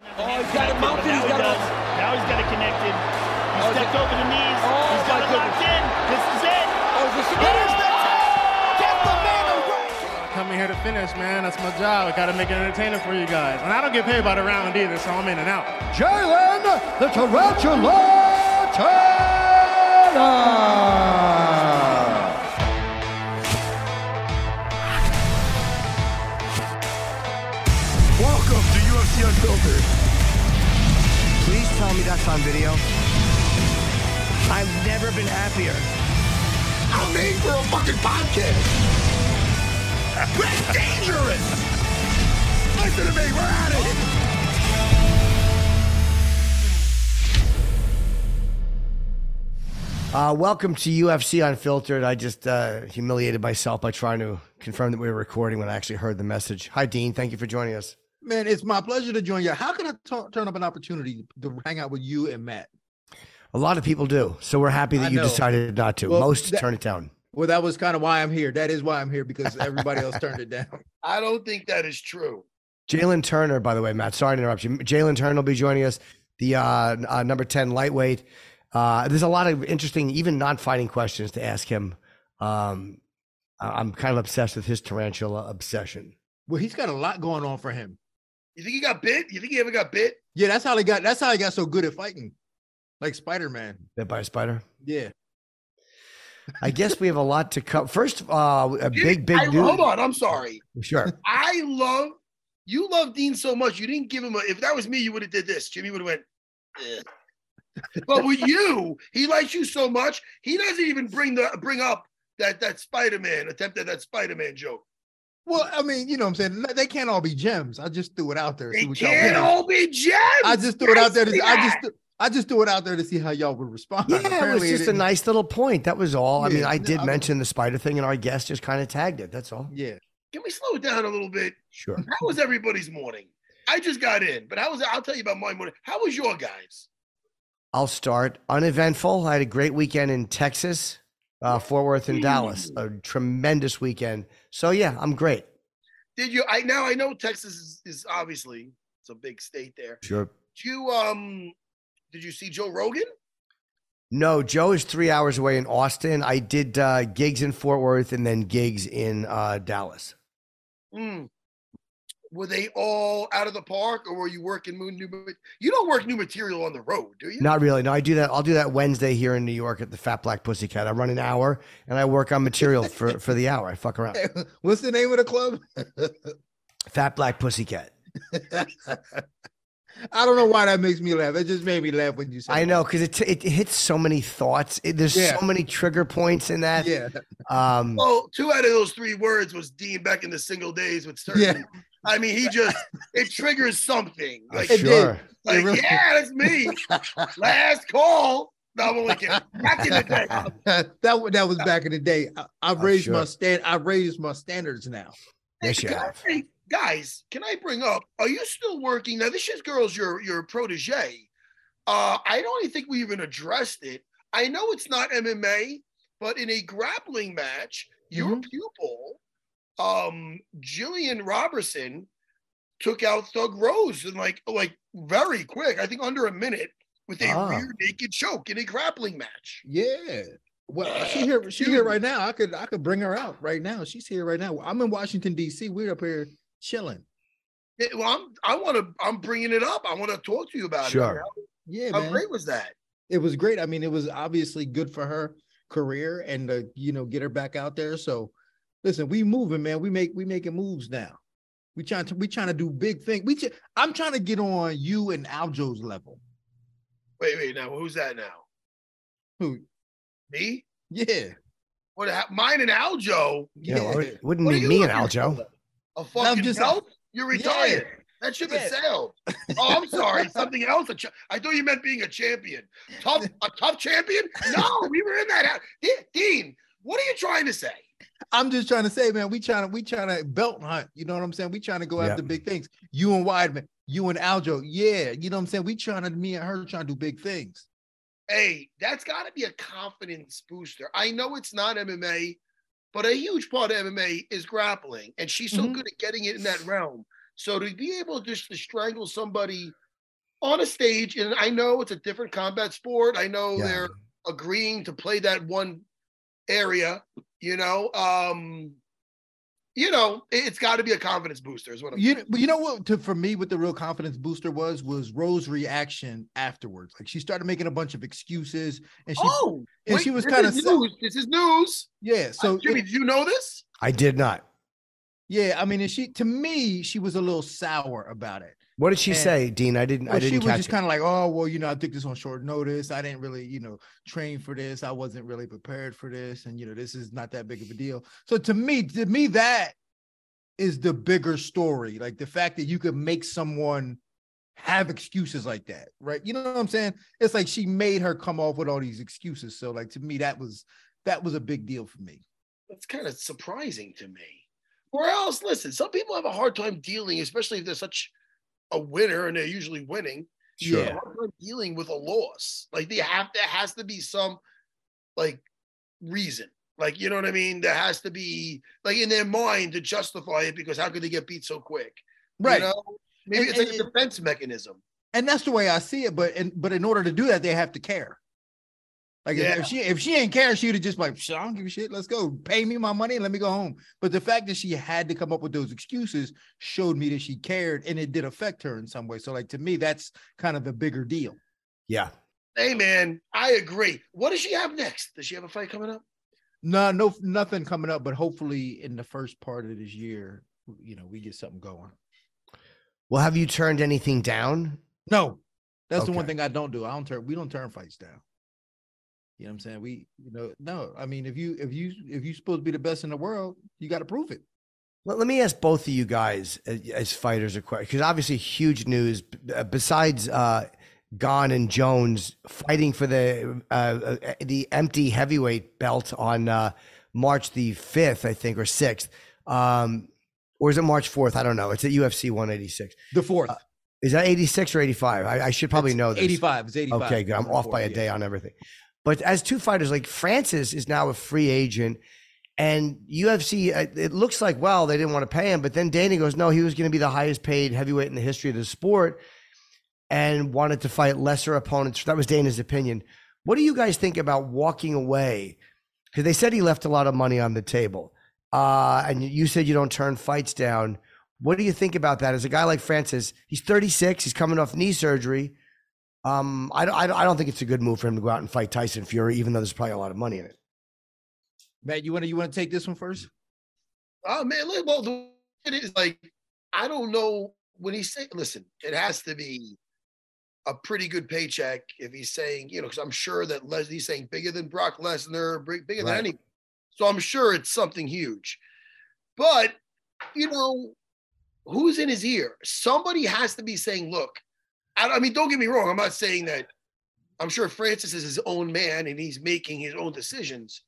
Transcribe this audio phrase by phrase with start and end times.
[0.00, 1.04] Oh, he's got it mounted.
[1.04, 1.60] Now He's he got does.
[1.60, 1.68] it.
[2.00, 2.92] Now he's got it connected.
[2.92, 4.56] He Oh, stepped over the knees.
[4.64, 5.82] Oh, he's got it locked in.
[6.08, 6.66] This is it.
[6.96, 7.88] Oh, is this it is the
[8.80, 9.92] Get the man away.
[10.32, 11.42] Coming here to finish, man.
[11.44, 12.08] That's my job.
[12.08, 13.60] I gotta make it entertaining for you guys.
[13.60, 15.66] And I don't get paid by the round either, so I'm in and out.
[15.92, 16.64] Jalen
[16.98, 21.19] the Tarantula Turner.
[32.24, 32.70] Tell me that's on video.
[34.52, 35.74] I've never been happier.
[36.92, 38.56] I'm made for a fucking podcast.
[40.14, 41.46] That's dangerous.
[42.76, 43.32] Listen to me.
[43.32, 43.86] We're at it.
[50.12, 52.02] Uh, welcome to UFC Unfiltered.
[52.02, 55.76] I just uh, humiliated myself by trying to confirm that we were recording when I
[55.76, 56.66] actually heard the message.
[56.68, 57.12] Hi, Dean.
[57.12, 57.96] Thank you for joining us.
[58.22, 59.52] Man, it's my pleasure to join you.
[59.52, 59.92] How can I
[60.30, 62.68] turn up an opportunity to hang out with you and Matt?
[63.54, 65.22] A lot of people do, so we're happy that I you know.
[65.24, 66.08] decided not to.
[66.08, 67.10] Well, Most that- turn it down.
[67.32, 68.50] Well, that was kind of why I'm here.
[68.50, 70.66] That is why I'm here because everybody else turned it down.
[71.04, 72.44] I don't think that is true.
[72.90, 74.14] Jalen Turner, by the way, Matt.
[74.16, 74.70] Sorry to interrupt you.
[74.78, 76.00] Jalen Turner will be joining us.
[76.40, 78.24] The uh, uh, number ten lightweight.
[78.72, 81.94] Uh, there's a lot of interesting, even non-fighting questions to ask him.
[82.40, 82.98] Um,
[83.60, 86.14] I- I'm kind of obsessed with his tarantula obsession.
[86.48, 87.98] Well, he's got a lot going on for him.
[88.54, 89.32] You think he got bit?
[89.32, 90.16] You think he ever got bit?
[90.34, 91.02] Yeah, that's how they got.
[91.02, 92.32] That's how he got so good at fighting,
[93.00, 93.76] like Spider Man.
[93.96, 94.62] Bit by a spider.
[94.84, 95.10] Yeah.
[96.62, 97.86] I guess we have a lot to cover.
[97.86, 99.62] First, uh, a big, big I, news.
[99.62, 100.00] Hold on.
[100.00, 100.60] I'm sorry.
[100.80, 101.06] Sure.
[101.26, 102.08] I love
[102.66, 102.88] you.
[102.88, 103.78] Love Dean so much.
[103.78, 104.38] You didn't give him a.
[104.48, 105.68] If that was me, you would have did this.
[105.68, 106.22] Jimmy would have went.
[106.84, 107.02] "Eh."
[108.06, 110.22] but with you, he likes you so much.
[110.42, 112.04] He doesn't even bring the bring up
[112.38, 114.82] that that Spider Man attempted that Spider Man joke.
[115.50, 116.64] Well, I mean, you know what I'm saying?
[116.76, 117.78] They can't all be gems.
[117.78, 118.70] I just threw it out there.
[118.72, 119.36] They see what can't think.
[119.44, 120.20] all be gems.
[120.44, 121.24] I just threw it out there.
[121.24, 123.70] To, see I just I just threw it out there to see how y'all would
[123.70, 124.06] respond.
[124.08, 125.84] Yeah, it was Apparently just a nice little point.
[125.84, 126.44] That was all.
[126.44, 128.62] I mean, Yeah, I no, did I- mention the spider thing, and our guest just
[128.62, 129.32] kind of tagged it.
[129.32, 129.68] That's all.
[129.72, 129.94] Yeah.
[130.32, 131.54] Can we slow it down a little bit?
[131.70, 131.96] Sure.
[131.96, 133.26] How was everybody's morning?
[133.68, 135.74] I just got in, but how was I'll tell you about my morning.
[135.82, 136.88] How was your guys?
[137.72, 138.38] I'll start.
[138.48, 139.26] Uneventful.
[139.26, 140.98] I had a great weekend in Texas,
[141.42, 142.70] uh, Fort Worth, and Dallas.
[142.76, 144.26] A tremendous weekend.
[144.50, 145.44] So yeah, I'm great.
[146.16, 146.44] Did you?
[146.48, 149.98] I now I know Texas is, is obviously it's a big state there.
[150.02, 150.28] Sure.
[150.56, 151.52] Did you um
[152.12, 153.04] did you see Joe Rogan?
[154.10, 156.22] No, Joe is three hours away in Austin.
[156.24, 160.16] I did uh, gigs in Fort Worth and then gigs in uh, Dallas.
[160.92, 161.26] Hmm.
[162.32, 165.10] Were they all out of the park, or were you working new?
[165.58, 167.40] you don't work new material on the road, do you?
[167.40, 167.82] Not really.
[167.82, 168.30] No, I do that.
[168.30, 170.86] I'll do that Wednesday here in New York at the Fat Black Pussycat.
[170.86, 173.66] I run an hour and I work on material for, for the hour.
[173.68, 174.16] I fuck around.
[174.62, 175.60] What's the name of the club?
[176.88, 177.92] Fat Black Pussycat.
[180.12, 181.34] I don't know why that makes me laugh.
[181.34, 183.98] It just made me laugh when you said I know because it, it hits so
[183.98, 184.80] many thoughts.
[184.82, 185.38] It, there's Yeah.
[185.38, 186.86] so many trigger points in that.
[186.86, 187.08] Yeah.
[187.50, 191.06] Um, Well, two out of those three words was Dean back in the single days
[191.06, 191.42] with certain.
[191.42, 191.62] Yeah.
[192.04, 192.76] I mean, he just
[193.14, 194.46] it triggers something.
[194.52, 195.12] Like, It sure.
[195.14, 195.20] did.
[195.44, 196.70] like really- yeah, that's me.
[197.36, 198.52] Last call.
[198.76, 199.38] No, I'm only kidding.
[199.54, 200.26] Back in the day.
[201.02, 201.02] that,
[201.32, 202.28] that was back in the day.
[202.36, 203.14] I, I've Oh, raised sure.
[203.14, 203.62] my stand.
[203.64, 205.10] I've raised my standards now.
[205.62, 206.16] Yes, you have.
[206.26, 208.04] say- guys, can I bring up?
[208.20, 209.28] Are you still working now?
[209.28, 211.18] This is girls, your your protege.
[211.86, 214.04] Uh, I don't even think we even addressed it.
[214.32, 215.80] I know it's not MMA,
[216.20, 218.42] but in a grappling match, your Mhm.
[218.48, 219.20] pupil,
[219.80, 222.06] um, Jillian Robertson,
[222.80, 225.78] took out Thug Rose in like like very quick.
[225.80, 226.70] I think under a minute
[227.08, 227.48] with a Ah.
[227.48, 229.62] rear naked choke in a grappling match.
[229.64, 230.22] Yeah.
[230.68, 231.50] Well, she here.
[231.50, 232.20] She here right now.
[232.26, 232.54] I could.
[232.54, 233.82] I could bring her out right now.
[233.84, 234.58] She's here right now.
[234.60, 235.68] I'm in Washington D.C.
[235.68, 236.28] We're up here
[236.60, 237.02] chilling.
[237.78, 239.84] Yeah, well, I'm I want to I'm bringing it up.
[239.88, 241.24] I want to talk to you about Sure.
[241.36, 241.44] it.
[241.66, 242.12] Yeah, How man.
[242.12, 242.74] great was that?
[243.08, 243.58] It was great.
[243.58, 245.34] I mean, it was obviously good for her
[245.70, 247.96] career and to, you know, get her back out there.
[247.96, 248.30] So
[248.84, 249.80] listen, we moving, man.
[249.80, 251.18] We make we making moves now.
[251.76, 253.24] We trying to we trying to do big things.
[253.24, 256.18] We ch- I'm trying to get on you and Aljo's level.
[257.20, 257.54] Wait, wait.
[257.54, 258.44] Now who's that now?
[259.38, 259.58] Who?
[260.30, 260.64] Me?
[260.90, 261.28] Yeah.
[261.94, 262.08] What?
[262.08, 263.48] ha- Mine and Aljo.
[263.60, 263.94] Yeah, Yeah.
[263.94, 265.36] well, wouldn't What are me and Aljo.
[265.36, 265.46] for?
[265.96, 266.88] A fucking just- belt?
[267.12, 267.38] You're Yeah.
[267.38, 267.86] retired.
[268.20, 268.80] That ship has Yeah.
[268.82, 269.14] sailed.
[269.58, 270.28] Oh, I'm sorry.
[270.30, 270.88] Something else.
[270.96, 272.68] Cha- I thought you meant being a champion.
[273.00, 274.24] Tough, a tough champion?
[274.56, 275.46] No, we were in that.
[275.46, 275.60] house.
[276.12, 277.72] Dean, what are you trying to say?
[278.32, 280.88] I'm just trying to say, man, we trying to we trying to belt hunt.
[280.94, 281.50] You know what I'm saying?
[281.50, 282.08] We trying to go Yeah.
[282.08, 282.68] after big things.
[282.92, 285.10] You and Weidman, you and Aljo, yeah.
[285.10, 285.64] You know what I'm saying?
[285.64, 287.66] We trying to me and her trying to do big things.
[288.28, 290.88] Hey, that's got to be a confidence booster.
[290.94, 292.38] I know it's not MMA,
[292.92, 295.74] but a huge part of MMA is grappling, and she's so Mhm.
[295.74, 297.04] good at getting it in that realm.
[297.34, 299.72] So to be able just to strangle somebody
[300.42, 303.16] on a stage, and I know it's a different combat sport.
[303.18, 303.64] I know Yeah.
[303.64, 303.90] they're
[304.26, 305.84] agreeing to play that one
[306.50, 307.02] area.
[307.40, 308.72] You know, um,
[309.76, 311.72] you know, it- it's got to be a confidence booster.
[311.72, 311.98] Is what I'm.
[311.98, 312.84] You, but you know what?
[312.86, 316.92] To, for me, what the real confidence booster was was Rose's reaction afterwards.
[316.98, 320.26] Like she started making a bunch of excuses, and she, oh, and wait, she was
[320.26, 320.96] kinda news.
[321.00, 321.88] This is news.
[322.02, 322.32] yeah.
[322.32, 323.64] So So, Jimmy, it- did you know this?
[323.80, 324.44] I did not.
[325.28, 328.56] yeah, I mean, and she to me, she was a little sour about it.
[328.80, 329.76] What did she And- say, Dean?
[329.76, 330.08] I didn't.
[330.08, 331.74] I Well, she didn't was catch just kind of like, oh, well, you know, I
[331.74, 332.90] took this on short notice.
[332.90, 333.78] I didn't really, you know,
[334.08, 334.82] train for this.
[334.82, 337.70] I wasn't really prepared for this, and you know, this is not that big of
[337.70, 338.06] a deal.
[338.26, 339.74] So to me, to me, that
[340.56, 341.98] is the bigger story.
[341.98, 343.98] Like the fact that you could make someone
[344.54, 346.22] have excuses like that, right?
[346.24, 346.94] You know what I'm saying?
[347.20, 349.58] It's like she made her come off with all these excuses.
[349.58, 350.64] So, like to me, that was
[351.04, 352.22] that was a big deal for me.
[352.70, 354.40] That's kind of surprising to me.
[354.90, 358.10] Or else, listen, some people have a hard time dealing, especially if they're such
[358.72, 360.26] a winner and they're usually winning.
[360.60, 360.78] They Yeah.
[360.80, 362.68] a hard dealing with a loss.
[362.72, 364.38] Like they have, there has to be some
[365.16, 365.40] like
[366.02, 366.48] reason.
[366.78, 367.60] Like you know what I mean?
[367.60, 371.08] There has to be like in their mind to justify it because how could they
[371.10, 371.92] get beat so quick?
[372.38, 372.60] You Right.
[372.60, 372.82] know?
[373.26, 374.82] Maybe And- it's like and- a defense mechanism.
[375.12, 376.14] and that's the way I see it.
[376.16, 378.18] But and but in order to do that, they have to care.
[379.26, 379.58] Like if- Yeah.
[379.60, 381.68] if, she if she ain't care, she'd have just like, "Shit, I don't give a
[381.68, 381.92] shit.
[381.92, 382.30] Let's go.
[382.30, 383.76] Pay me my money and let me go home.
[384.00, 387.20] But the fact that she had to come up with those excuses showed me that
[387.20, 389.18] she cared and it did affect her in some way.
[389.18, 391.34] So like to me, that's kind of a bigger deal.
[391.86, 392.10] Yeah.
[392.56, 394.00] Hey man, I agree.
[394.12, 395.14] What does she have next?
[395.16, 396.02] Does she have a fight coming up?
[396.62, 398.02] No, no, nothing coming up.
[398.04, 400.42] But hopefully in the first part of this year,
[400.82, 401.90] you know, we get something going.
[403.08, 404.78] Well, have you turned anything down?
[405.10, 405.38] No,
[405.88, 406.84] that's the one thing I don't do.
[406.84, 407.24] I don't turn.
[407.26, 408.20] We don't turn fights down.
[409.40, 409.80] You know what I'm saying?
[409.80, 410.92] We, you know, no.
[410.98, 413.16] I mean, if you if you if you're supposed to be the best in the
[413.16, 414.42] world, you got to prove it.
[415.06, 418.36] Let, let me ask both of you guys as, as fighters a question because obviously
[418.36, 419.22] huge news
[419.54, 420.68] uh, besides uh,
[421.16, 426.72] Gane and Jones fighting for the uh, uh, the empty heavyweight belt on uh,
[427.14, 429.08] March the fifth, I think, or sixth,
[429.46, 430.08] um,
[430.58, 431.34] or is it March fourth?
[431.34, 431.70] I don't know.
[431.70, 432.94] It's at UFC 186.
[433.14, 433.50] The fourth,
[434.02, 435.24] Is that 86 or 85?
[435.24, 436.24] I, I should probably It's know this.
[436.24, 436.66] 85.
[436.66, 437.02] It's 85.
[437.02, 437.34] Okay, good.
[437.34, 438.52] I'm off by a day on everything.
[439.04, 441.98] But as two fighters, like Francis is now a free agent,
[442.60, 445.62] and UFC, uh, it looks like, well, they didn't want to pay him.
[445.62, 448.14] But then Dana goes, no, he was going to be the highest paid heavyweight in
[448.14, 449.18] the history of the sport
[450.10, 452.04] and wanted to fight lesser opponents.
[452.04, 453.02] That was Dana's opinion.
[453.44, 455.56] What do you guys think about walking away?
[456.10, 458.12] Because they said he left a lot of money on the table.
[458.52, 460.98] Uh, and you said you don't turn fights down.
[461.40, 462.34] What do you think about that?
[462.34, 465.54] As a guy like Francis, he's 36, he's coming off knee surgery.
[466.24, 468.20] Um, I don't, I don't, I don't think it's a good move for him to
[468.20, 470.44] go out and fight Tyson Fury, even though there's probably a lot of money in
[470.44, 470.56] it.
[471.82, 473.28] Matt, you want to you want to take this one first?
[474.26, 475.28] Oh man, look, well, the
[475.64, 476.18] it is like
[476.74, 478.28] I don't know when he's saying.
[478.34, 479.78] Listen, it has to be
[480.66, 484.28] a pretty good paycheck if he's saying, you know, because I'm sure that Leslie's saying
[484.30, 486.16] bigger than Brock Lesnar, bigger Right.
[486.16, 486.38] than any.
[486.96, 488.58] So I'm sure it's something huge.
[489.38, 489.72] But
[490.34, 490.92] you know,
[491.64, 492.56] who's in his ear?
[492.62, 494.36] Somebody has to be saying, look.
[494.96, 495.88] I, I mean, don't get me wrong.
[495.88, 496.66] I'm not saying that.
[497.38, 500.82] I'm sure Francis is his own man and he's making his own decisions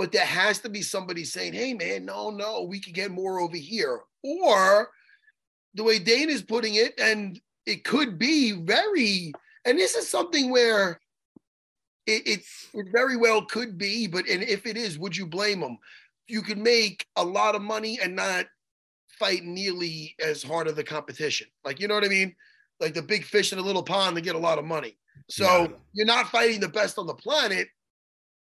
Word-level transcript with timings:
but 0.00 0.12
there 0.12 0.24
has 0.24 0.60
to 0.60 0.70
be 0.70 0.80
somebody 0.80 1.24
saying, 1.24 1.52
hey, 1.52 1.74
man, 1.74 2.06
no, 2.06 2.30
no, 2.30 2.62
we 2.62 2.80
could 2.80 2.94
get 2.94 3.10
more 3.10 3.38
over 3.38 3.58
here. 3.58 4.00
Or 4.22 4.88
the 5.74 5.84
way 5.84 5.98
Dane 5.98 6.30
is 6.30 6.40
putting 6.40 6.76
it, 6.76 6.98
and 6.98 7.38
it 7.66 7.84
could 7.84 8.18
be 8.18 8.52
very, 8.52 9.32
and 9.66 9.78
this 9.78 9.94
is 9.94 10.08
something 10.08 10.50
where 10.50 10.98
it, 12.06 12.26
it, 12.26 12.40
it 12.72 12.86
very 12.90 13.18
well 13.18 13.44
could 13.44 13.76
be, 13.76 14.06
but 14.06 14.26
and 14.26 14.42
if 14.42 14.64
it 14.64 14.78
is, 14.78 14.98
would 14.98 15.14
you 15.14 15.26
blame 15.26 15.60
them? 15.60 15.76
You 16.28 16.40
could 16.40 16.56
make 16.56 17.06
a 17.16 17.24
lot 17.24 17.54
of 17.54 17.60
money 17.60 17.98
and 18.02 18.16
not 18.16 18.46
fight 19.18 19.44
nearly 19.44 20.16
as 20.18 20.42
hard 20.42 20.66
of 20.66 20.76
the 20.76 20.84
competition. 20.84 21.48
Like, 21.62 21.78
you 21.78 21.88
know 21.88 21.94
what 21.94 22.04
I 22.04 22.08
mean? 22.08 22.34
Like 22.80 22.94
the 22.94 23.02
big 23.02 23.24
fish 23.24 23.52
in 23.52 23.58
a 23.58 23.62
little 23.62 23.82
pond 23.82 24.16
to 24.16 24.22
get 24.22 24.34
a 24.34 24.38
lot 24.38 24.58
of 24.58 24.64
money. 24.64 24.96
So 25.28 25.44
Yeah. 25.44 25.68
you're 25.92 26.06
not 26.06 26.28
fighting 26.30 26.60
the 26.60 26.68
best 26.68 26.98
on 26.98 27.06
the 27.06 27.14
planet, 27.14 27.68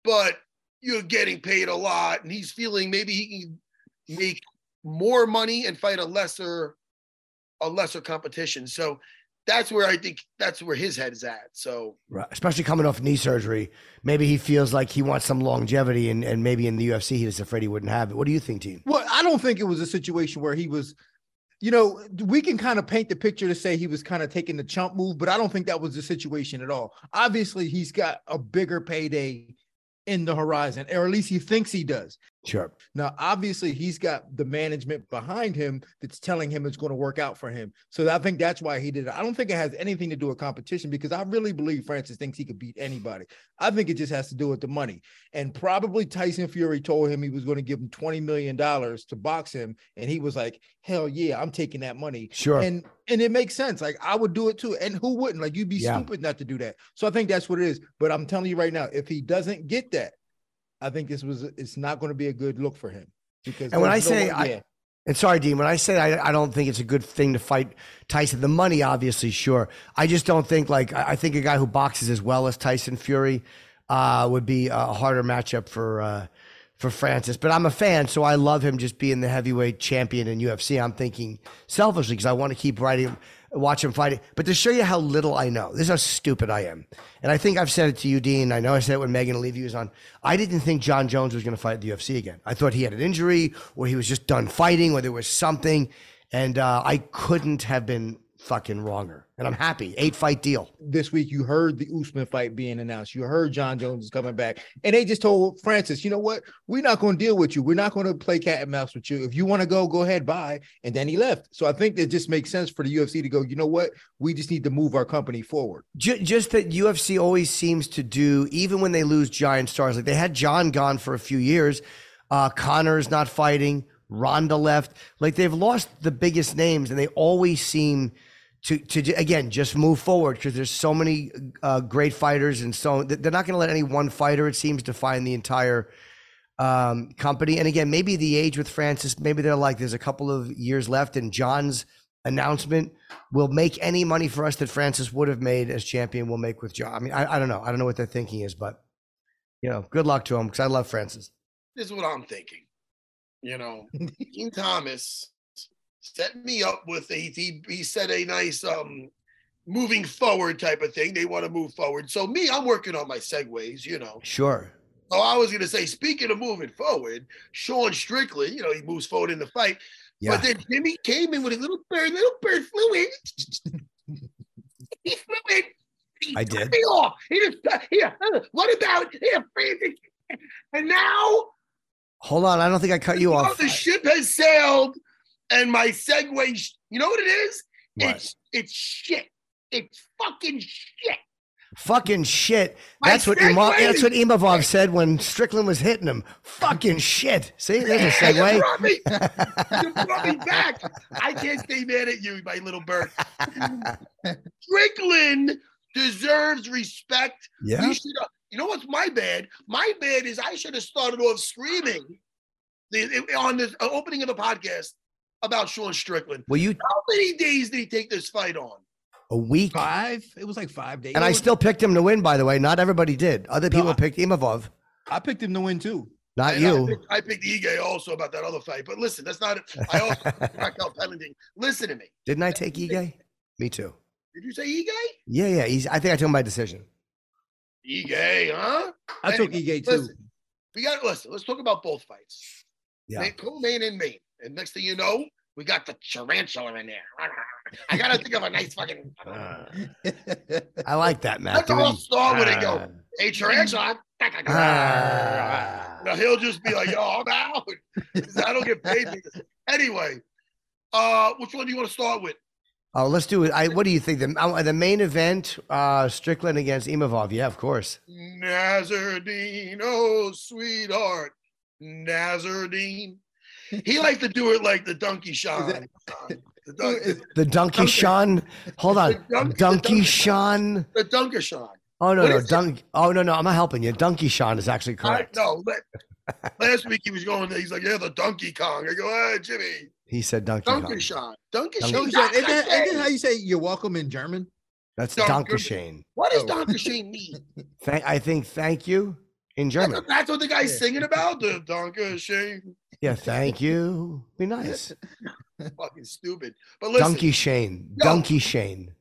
but 0.04 0.38
you're 0.82 1.02
getting 1.04 1.42
paid 1.42 1.68
a 1.68 1.76
lot, 1.76 2.24
and 2.24 2.32
he's 2.32 2.52
feeling 2.52 2.90
maybe 2.90 3.12
he 3.14 3.42
can 4.08 4.18
make 4.18 4.42
more 4.84 5.28
money 5.28 5.66
and 5.66 5.78
fight 5.78 6.00
a 6.00 6.06
lesser 6.06 6.76
a 7.62 7.68
lesser 7.70 8.00
competition. 8.00 8.66
So 8.66 9.02
that's 9.46 9.70
where 9.70 9.86
I 9.86 9.98
think 9.98 10.20
that's 10.38 10.62
where 10.64 10.76
his 10.78 10.96
head 10.96 11.12
is 11.12 11.26
at. 11.26 11.50
So 11.52 11.98
Right. 12.10 12.26
Especially 12.32 12.64
coming 12.64 12.86
off 12.86 13.02
knee 13.02 13.18
surgery. 13.18 13.72
Maybe 14.04 14.26
he 14.26 14.38
feels 14.38 14.74
like 14.74 14.90
he 14.90 15.02
wants 15.02 15.26
some 15.26 15.42
longevity 15.42 16.10
and, 16.10 16.24
and 16.24 16.42
maybe 16.42 16.68
in 16.68 16.78
the 16.78 16.88
UFC 16.90 17.18
he's 17.18 17.42
afraid 17.42 17.62
he 17.64 17.68
wouldn't 17.68 17.92
have 17.92 18.12
it. 18.12 18.16
What 18.16 18.28
do 18.28 18.32
you 18.32 18.40
think, 18.40 18.62
Dean? 18.62 18.82
Well, 18.86 19.06
I 19.12 19.22
don't 19.22 19.42
think 19.42 19.60
it 19.60 19.66
was 19.66 19.82
a 19.82 19.86
situation 19.86 20.42
where 20.42 20.56
he 20.56 20.70
was, 20.70 20.96
you 21.62 21.72
know, 21.72 22.02
we 22.26 22.42
can 22.42 22.58
kind 22.58 22.80
of 22.80 22.88
paint 22.88 23.10
the 23.10 23.16
picture 23.16 23.48
to 23.48 23.56
say 23.56 23.76
he 23.76 23.88
was 23.88 24.02
kind 24.02 24.24
of 24.24 24.32
taking 24.32 24.56
the 24.56 24.64
chump 24.64 24.96
move, 24.96 25.18
but 25.18 25.28
I 25.28 25.38
don't 25.38 25.52
think 25.52 25.68
that 25.68 25.82
was 25.82 25.94
the 25.96 26.02
situation 26.02 26.62
at 26.62 26.72
all. 26.72 26.94
Obviously, 27.14 27.68
he's 27.68 27.92
got 27.92 28.22
a 28.28 28.38
bigger 28.38 28.80
payday 28.80 29.56
in 30.08 30.26
the 30.26 30.36
horizon, 30.36 30.86
or 30.92 31.06
at 31.06 31.12
least 31.12 31.30
he 31.30 31.38
thinks 31.38 31.72
he 31.72 31.84
does. 31.84 32.18
Sure. 32.46 32.72
Now, 32.96 33.14
obviously, 33.20 33.74
he's 33.74 33.98
got 33.98 34.36
the 34.36 34.46
management 34.46 35.10
behind 35.10 35.56
him 35.56 35.82
that's 36.02 36.20
telling 36.20 36.50
him 36.50 36.66
it's 36.66 36.78
going 36.78 36.90
to 36.92 36.96
work 36.96 37.20
out 37.20 37.38
for 37.38 37.50
him. 37.50 37.74
So 37.90 38.10
I 38.10 38.18
think 38.18 38.40
that's 38.40 38.62
why 38.62 38.80
he 38.80 38.92
did 38.92 39.08
it. 39.08 39.14
I 39.14 39.22
don't 39.22 39.36
think 39.36 39.50
it 39.50 39.56
has 39.56 39.76
anything 39.78 40.10
to 40.12 40.16
do 40.16 40.28
with 40.28 40.38
competition 40.38 40.90
because 40.90 41.12
I 41.12 41.24
really 41.24 41.52
believe 41.52 41.86
Francis 41.86 42.16
thinks 42.18 42.38
he 42.38 42.46
could 42.46 42.58
beat 42.58 42.78
anybody. 42.80 43.26
I 43.60 43.72
think 43.72 43.90
it 43.90 43.96
just 43.96 44.14
has 44.14 44.30
to 44.30 44.36
do 44.36 44.48
with 44.48 44.62
the 44.62 44.68
money. 44.70 45.02
And 45.34 45.54
probably 45.54 46.06
Tyson 46.06 46.48
Fury 46.48 46.80
told 46.80 47.10
him 47.10 47.22
he 47.22 47.30
was 47.30 47.44
going 47.44 47.58
to 47.58 47.62
give 47.62 47.80
him 47.80 47.90
$20 47.90 48.24
million 48.24 48.56
to 48.58 49.16
box 49.16 49.52
him. 49.52 49.76
And 49.98 50.10
he 50.10 50.20
was 50.22 50.36
like, 50.38 50.62
hell 50.82 51.10
yeah, 51.10 51.42
I'm 51.42 51.52
taking 51.52 51.82
that 51.82 51.98
money. 51.98 52.30
Sure. 52.32 52.60
And 52.62 52.86
and 53.10 53.22
it 53.22 53.32
makes 53.32 53.56
sense. 53.56 53.82
Like 53.82 53.98
I 54.02 54.16
would 54.16 54.34
do 54.34 54.50
it 54.50 54.58
too. 54.58 54.78
And 54.78 54.96
who 54.96 55.16
wouldn't? 55.16 55.42
Like 55.42 55.56
you'd 55.56 55.68
be 55.68 55.78
Yeah. 55.78 55.98
stupid 55.98 56.22
not 56.22 56.38
to 56.38 56.46
do 56.46 56.58
that. 56.60 56.76
So 56.94 57.06
I 57.08 57.10
think 57.10 57.28
that's 57.28 57.50
what 57.50 57.60
it 57.60 57.68
is. 57.68 57.82
But 58.00 58.12
I'm 58.12 58.26
telling 58.26 58.50
you 58.50 58.56
right 58.56 58.72
now, 58.72 58.88
if 58.94 59.08
he 59.08 59.20
doesn't 59.22 59.68
get 59.68 59.92
that, 59.92 60.14
I 60.82 60.90
think 60.90 61.10
this 61.10 61.24
was 61.24 61.44
it's 61.44 61.78
not 61.78 62.00
going 62.00 62.10
to 62.10 62.16
be 62.16 62.28
a 62.28 62.34
good 62.34 62.60
look 62.60 62.76
for 62.78 62.90
him. 62.90 63.08
Because 63.46 63.72
And 63.74 63.82
when 63.82 63.92
I 63.92 64.00
say 64.00 64.28
no- 64.28 64.36
I- 64.36 64.46
yeah. 64.46 64.60
And 65.06 65.18
sorry, 65.18 65.40
Dean, 65.40 65.58
when 65.58 65.66
I 65.66 65.78
say 65.78 65.98
I, 65.98 66.28
I 66.28 66.32
don't 66.32 66.54
think 66.54 66.70
it's 66.70 66.80
a 66.80 66.84
good 66.84 67.04
thing 67.04 67.34
to 67.34 67.40
fight 67.40 67.74
Tyson, 68.10 68.42
the 68.42 68.48
money, 68.48 68.84
obviously, 68.84 69.32
sure. 69.32 69.70
I 69.96 70.06
just 70.06 70.26
don't 70.28 70.46
think, 70.46 70.70
like, 70.70 70.94
I 70.94 71.12
I 71.12 71.16
think 71.16 71.36
a 71.36 71.42
guy 71.42 71.58
who 71.58 71.66
boxes 71.66 72.10
as 72.12 72.22
well 72.22 72.46
as 72.48 72.58
Tyson 72.58 72.96
Fury 72.96 73.42
uh, 73.88 74.28
would 74.30 74.46
be 74.46 74.68
a 74.68 74.78
harder 74.94 75.24
matchup 75.24 75.68
for 75.68 76.02
uh, 76.02 76.28
for 76.76 76.92
Francis. 76.92 77.38
But 77.38 77.50
I'm 77.52 77.66
a 77.66 77.72
fan, 77.72 78.08
so 78.08 78.22
I 78.24 78.36
love 78.36 78.62
him 78.62 78.78
just 78.78 79.00
being 79.00 79.22
the 79.22 79.30
heavyweight 79.30 79.80
champion 79.80 80.28
in 80.28 80.40
UFC. 80.40 80.80
I'm 80.84 80.92
thinking 80.94 81.40
selfishly 81.66 82.16
because 82.16 82.28
I 82.28 82.34
want 82.34 82.52
to 82.52 82.60
keep 82.60 82.80
writing, 82.80 83.18
watch 83.52 83.84
him 83.84 83.92
fighting. 83.92 84.20
But 84.36 84.46
to 84.46 84.54
show 84.54 84.70
you 84.70 84.84
how 84.84 85.00
little 85.00 85.36
I 85.36 85.50
know, 85.50 85.72
this 85.72 85.82
is 85.82 85.90
how 85.90 85.96
stupid 85.96 86.50
I 86.50 86.62
am. 86.62 86.86
And 87.24 87.32
I 87.32 87.38
think 87.38 87.58
I've 87.58 87.72
said 87.72 87.90
it 87.90 87.98
to 87.98 88.08
you, 88.08 88.20
Dean. 88.20 88.52
I 88.52 88.60
know 88.60 88.74
I 88.74 88.80
said 88.80 88.94
it 88.94 89.00
when 89.00 89.12
Megan 89.12 89.36
Olivi 89.36 89.64
was 89.64 89.76
on. 89.76 89.92
I 90.24 90.38
didn't 90.38 90.62
think 90.62 90.82
Jon 90.82 91.08
Jones 91.08 91.34
was 91.34 91.44
going 91.44 91.56
to 91.56 91.62
fight 91.62 91.82
the 91.82 91.90
UFC 91.90 92.18
again. 92.18 92.40
I 92.46 92.54
thought 92.54 92.74
he 92.74 92.84
had 92.84 92.94
an 92.94 93.02
injury 93.02 93.54
or 93.76 93.88
he 93.88 93.96
was 93.96 94.08
just 94.08 94.28
done 94.28 94.48
fighting 94.48 94.94
or 94.94 95.02
there 95.02 95.12
was 95.12 95.28
something. 95.28 95.90
And 96.32 96.58
uh, 96.58 96.84
I 96.86 96.98
couldn't 96.98 97.64
have 97.64 97.86
been 97.86 98.20
fucking 98.40 98.80
wronger. 98.80 99.28
And 99.38 99.46
I'm 99.46 99.54
happy. 99.54 99.94
Eight 99.98 100.16
fight 100.16 100.42
deal. 100.42 100.70
this 100.80 101.12
week 101.12 101.30
you 101.30 101.44
heard 101.44 101.78
the 101.78 101.88
Usman 101.94 102.26
fight 102.26 102.56
being 102.56 102.80
announced. 102.80 103.14
You 103.14 103.24
heard 103.24 103.52
Jon 103.52 103.78
Jones 103.78 104.06
is 104.06 104.10
coming 104.10 104.36
back, 104.36 104.60
and 104.84 104.96
they 104.96 105.06
just 105.06 105.22
told 105.22 105.60
Francis, 105.62 106.04
you 106.04 106.10
know 106.10 106.20
what? 106.20 106.42
We're 106.66 106.82
not 106.82 107.00
going 107.00 107.18
to 107.18 107.24
deal 107.24 107.38
with 107.38 107.56
you. 107.56 107.62
We're 107.62 107.76
not 107.76 107.92
going 107.92 108.08
to 108.08 108.14
play 108.14 108.40
cat 108.40 108.62
and 108.62 108.72
mouse 108.72 108.96
with 108.96 109.10
you. 109.10 109.24
If 109.24 109.36
you 109.36 109.46
want 109.46 109.62
to 109.62 109.68
go, 109.68 109.88
go 109.88 110.04
ahead, 110.04 110.26
bye. 110.26 110.62
And 110.84 110.94
then 110.96 111.08
he 111.08 111.18
left. 111.18 111.50
So 111.52 111.68
I 111.68 111.74
think 111.74 112.00
it 112.00 112.08
just 112.08 112.30
makes 112.30 112.50
sense 112.50 112.70
for 112.70 112.84
the 112.84 112.96
UFC 112.96 113.22
to 113.22 113.30
go. 113.30 113.42
You 113.42 113.58
know 113.58 113.68
what? 113.68 113.92
We 114.20 114.34
just 114.34 114.50
need 114.50 114.64
to 114.64 114.70
move 114.70 114.96
our 114.96 115.06
company 115.06 115.42
forward. 115.42 115.84
Just 115.98 116.52
that 116.52 116.72
UFC 116.72 117.22
always 117.22 117.50
seems 117.50 117.88
to 117.90 118.04
do, 118.04 118.48
even 118.52 118.80
when 118.82 118.94
they 118.94 119.04
lose 119.04 119.30
giant 119.30 119.70
stars, 119.70 119.98
like 119.98 120.06
they 120.06 120.16
had 120.16 120.34
Jon 120.34 120.72
gone 120.72 120.98
for 120.98 121.14
a 121.14 121.20
few 121.20 121.38
years. 121.38 121.82
Uh, 122.32 122.50
Conor's 122.50 123.12
not 123.12 123.28
fighting. 123.28 123.86
Ronda 124.10 124.56
left. 124.56 124.98
Like 125.20 125.36
they've 125.36 125.54
lost 125.54 125.90
the 126.02 126.12
biggest 126.12 126.56
names, 126.56 126.90
and 126.90 126.98
they 126.98 127.08
always 127.08 127.62
seem 127.62 128.12
to 128.64 128.78
to 128.78 129.14
again 129.14 129.50
just 129.50 129.76
move 129.76 130.00
forward 130.00 130.36
because 130.38 130.54
there's 130.54 130.72
so 130.72 130.94
many 130.94 131.32
uh, 131.64 131.80
great 131.80 132.14
fighters, 132.14 132.62
and 132.62 132.76
so 132.76 133.04
they're 133.04 133.32
not 133.32 133.46
going 133.46 133.54
to 133.54 133.58
let 133.58 133.70
any 133.70 133.84
one 133.84 134.10
fighter. 134.10 134.48
It 134.48 134.56
seems 134.56 134.84
define 134.84 135.24
the 135.24 135.34
entire 135.34 135.90
um, 136.60 137.14
company. 137.14 137.58
And 137.58 137.68
again, 137.68 137.90
maybe 137.90 138.16
the 138.16 138.36
age 138.36 138.58
with 138.58 138.70
Francis, 138.70 139.18
maybe 139.20 139.42
they're 139.42 139.56
like, 139.56 139.78
there's 139.78 139.94
a 139.94 140.00
couple 140.00 140.30
of 140.30 140.52
years 140.52 140.90
left, 140.90 141.16
and 141.16 141.32
Jon's 141.32 141.86
announcement 142.26 142.92
will 143.32 143.48
make 143.48 143.80
any 143.82 144.04
money 144.04 144.28
for 144.28 144.46
us 144.46 144.58
that 144.58 144.68
Francis 144.68 145.14
would 145.14 145.30
have 145.30 145.42
made 145.42 145.70
as 145.70 145.84
champion. 145.84 146.28
Will 146.28 146.38
make 146.38 146.62
with 146.62 146.74
Jon. 146.74 146.94
I 146.94 147.00
mean, 147.00 147.14
I, 147.14 147.36
I 147.36 147.40
don't 147.40 147.50
know. 147.50 147.62
I 147.62 147.70
don't 147.70 147.80
know 147.80 147.86
what 147.86 147.96
their 147.96 148.06
thinking 148.06 148.42
is, 148.42 148.56
but 148.56 148.84
you 149.62 149.70
know, 149.70 149.86
good 149.90 150.06
luck 150.06 150.26
to 150.26 150.36
him 150.36 150.48
because 150.48 150.60
I 150.60 150.68
love 150.68 150.88
Francis. 150.88 151.32
this 151.76 151.86
is 151.86 151.94
what 151.94 152.06
I'm 152.06 152.24
thinking. 152.24 152.66
You 153.42 153.58
know, 153.58 153.88
Dean 154.34 154.52
Thomas 154.52 155.32
set 156.02 156.36
me 156.44 156.64
up 156.64 156.84
with 156.88 157.10
a 157.12 157.16
he, 157.20 157.62
he 157.68 157.84
said 157.84 158.10
a 158.12 158.26
nice 158.26 158.64
um 158.64 159.10
moving 159.68 160.04
forward 160.04 160.60
type 160.60 160.82
of 160.82 160.94
thing. 160.94 161.14
They 161.14 161.26
want 161.26 161.46
to 161.46 161.52
move 161.52 161.74
forward. 161.74 162.10
So 162.10 162.26
me, 162.26 162.50
I'm 162.50 162.66
working 162.66 162.96
on 162.96 163.08
my 163.08 163.18
segues, 163.18 163.86
you 163.86 164.00
know. 164.00 164.20
Sure. 164.24 164.72
So 165.12 165.20
I 165.20 165.36
was 165.38 165.52
gonna 165.52 165.68
say, 165.68 165.86
speaking 165.86 166.32
of 166.32 166.38
moving 166.40 166.70
forward, 166.70 167.26
Sean 167.52 167.94
Strickland, 167.94 168.54
you 168.56 168.62
know, 168.62 168.74
he 168.74 168.82
moves 168.82 169.06
forward 169.06 169.32
in 169.32 169.40
the 169.40 169.48
fight. 169.48 169.78
Yeah. 170.20 170.32
But 170.32 170.44
then 170.44 170.58
Jimmy 170.72 170.98
came 171.04 171.34
in 171.34 171.44
with 171.44 171.54
a 171.54 171.58
little 171.58 171.80
bird, 171.90 172.12
little 172.12 172.32
bird 172.42 172.64
flew 172.66 172.94
in. 172.94 173.08
he 175.04 175.16
flew 175.16 175.58
in. 175.58 175.64
He 176.22 176.34
I 176.36 176.44
did. 176.44 176.70
Me 176.70 176.78
off. 176.80 177.16
He 177.30 177.40
just 177.40 177.66
uh, 177.72 177.80
here. 177.90 178.14
uh, 178.36 178.40
What 178.52 178.76
about 178.76 179.14
here? 179.14 179.46
And 180.74 180.88
now 180.88 181.46
Hold 182.22 182.44
on. 182.46 182.60
I 182.60 182.68
don't 182.68 182.82
think 182.82 182.92
I 182.92 183.00
cut 183.00 183.20
you 183.22 183.34
off. 183.34 183.58
the 183.58 183.70
ship 183.70 184.04
has 184.06 184.30
sailed, 184.34 184.98
and 185.52 185.72
my 185.72 185.88
segue. 185.88 186.58
sh- 186.58 186.72
You 186.90 187.00
know 187.00 187.08
what 187.10 187.20
it 187.20 187.24
is? 187.24 187.64
What? 187.96 188.16
It's 188.16 188.36
it's 188.54 188.72
shit. 188.72 189.28
It's 189.72 190.08
fucking 190.22 190.60
shit. 190.62 191.18
Fucking 191.78 192.24
shit. 192.24 192.78
My 193.00 193.12
That's 193.12 193.28
what 193.28 193.38
Ima- 193.40 193.76
that's 193.78 194.02
what 194.02 194.12
Imavov 194.12 194.64
said 194.64 194.90
when 194.92 195.20
Strickland 195.20 195.68
was 195.68 195.80
hitting 195.80 196.08
him. 196.08 196.24
Fucking 196.42 196.98
shit. 196.98 197.54
See, 197.58 197.80
there's 197.80 198.02
a 198.02 198.10
segue. 198.26 198.54
You 198.56 198.60
brought 198.60 198.82
me, 198.82 199.00
you 199.84 199.94
brought 200.06 200.26
me 200.28 200.36
back. 200.38 200.82
I 201.22 201.34
can't 201.34 201.60
stay 201.60 201.84
mad 201.86 202.08
at 202.10 202.24
you, 202.24 202.42
my 202.44 202.56
little 202.56 202.82
bird. 202.82 203.12
Strickland 204.62 205.58
deserves 205.96 206.70
respect. 206.70 207.50
Yeah. 207.64 207.88
We 207.88 207.94
should, 207.94 208.12
uh, 208.22 208.26
you 208.50 208.58
know 208.58 208.66
what's 208.66 208.86
my 208.88 209.08
bad? 209.10 209.48
My 209.68 209.94
bad 210.02 210.26
is 210.26 210.40
I 210.40 210.56
should 210.56 210.74
have 210.74 210.84
started 210.84 211.20
off 211.22 211.40
screaming 211.40 212.04
the, 212.92 213.04
on 213.38 213.58
the 213.58 213.76
uh, 213.80 213.90
opening 213.92 214.22
of 214.24 214.28
the 214.28 214.36
podcast 214.36 214.94
about 215.42 215.70
Sean 215.70 215.94
Strickland. 215.94 216.44
Well, 216.48 216.60
you 216.60 216.70
How 216.72 217.02
many 217.10 217.34
days 217.38 217.70
did 217.70 217.78
he 217.80 217.86
take 217.86 218.10
this 218.10 218.30
fight 218.30 218.58
on? 218.58 218.78
a 219.32 219.38
week, 219.38 219.74
Five. 219.74 220.26
It 220.38 220.44
was 220.46 220.58
like 220.58 220.72
five 220.72 221.02
days. 221.02 221.14
and 221.16 221.24
I 221.24 221.34
still 221.34 221.56
picked 221.56 221.84
him 221.84 221.94
to 221.94 222.02
win. 222.02 222.22
By 222.24 222.36
the 222.38 222.46
way, 222.46 222.58
not 222.58 222.80
everybody 222.80 223.16
did. 223.16 223.46
Other 223.48 223.70
people 223.70 223.90
I- 223.90 223.94
picked 223.94 224.18
Imavov, 224.18 224.70
I 225.08 225.20
picked 225.20 225.44
him 225.44 225.54
to 225.54 225.62
win 225.62 225.78
too. 225.78 226.10
not 226.36 226.56
And 226.56 226.66
I 226.66 226.72
you. 226.72 226.88
picked, 226.88 227.06
I 227.12 227.22
picked 227.22 227.44
Ige 227.44 227.80
also 227.80 228.14
about 228.14 228.32
that 228.32 228.44
other 228.44 228.60
fight. 228.60 228.86
But 228.86 228.98
listen, 228.98 229.24
that's 229.26 229.40
not. 229.40 229.58
It. 229.58 229.64
I 229.94 230.00
also 230.00 230.16
Raquel 230.58 230.94
Pennington. 231.00 231.36
Listen 231.56 231.90
to 231.90 231.96
me. 231.96 232.06
Didn't 232.26 232.42
I 232.44 232.52
take 232.52 232.74
Ige? 232.74 233.14
Me 233.60 233.70
too. 233.70 233.94
Did 234.34 234.44
you 234.46 234.52
say 234.52 234.66
Ige? 234.68 234.88
Yeah, 235.28 235.48
yeah. 235.48 235.66
He's. 235.66 235.86
I 235.86 236.00
think 236.00 236.14
I 236.14 236.18
took 236.18 236.30
my 236.32 236.42
decision. 236.42 236.84
Ige, 237.88 238.52
huh? 238.54 238.92
I 239.24 239.36
took 239.38 239.54
Anyway, 239.54 239.80
Ige 239.80 239.86
too. 239.86 239.92
Listen, 239.92 240.18
we 240.76 240.84
got 240.84 241.04
listen. 241.04 241.32
Let's 241.32 241.44
talk 241.44 241.60
about 241.60 241.84
both 241.84 242.04
fights. 242.04 242.66
Yeah. 243.08 243.20
Main- 243.22 243.34
Co-main 243.34 243.84
and 243.84 243.98
main. 243.98 244.18
And 244.42 244.56
next 244.56 244.72
thing 244.74 244.84
you 244.84 244.96
know, 244.96 245.26
we 245.56 245.64
got 245.66 245.86
the 245.86 245.96
tarantula 246.12 246.76
in 246.76 246.88
there. 246.88 246.98
I 247.90 247.98
gotta 247.98 248.18
think 248.18 248.34
of 248.34 248.44
a 248.44 248.50
nice 248.50 248.74
fucking. 248.74 249.14
I 250.86 250.96
like 250.96 251.22
that, 251.22 251.42
Matt. 251.42 251.56
That's 251.56 251.72
how 251.72 251.78
I'll 251.80 251.86
doing- 251.92 251.98
start 251.98 252.40
with 252.40 252.48
it. 252.48 252.62
Go, 252.62 252.90
hey 253.18 253.32
tarantula. 253.32 254.00
Ah. 254.48 256.00
Now 256.04 256.16
he'll 256.16 256.38
just 256.38 256.64
be 256.64 256.74
like, 256.74 256.92
"Yo, 256.92 257.00
I'm 257.00 257.28
out." 257.28 257.68
I 258.46 258.54
don't 258.54 258.66
get 258.66 258.84
paid. 258.84 259.08
Anyway, 259.70 260.16
uh, 260.94 261.34
which 261.38 261.54
one 261.54 261.68
do 261.68 261.72
you 261.72 261.78
want 261.78 261.88
to 261.88 261.94
start 261.94 262.24
with? 262.24 262.34
Oh, 262.96 263.06
let's 263.06 263.28
do 263.28 263.44
it. 263.44 263.52
I. 263.52 263.68
What 263.68 263.84
do 263.84 263.92
you 263.92 264.00
think? 264.00 264.18
The 264.18 264.34
uh, 264.36 264.64
the 264.64 264.74
main 264.74 265.00
event, 265.00 265.60
uh, 265.70 266.10
Strickland 266.10 266.58
against 266.58 266.88
Imavov. 266.88 267.32
Yeah, 267.32 267.46
of 267.46 267.58
course. 267.58 268.00
Nassourdine, 268.10 269.80
oh 269.84 270.32
sweetheart, 270.34 271.34
Nassourdine. 271.84 273.18
He 273.86 274.00
likes 274.00 274.20
to 274.20 274.28
do 274.30 274.52
it 274.54 274.64
like 274.64 274.86
the 274.86 274.94
donkey 274.94 275.34
Sean. 275.34 275.68
that- 275.70 275.90
The, 276.66 276.74
dunk, 276.74 277.02
The 277.36 277.46
Donkey 277.46 277.86
Sean. 277.88 278.44
Hold 278.78 278.98
on. 279.00 279.12
The 279.12 279.24
Dunk- 279.30 279.58
Donkey 279.58 280.04
Sean. 280.04 280.86
the 280.94 281.04
Dunker 281.04 281.42
Sean. 281.42 281.70
Oh 282.02 282.14
no 282.14 282.22
What 282.24 282.30
no 282.30 282.38
is 282.38 282.44
it? 282.46 282.50
Dunk. 282.50 282.84
Oh 282.94 283.12
no 283.12 283.24
no. 283.24 283.34
I'm 283.34 283.44
not 283.44 283.56
helping 283.56 283.82
you. 283.84 283.92
Donkey 283.92 284.28
Sean 284.28 284.58
is 284.60 284.68
actually 284.70 284.94
I, 284.94 284.96
correct. 284.98 285.36
no, 285.36 285.64
la- 285.66 286.44
last 286.60 286.88
week 286.88 287.02
he 287.04 287.12
was 287.12 287.24
going. 287.26 287.50
He's 287.52 287.72
like, 287.72 287.82
yeah, 287.84 287.98
the 287.98 288.12
Donkey 288.12 288.52
Kong. 288.54 288.88
I 288.90 288.94
go, 288.94 289.08
hey, 289.08 289.40
Jimmy, 289.42 289.90
He 290.06 290.22
said 290.22 290.46
Donkey 290.46 290.66
Donkey 290.66 290.88
Kong. 290.88 291.00
Sean. 291.00 291.36
Donkey 291.52 291.80
Donkey 291.80 291.92
Sean. 291.94 292.06
Don't 292.12 292.34
Isn't 292.36 292.48
that, 292.48 292.68
isn't 292.68 292.96
that 292.98 293.02
how 293.02 293.08
you 293.10 293.18
say 293.18 293.34
you're 293.36 293.58
welcome 293.60 293.96
in 293.96 294.10
German? 294.10 294.46
That's 294.96 295.16
Donkey- 295.16 295.32
Donkey 295.34 295.58
Shane. 295.58 296.04
What 296.14 296.32
does 296.32 296.44
Oh. 296.44 296.48
Donkey 296.48 296.78
Shane 296.78 297.10
mean? 297.12 297.34
Thank. 297.84 298.06
I 298.08 298.20
think 298.20 298.46
thank 298.46 298.88
you 298.88 299.18
in 299.58 299.70
That's, 299.70 299.74
German. 299.88 300.04
that's 300.08 300.30
what 300.30 300.40
the 300.40 300.48
guy's 300.48 300.72
Yeah. 300.74 300.78
singing 300.78 301.04
about. 301.04 301.40
The 301.42 301.62
Donkey 301.66 302.18
Shane. 302.20 302.76
Yeah, 303.02 303.16
thank 303.16 303.62
you. 303.62 304.24
Be 304.38 304.46
nice. 304.46 304.94
Fucking 305.78 306.04
stupid. 306.04 306.54
But 306.82 306.92
listen, 306.92 307.12
Donkey 307.12 307.32
Shane. 307.32 307.90
Yo. 307.98 308.04
Donkey 308.06 308.40
Shane. 308.40 308.94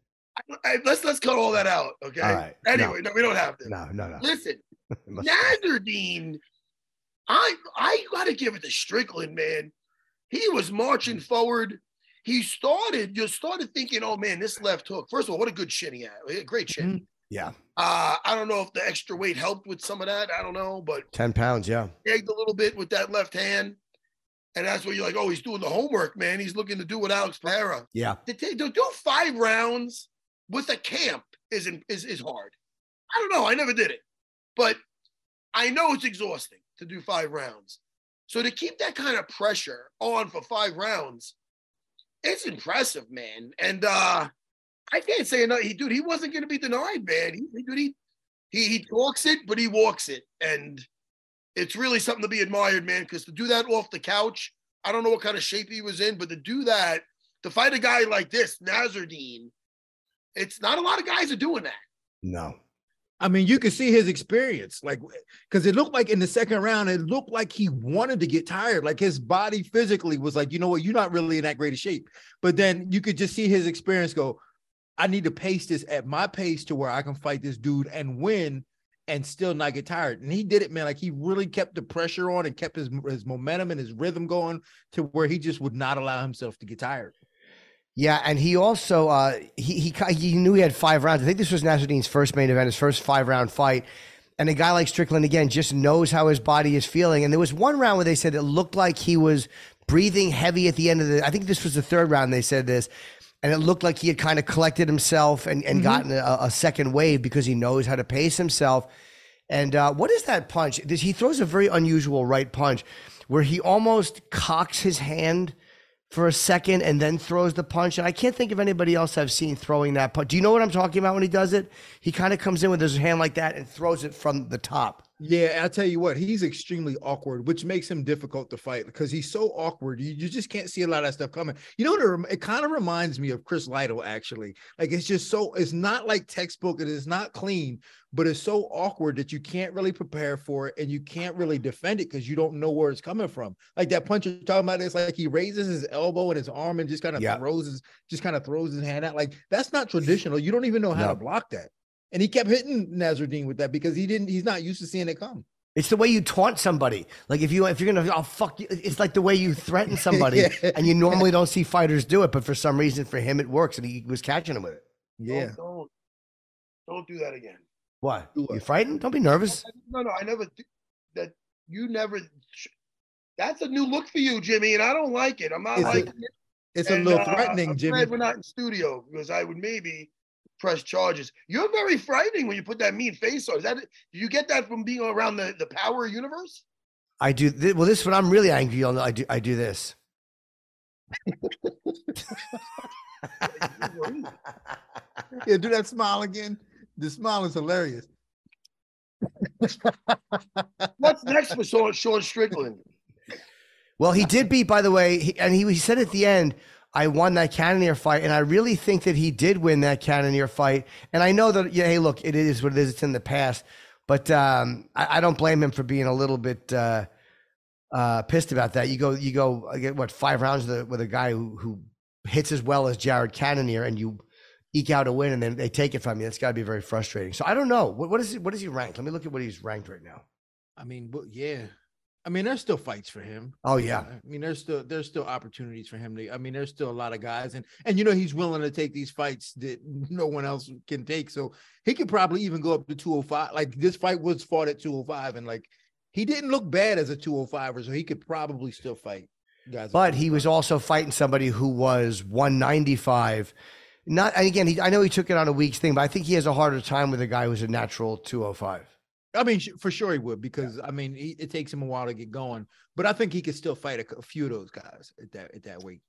I- 0.65 0.79
let's 0.85 1.05
let's 1.05 1.19
cut 1.19 1.37
all 1.37 1.51
that 1.53 1.67
out. 1.67 1.95
Okay. 2.05 2.21
Right. 2.21 2.55
Anyway, 2.67 3.01
no. 3.03 3.11
we 3.15 3.23
don't 3.23 3.37
have 3.37 3.59
to. 3.59 3.69
No, 3.69 3.87
no, 3.93 4.09
no. 4.09 4.19
Listen, 4.23 4.55
Nassourdine, 5.11 6.39
I 7.29 7.55
I 7.77 8.05
gotta 8.13 8.35
give 8.35 8.55
it 8.55 8.63
to 8.63 8.71
Strickland, 8.71 9.35
man. 9.35 9.73
He 10.29 10.49
was 10.51 10.71
marching 10.71 11.21
forward. 11.21 11.81
He 12.25 12.43
started, 12.43 13.17
you 13.17 13.27
started 13.27 13.73
thinking, 13.73 14.03
oh 14.03 14.17
man, 14.17 14.39
this 14.39 14.61
left 14.61 14.87
hook. 14.87 15.09
First 15.11 15.29
of 15.29 15.33
all, 15.33 15.39
what 15.39 15.49
a 15.49 15.53
good 15.53 15.71
chin 15.71 15.95
he 15.95 16.03
had. 16.03 16.13
He 16.27 16.35
had 16.35 16.43
a 16.43 16.47
Great 16.47 16.69
chin. 16.69 17.07
Yeah. 17.31 17.53
Uh, 17.77 18.17
I 18.25 18.35
don't 18.35 18.49
know 18.49 18.61
if 18.61 18.73
the 18.73 18.87
extra 18.87 19.17
weight 19.17 19.37
helped 19.37 19.67
with 19.67 19.81
some 19.81 20.01
of 20.01 20.07
that. 20.09 20.31
I 20.37 20.43
don't 20.43 20.53
know, 20.55 20.83
but 20.83 21.11
10 21.13 21.33
pounds. 21.33 21.69
Yeah. 21.69 21.89
egged 22.07 22.29
a 22.29 22.35
little 22.35 22.55
bit 22.55 22.77
with 22.77 22.91
that 22.91 23.11
left 23.11 23.33
hand. 23.33 23.77
And 24.59 24.67
that's 24.67 24.85
where 24.85 24.93
you're 24.93 25.07
like, 25.07 25.17
oh, 25.17 25.29
he's 25.29 25.41
doing 25.41 25.61
the 25.61 25.69
homework, 25.69 26.17
man. 26.17 26.41
He's 26.41 26.57
looking 26.57 26.79
to 26.79 26.85
do 26.85 26.99
what 26.99 27.13
Alex 27.13 27.39
Pereira. 27.39 27.87
Yeah. 27.93 28.17
To, 28.27 28.35
take, 28.35 28.59
to 28.59 28.71
do 28.71 28.85
five 28.93 29.37
rounds 29.37 30.09
with 30.51 30.69
a 30.69 30.77
camp 30.77 31.23
isn't 31.53 31.85
is 31.89 32.05
is 32.05 32.21
hard. 32.21 32.53
I 33.15 33.21
don't 33.21 33.33
know. 33.33 33.49
I 33.49 33.55
never 33.55 33.73
did 33.73 33.93
it, 33.93 34.01
but 34.57 34.77
I 35.55 35.71
know 35.71 35.95
it's 35.95 36.05
exhausting 36.05 36.59
to 36.79 36.87
do 36.87 37.01
five 37.01 37.31
rounds. 37.31 37.79
So 38.27 38.43
to 38.43 38.51
keep 38.51 38.79
that 38.79 38.97
kind 38.97 39.17
of 39.17 39.29
pressure 39.29 39.91
on 40.01 40.29
for 40.29 40.43
five 40.43 40.77
rounds, 40.77 41.35
it's 42.25 42.45
impressive, 42.45 43.11
man. 43.11 43.53
And 43.61 43.85
uh 43.85 44.29
I 44.93 45.01
can't 45.01 45.27
say 45.27 45.45
enough. 45.45 45.61
He 45.61 45.73
dude, 45.73 45.93
he 45.93 46.01
wasn't 46.01 46.33
going 46.33 46.43
to 46.43 46.49
be 46.49 46.59
denied, 46.59 47.07
man. 47.07 47.35
He, 47.35 47.45
he 47.55 47.63
dude, 47.63 47.79
he 47.79 47.95
he 48.51 48.69
he 48.69 48.85
talks 48.85 49.25
it, 49.25 49.41
but 49.47 49.59
he 49.59 49.69
walks 49.69 50.09
it, 50.09 50.25
and 50.41 50.85
it's 51.59 51.77
really 51.77 51.99
something 51.99 52.23
to 52.23 52.29
be 52.29 52.41
admired, 52.41 52.87
man. 52.87 53.03
Because 53.03 53.25
to 53.25 53.33
do 53.33 53.49
that 53.49 53.67
off 53.67 53.91
the 53.91 53.99
couch, 53.99 54.53
I 54.85 54.93
don't 54.93 55.05
know 55.05 55.11
what 55.11 55.21
kind 55.21 55.37
of 55.37 55.43
shape 55.43 55.69
he 55.71 55.83
was 55.83 56.01
in, 56.01 56.17
but 56.17 56.29
to 56.29 56.37
do 56.37 56.65
that, 56.65 57.03
to 57.43 57.51
fight 57.51 57.75
a 57.75 57.79
guy 57.79 58.05
like 58.05 58.31
this, 58.31 58.59
Nassourdine, 58.59 59.51
it's 60.35 60.61
not 60.61 60.79
a 60.79 60.81
lot 60.81 61.01
of 61.01 61.07
guys 61.07 61.33
are 61.33 61.37
doing 61.37 61.65
that. 61.65 61.73
No. 62.23 62.55
I 63.21 63.29
mean, 63.29 63.49
you 63.49 63.59
could 63.59 63.73
see 63.73 63.91
his 63.91 64.07
experience, 64.07 64.81
like, 64.85 65.01
because 65.51 65.67
it 65.67 65.75
looked 65.75 65.93
like 65.93 66.09
in 66.09 66.21
the 66.21 66.27
second 66.27 66.63
round, 66.63 66.89
it 66.89 67.01
looked 67.01 67.31
like 67.31 67.53
he 67.53 67.69
wanted 67.69 68.21
to 68.21 68.29
get 68.29 68.47
tired. 68.47 68.85
Like 68.85 69.01
his 69.01 69.19
body 69.19 69.65
physically 69.65 70.19
was 70.19 70.37
like, 70.37 70.53
you 70.53 70.61
know 70.61 70.69
what, 70.69 70.85
you're 70.85 70.95
not 70.95 71.11
really 71.11 71.39
in 71.39 71.45
that 71.45 71.59
great 71.59 71.73
of 71.73 71.81
shape. 71.81 72.09
But 72.43 72.57
then 72.57 72.87
you 72.91 73.01
could 73.01 73.19
just 73.19 73.35
see 73.35 73.49
his 73.49 73.67
experience 73.67 74.15
go, 74.15 74.41
I 74.97 75.09
need 75.09 75.25
to 75.25 75.33
pace 75.33 75.67
this 75.67 75.85
at 75.89 76.07
my 76.07 76.29
pace 76.29 76.65
to 76.67 76.77
where 76.77 76.91
I 76.91 77.03
can 77.03 77.15
fight 77.15 77.43
this 77.43 77.57
dude 77.57 77.89
and 77.89 78.21
win 78.21 78.65
and 79.09 79.25
still 79.25 79.55
not 79.55 79.75
get 79.75 79.87
tired. 79.87 80.23
And 80.23 80.33
he 80.33 80.45
did 80.45 80.63
it, 80.63 80.71
man. 80.71 80.85
Like 80.85 80.99
he 80.99 81.11
really 81.11 81.47
kept 81.47 81.75
the 81.75 81.83
pressure 81.83 82.31
on 82.31 82.47
and 82.47 82.57
kept 82.57 82.77
his, 82.77 82.89
his 83.09 83.27
momentum 83.27 83.71
and 83.71 83.81
his 83.81 83.93
rhythm 83.93 84.27
going 84.27 84.61
to 84.93 85.05
where 85.05 85.27
he 85.27 85.39
just 85.39 85.61
would 85.61 85.75
not 85.75 85.99
allow 85.99 86.23
himself 86.23 86.59
to 86.59 86.67
get 86.67 86.79
tired. 86.79 87.17
Yeah, 87.97 88.21
and 88.25 88.39
he 88.39 88.55
also 88.55 89.09
uh, 89.09 89.41
he 89.57 89.81
he 89.81 89.95
he 90.15 90.35
knew 90.35 90.55
he 90.55 90.61
had 90.61 90.73
five 90.73 91.03
rounds. 91.03 91.23
I 91.23 91.27
think 91.27 91.37
this 91.37 91.51
was 91.51 91.65
Nassourdine's 91.65 92.07
first 92.07 92.37
main 92.37 92.49
event, 92.49 92.67
his 92.67 92.77
first 92.77 93.03
five 93.03 93.27
round 93.27 93.51
fight. 93.51 93.87
And 94.39 94.49
a 94.49 94.55
guy 94.55 94.71
like 94.71 94.87
Strickland 94.87 95.25
again 95.25 95.49
just 95.49 95.75
knows 95.75 96.13
how 96.13 96.29
his 96.29 96.39
body 96.39 96.77
is 96.77 96.87
feeling. 96.87 97.25
And 97.25 97.33
there 97.33 97.41
was 97.41 97.53
one 97.53 97.77
round 97.81 97.97
where 97.99 98.05
they 98.05 98.15
said 98.15 98.37
it 98.37 98.43
looked 98.43 98.77
like 98.77 98.97
he 98.99 99.17
was 99.17 99.49
breathing 99.89 100.31
heavy 100.31 100.69
at 100.69 100.77
the 100.77 100.91
end 100.91 101.01
of 101.01 101.09
the. 101.09 101.27
I 101.27 101.31
think 101.31 101.47
this 101.47 101.65
was 101.65 101.75
the 101.75 101.83
third 101.83 102.09
round. 102.09 102.33
They 102.33 102.43
said 102.43 102.69
this, 102.69 102.89
and 103.43 103.53
it 103.53 103.59
looked 103.59 103.83
like 103.83 103.99
he 103.99 104.09
had 104.09 104.19
kind 104.19 104.39
of 104.39 104.47
collected 104.47 104.89
himself 104.89 105.47
and 105.47 105.65
and 105.65 105.83
gotten 105.83 106.11
a, 106.13 106.39
a 106.41 106.51
second 106.51 106.93
wave 106.93 107.23
because 107.23 107.47
he 107.47 107.55
knows 107.55 107.87
how 107.87 107.97
to 107.97 108.05
pace 108.05 108.37
himself. 108.37 108.87
And 109.51 109.75
uh, 109.75 109.93
what 109.95 110.11
is 110.11 110.25
that 110.25 110.49
punch? 110.49 110.79
This- 110.85 111.01
He 111.01 111.13
throws 111.13 111.41
a 111.41 111.45
very 111.47 111.69
unusual 111.69 112.27
right 112.27 112.51
punch 112.53 112.85
where 113.29 113.43
he 113.43 113.61
almost 113.61 114.29
cocks 114.31 114.81
his 114.81 114.99
hand 114.99 115.55
for 116.11 116.27
a 116.27 116.33
second 116.33 116.83
and 116.83 117.01
then 117.01 117.19
throws 117.19 117.55
the 117.55 117.65
punch. 117.65 117.99
And 117.99 118.07
I 118.07 118.13
can't 118.13 118.35
think 118.35 118.51
of 118.53 118.61
anybody 118.61 118.95
else 118.95 119.17
I've 119.19 119.33
seen 119.33 119.57
throwing 119.57 119.95
that 119.95 120.15
punch. 120.15 120.29
Do 120.29 120.37
you 120.37 120.43
know 120.43 120.53
what 120.53 120.63
I'm 120.63 120.71
talking 120.71 120.99
about 120.99 121.15
when 121.15 121.23
he 121.23 121.29
does 121.29 121.53
it? 121.53 121.71
He 122.01 122.13
kind 122.13 122.33
of 122.33 122.39
comes 122.39 122.63
in 122.65 122.71
with 122.71 122.81
his 122.81 122.97
hand 122.97 123.19
like 123.19 123.35
that 123.35 123.57
and 123.57 123.69
throws 123.69 124.05
it 124.05 124.15
from 124.15 124.49
the 124.49 124.59
top. 124.59 125.08
Yeah, 125.21 125.63
I 125.65 125.69
tell 125.69 125.85
you 125.85 125.99
what, 125.99 126.17
he's 126.17 126.45
extremely 126.45 126.95
awkward, 127.03 127.49
which 127.49 127.65
makes 127.65 127.91
him 127.91 128.05
difficult 128.05 128.51
to 128.51 128.57
fight 128.57 128.87
because 128.87 129.11
he's 129.11 129.29
so 129.29 129.49
awkward. 129.49 130.01
You, 130.01 130.15
you 130.15 130.29
just 130.29 130.49
can't 130.49 130.71
see 130.71 130.83
a 130.83 130.87
lot 130.87 131.05
of 131.05 131.13
stuff 131.13 131.33
coming. 131.33 131.57
You 131.77 131.85
know 131.87 131.91
what? 131.91 132.27
It, 132.31 132.35
it 132.35 132.41
kind 132.41 132.65
of 132.65 132.71
reminds 132.71 133.19
me 133.19 133.31
of 133.31 133.43
Chris 133.43 133.67
Lytle, 133.67 134.05
actually. 134.05 134.55
Like 134.79 134.93
it's 134.93 135.09
just 135.09 135.29
so, 135.29 135.53
it's 135.55 135.73
not 135.73 136.07
like 136.07 136.29
textbook, 136.29 136.81
it 136.81 136.87
is 136.87 137.09
not 137.09 137.33
clean, 137.33 137.81
but 138.13 138.29
it's 138.29 138.41
so 138.41 138.67
awkward 138.71 139.17
that 139.17 139.33
you 139.33 139.41
can't 139.41 139.75
really 139.75 139.91
prepare 139.91 140.37
for 140.37 140.69
it 140.69 140.75
and 140.79 140.89
you 140.89 141.01
can't 141.01 141.35
really 141.35 141.59
defend 141.59 142.01
it 142.01 142.09
because 142.11 142.29
you 142.29 142.37
don't 142.37 142.55
know 142.55 142.71
where 142.71 142.93
it's 142.93 143.01
coming 143.01 143.27
from. 143.27 143.57
Like 143.77 143.89
that 143.89 144.05
punch 144.07 144.25
you're 144.25 144.39
talking 144.45 144.69
about, 144.69 144.81
it's 144.81 144.95
like 144.95 145.17
he 145.17 145.27
raises 145.27 145.67
his 145.67 145.85
elbow 145.91 146.31
and 146.31 146.37
his 146.37 146.49
arm 146.49 146.79
and 146.79 146.89
just 146.89 147.03
kind 147.03 147.17
of 147.17 147.23
Yeah. 147.23 147.39
throws 147.39 147.67
his, 147.67 147.83
just 148.09 148.23
kind 148.23 148.37
of 148.37 148.45
throws 148.45 148.73
his 148.73 148.85
hand 148.85 149.05
out. 149.05 149.17
Like 149.17 149.35
that's 149.51 149.73
not 149.73 149.91
traditional. 149.91 150.39
You 150.39 150.53
don't 150.53 150.65
even 150.65 150.81
know 150.81 150.93
how 150.93 151.07
No. 151.07 151.15
to 151.15 151.17
block 151.17 151.51
that. 151.51 151.71
And 152.13 152.23
he 152.23 152.29
kept 152.29 152.49
hitting 152.49 152.89
Nassourdine 152.91 153.47
with 153.47 153.59
that 153.59 153.71
because 153.73 153.95
he 153.95 154.07
didn't, 154.07 154.29
he's 154.29 154.45
not 154.45 154.63
used 154.63 154.81
to 154.81 154.87
seeing 154.87 155.09
it 155.09 155.19
come. 155.21 155.45
It's 155.77 155.91
the 155.91 155.97
way 155.97 156.09
you 156.09 156.21
taunt 156.23 156.59
somebody. 156.59 157.07
Like 157.29 157.41
if 157.43 157.53
you 157.53 157.67
if 157.67 157.81
you're 157.81 157.93
gonna 157.93 158.11
oh 158.17 158.23
fuck 158.23 158.59
you, 158.59 158.67
it's 158.71 158.99
like 158.99 159.15
the 159.15 159.23
way 159.23 159.35
you 159.35 159.55
threaten 159.55 159.97
somebody, 160.09 160.39
Yeah. 160.63 160.71
and 160.75 160.87
you 160.87 160.95
normally 160.95 161.31
don't 161.31 161.47
see 161.49 161.63
fighters 161.63 162.05
do 162.05 162.23
it, 162.25 162.33
but 162.33 162.43
for 162.45 162.55
some 162.55 162.79
reason 162.81 163.05
for 163.05 163.21
him 163.21 163.39
it 163.39 163.49
works, 163.49 163.77
and 163.79 163.87
he 163.87 164.03
was 164.07 164.21
catching 164.23 164.57
him 164.57 164.63
with 164.63 164.73
it. 164.73 164.83
Yeah. 165.19 165.47
Don't, 165.47 165.57
don't, 165.57 165.91
don't 166.89 167.07
do 167.07 167.19
that 167.19 167.35
again. 167.35 167.59
What? 168.01 168.35
Do 168.35 168.43
what? 168.45 168.55
You 168.55 168.61
frightened? 168.61 169.01
Don't 169.01 169.11
be 169.13 169.21
nervous. 169.21 169.63
No, 169.91 170.03
no, 170.03 170.11
I 170.11 170.25
never. 170.25 170.47
That 171.15 171.33
you 171.69 171.89
never. 171.89 172.19
That's 173.37 173.61
a 173.63 173.69
new 173.69 173.87
look 173.87 174.09
for 174.09 174.19
you, 174.19 174.41
Jimmy, 174.41 174.75
and 174.75 174.83
I 174.83 174.93
don't 174.93 175.13
like 175.13 175.41
it. 175.41 175.53
I'm 175.53 175.63
not 175.63 175.79
It's 175.79 175.87
a- 175.89 175.91
liking 175.93 176.09
it. 176.23 176.31
It's 176.75 176.91
a 176.91 176.99
little 176.99 177.21
uh, 177.21 177.25
threatening, 177.25 177.71
I'm 177.71 177.77
Jimmy. 177.77 177.93
glad 177.99 178.11
we're 178.11 178.17
not 178.19 178.37
in 178.37 178.43
studio 178.43 179.05
because 179.11 179.31
I 179.31 179.43
would 179.43 179.57
maybe 179.57 180.11
press 180.59 180.83
charges. 180.83 181.33
You're 181.47 181.71
very 181.71 181.97
frightening 181.97 182.47
when 182.47 182.57
you 182.57 182.63
put 182.63 182.79
that 182.81 182.95
mean 182.95 183.15
face 183.15 183.49
on. 183.49 183.59
Is 183.59 183.63
that? 183.65 183.77
Do 183.77 184.19
you 184.19 184.29
get 184.29 184.49
that 184.49 184.69
from 184.69 184.83
being 184.85 185.01
around 185.01 185.37
the 185.37 185.55
the 185.59 185.67
power 185.67 186.07
universe? 186.07 186.65
I 187.21 187.33
do. 187.33 187.51
Th- 187.51 187.75
well, 187.75 187.87
this 187.87 188.05
when 188.05 188.15
I'm 188.15 188.31
really 188.31 188.51
angry, 188.51 188.79
you'll 188.79 188.99
I 189.01 189.11
do. 189.11 189.25
I 189.29 189.41
do 189.41 189.57
this. 189.57 189.95
Yeah, 195.47 195.57
do 195.57 195.69
that 195.71 195.87
smile 195.87 196.23
again. 196.23 196.59
The 196.97 197.11
smile 197.11 197.45
is 197.45 197.55
hilarious. 197.55 198.07
What's 200.99 201.25
next 201.25 201.55
for 201.55 201.65
Sean, 201.65 201.93
Sean 201.93 202.23
Strickland? 202.23 202.79
Well, 203.99 204.13
he 204.13 204.25
did 204.25 204.49
beat, 204.49 204.69
by 204.69 204.83
the 204.83 204.91
way, 204.93 205.19
he, 205.19 205.39
and 205.39 205.53
he, 205.53 205.65
he 205.67 205.75
said 205.75 205.99
at 205.99 206.11
the 206.13 206.25
end, 206.25 206.55
I 206.95 207.09
won 207.09 207.35
that 207.35 207.53
Cannonier 207.53 207.95
fight, 207.95 208.23
and 208.23 208.33
I 208.33 208.39
really 208.39 208.75
think 208.75 209.03
that 209.05 209.15
he 209.15 209.31
did 209.31 209.59
win 209.59 209.81
that 209.81 210.01
Cannonier 210.01 210.49
fight. 210.49 210.87
And 211.13 211.23
I 211.23 211.33
know 211.33 211.53
that, 211.53 211.73
yeah, 211.73 211.85
hey, 211.85 211.99
look, 211.99 212.25
it 212.25 212.35
is 212.35 212.63
what 212.63 212.73
it 212.73 212.79
is. 212.79 212.91
It's 212.91 213.03
in 213.03 213.13
the 213.13 213.21
past, 213.21 213.65
but 214.07 214.31
um, 214.31 214.89
I, 214.97 215.19
I 215.19 215.21
don't 215.21 215.37
blame 215.37 215.63
him 215.63 215.71
for 215.71 215.83
being 215.83 216.07
a 216.07 216.15
little 216.15 216.39
bit 216.39 216.73
uh, 216.73 217.05
uh, 217.93 218.23
pissed 218.23 218.53
about 218.53 218.73
that. 218.73 218.89
You 218.89 218.97
go, 218.97 219.11
you 219.11 219.33
go, 219.33 219.69
I 219.73 219.79
get 219.79 219.97
what 219.97 220.11
five 220.11 220.41
rounds 220.41 220.67
with 220.67 220.81
a, 220.81 220.85
with 220.87 221.01
a 221.01 221.07
guy 221.07 221.31
who, 221.31 221.57
who 221.59 221.81
hits 222.27 222.53
as 222.53 222.63
well 222.63 222.89
as 222.89 222.97
Jared 222.97 223.33
Cannonier, 223.33 223.85
and 223.85 223.99
you 223.99 224.19
eke 224.73 224.91
out 224.91 225.07
a 225.07 225.13
win, 225.13 225.33
and 225.33 225.43
then 225.43 225.57
they 225.57 225.69
take 225.69 225.95
it 225.95 226.03
from 226.03 226.21
you. 226.21 226.27
It's 226.27 226.39
got 226.39 226.49
to 226.49 226.55
be 226.55 226.63
very 226.63 226.83
frustrating. 226.83 227.33
So 227.33 227.45
I 227.47 227.55
don't 227.55 227.69
know 227.69 227.87
what, 227.87 228.11
what 228.11 228.21
is 228.21 228.33
he, 228.33 228.39
what 228.39 228.55
is 228.55 228.61
he 228.61 228.69
ranked? 228.69 228.99
Let 228.99 229.05
me 229.05 229.11
look 229.11 229.27
at 229.27 229.33
what 229.33 229.43
he's 229.43 229.63
ranked 229.63 229.89
right 229.89 230.03
now. 230.03 230.23
I 230.77 230.85
mean, 230.85 231.13
yeah. 231.31 231.67
I 232.25 232.31
mean, 232.31 232.45
there's 232.45 232.61
still 232.61 232.77
fights 232.77 233.09
for 233.09 233.21
him. 233.21 233.55
Oh 233.65 233.77
yeah, 233.77 234.01
I 234.01 234.21
mean, 234.25 234.41
there's 234.41 234.59
still 234.59 234.85
there's 234.85 235.07
still 235.07 235.25
opportunities 235.25 235.89
for 235.89 235.97
him 235.97 236.17
to. 236.17 236.31
I 236.31 236.39
mean, 236.39 236.53
there's 236.53 236.71
still 236.71 236.91
a 236.91 236.93
lot 236.93 237.13
of 237.13 237.21
guys, 237.21 237.55
and 237.55 237.65
and 237.85 237.99
you 237.99 238.05
know 238.05 238.13
he's 238.13 238.35
willing 238.35 238.63
to 238.63 238.71
take 238.71 238.93
these 238.93 239.11
fights 239.11 239.53
that 239.55 239.81
no 239.85 240.27
one 240.27 240.45
else 240.45 240.71
can 240.87 241.05
take. 241.05 241.31
So 241.31 241.53
he 241.85 241.95
could 241.95 242.09
probably 242.09 242.43
even 242.43 242.61
go 242.61 242.75
up 242.75 242.87
to 242.89 242.95
205. 242.95 243.53
Like 243.53 243.75
this 243.77 243.97
fight 243.97 244.21
was 244.21 244.45
fought 244.45 244.69
at 244.69 244.81
205, 244.81 245.37
and 245.37 245.47
like 245.47 245.65
he 246.11 246.25
didn't 246.25 246.51
look 246.51 246.69
bad 246.71 246.99
as 246.99 247.11
a 247.11 247.17
205er, 247.17 247.85
so 247.85 247.93
he 247.93 248.05
could 248.05 248.27
probably 248.27 248.73
still 248.73 248.97
fight 248.97 249.29
guys. 249.71 249.91
But 249.91 250.15
he 250.15 250.31
was 250.31 250.47
also 250.47 250.79
fighting 250.79 251.13
somebody 251.13 251.49
who 251.49 251.69
was 251.69 252.25
195. 252.25 253.55
Not 254.07 254.33
and 254.37 254.47
again, 254.47 254.67
he, 254.67 254.81
I 254.81 254.91
know 254.91 255.03
he 255.03 255.11
took 255.11 255.31
it 255.31 255.37
on 255.37 255.49
a 255.49 255.53
week's 255.53 255.79
thing, 255.79 255.95
but 255.95 256.01
I 256.01 256.09
think 256.09 256.27
he 256.27 256.35
has 256.35 256.47
a 256.47 256.53
harder 256.53 256.81
time 256.81 257.11
with 257.11 257.21
a 257.21 257.27
guy 257.27 257.47
who's 257.47 257.63
a 257.63 257.69
natural 257.69 258.17
205. 258.17 258.98
I 259.35 259.45
mean, 259.45 259.61
for 259.79 259.91
sure 259.91 260.13
he 260.13 260.19
would 260.19 260.41
because 260.41 260.81
I 260.83 260.91
mean 260.91 261.15
he, 261.15 261.37
it 261.39 261.51
takes 261.51 261.73
him 261.73 261.83
a 261.83 261.87
while 261.87 262.07
to 262.07 262.15
get 262.15 262.31
going, 262.31 262.67
but 262.97 263.07
I 263.07 263.13
think 263.13 263.33
he 263.33 263.43
could 263.43 263.55
still 263.55 263.75
fight 263.75 264.01
a 264.17 264.23
few 264.23 264.45
of 264.45 264.51
those 264.51 264.71
guys 264.71 265.13
at 265.23 265.33
that 265.33 265.55
at 265.55 265.65
that 265.65 265.83
weight. 265.83 266.01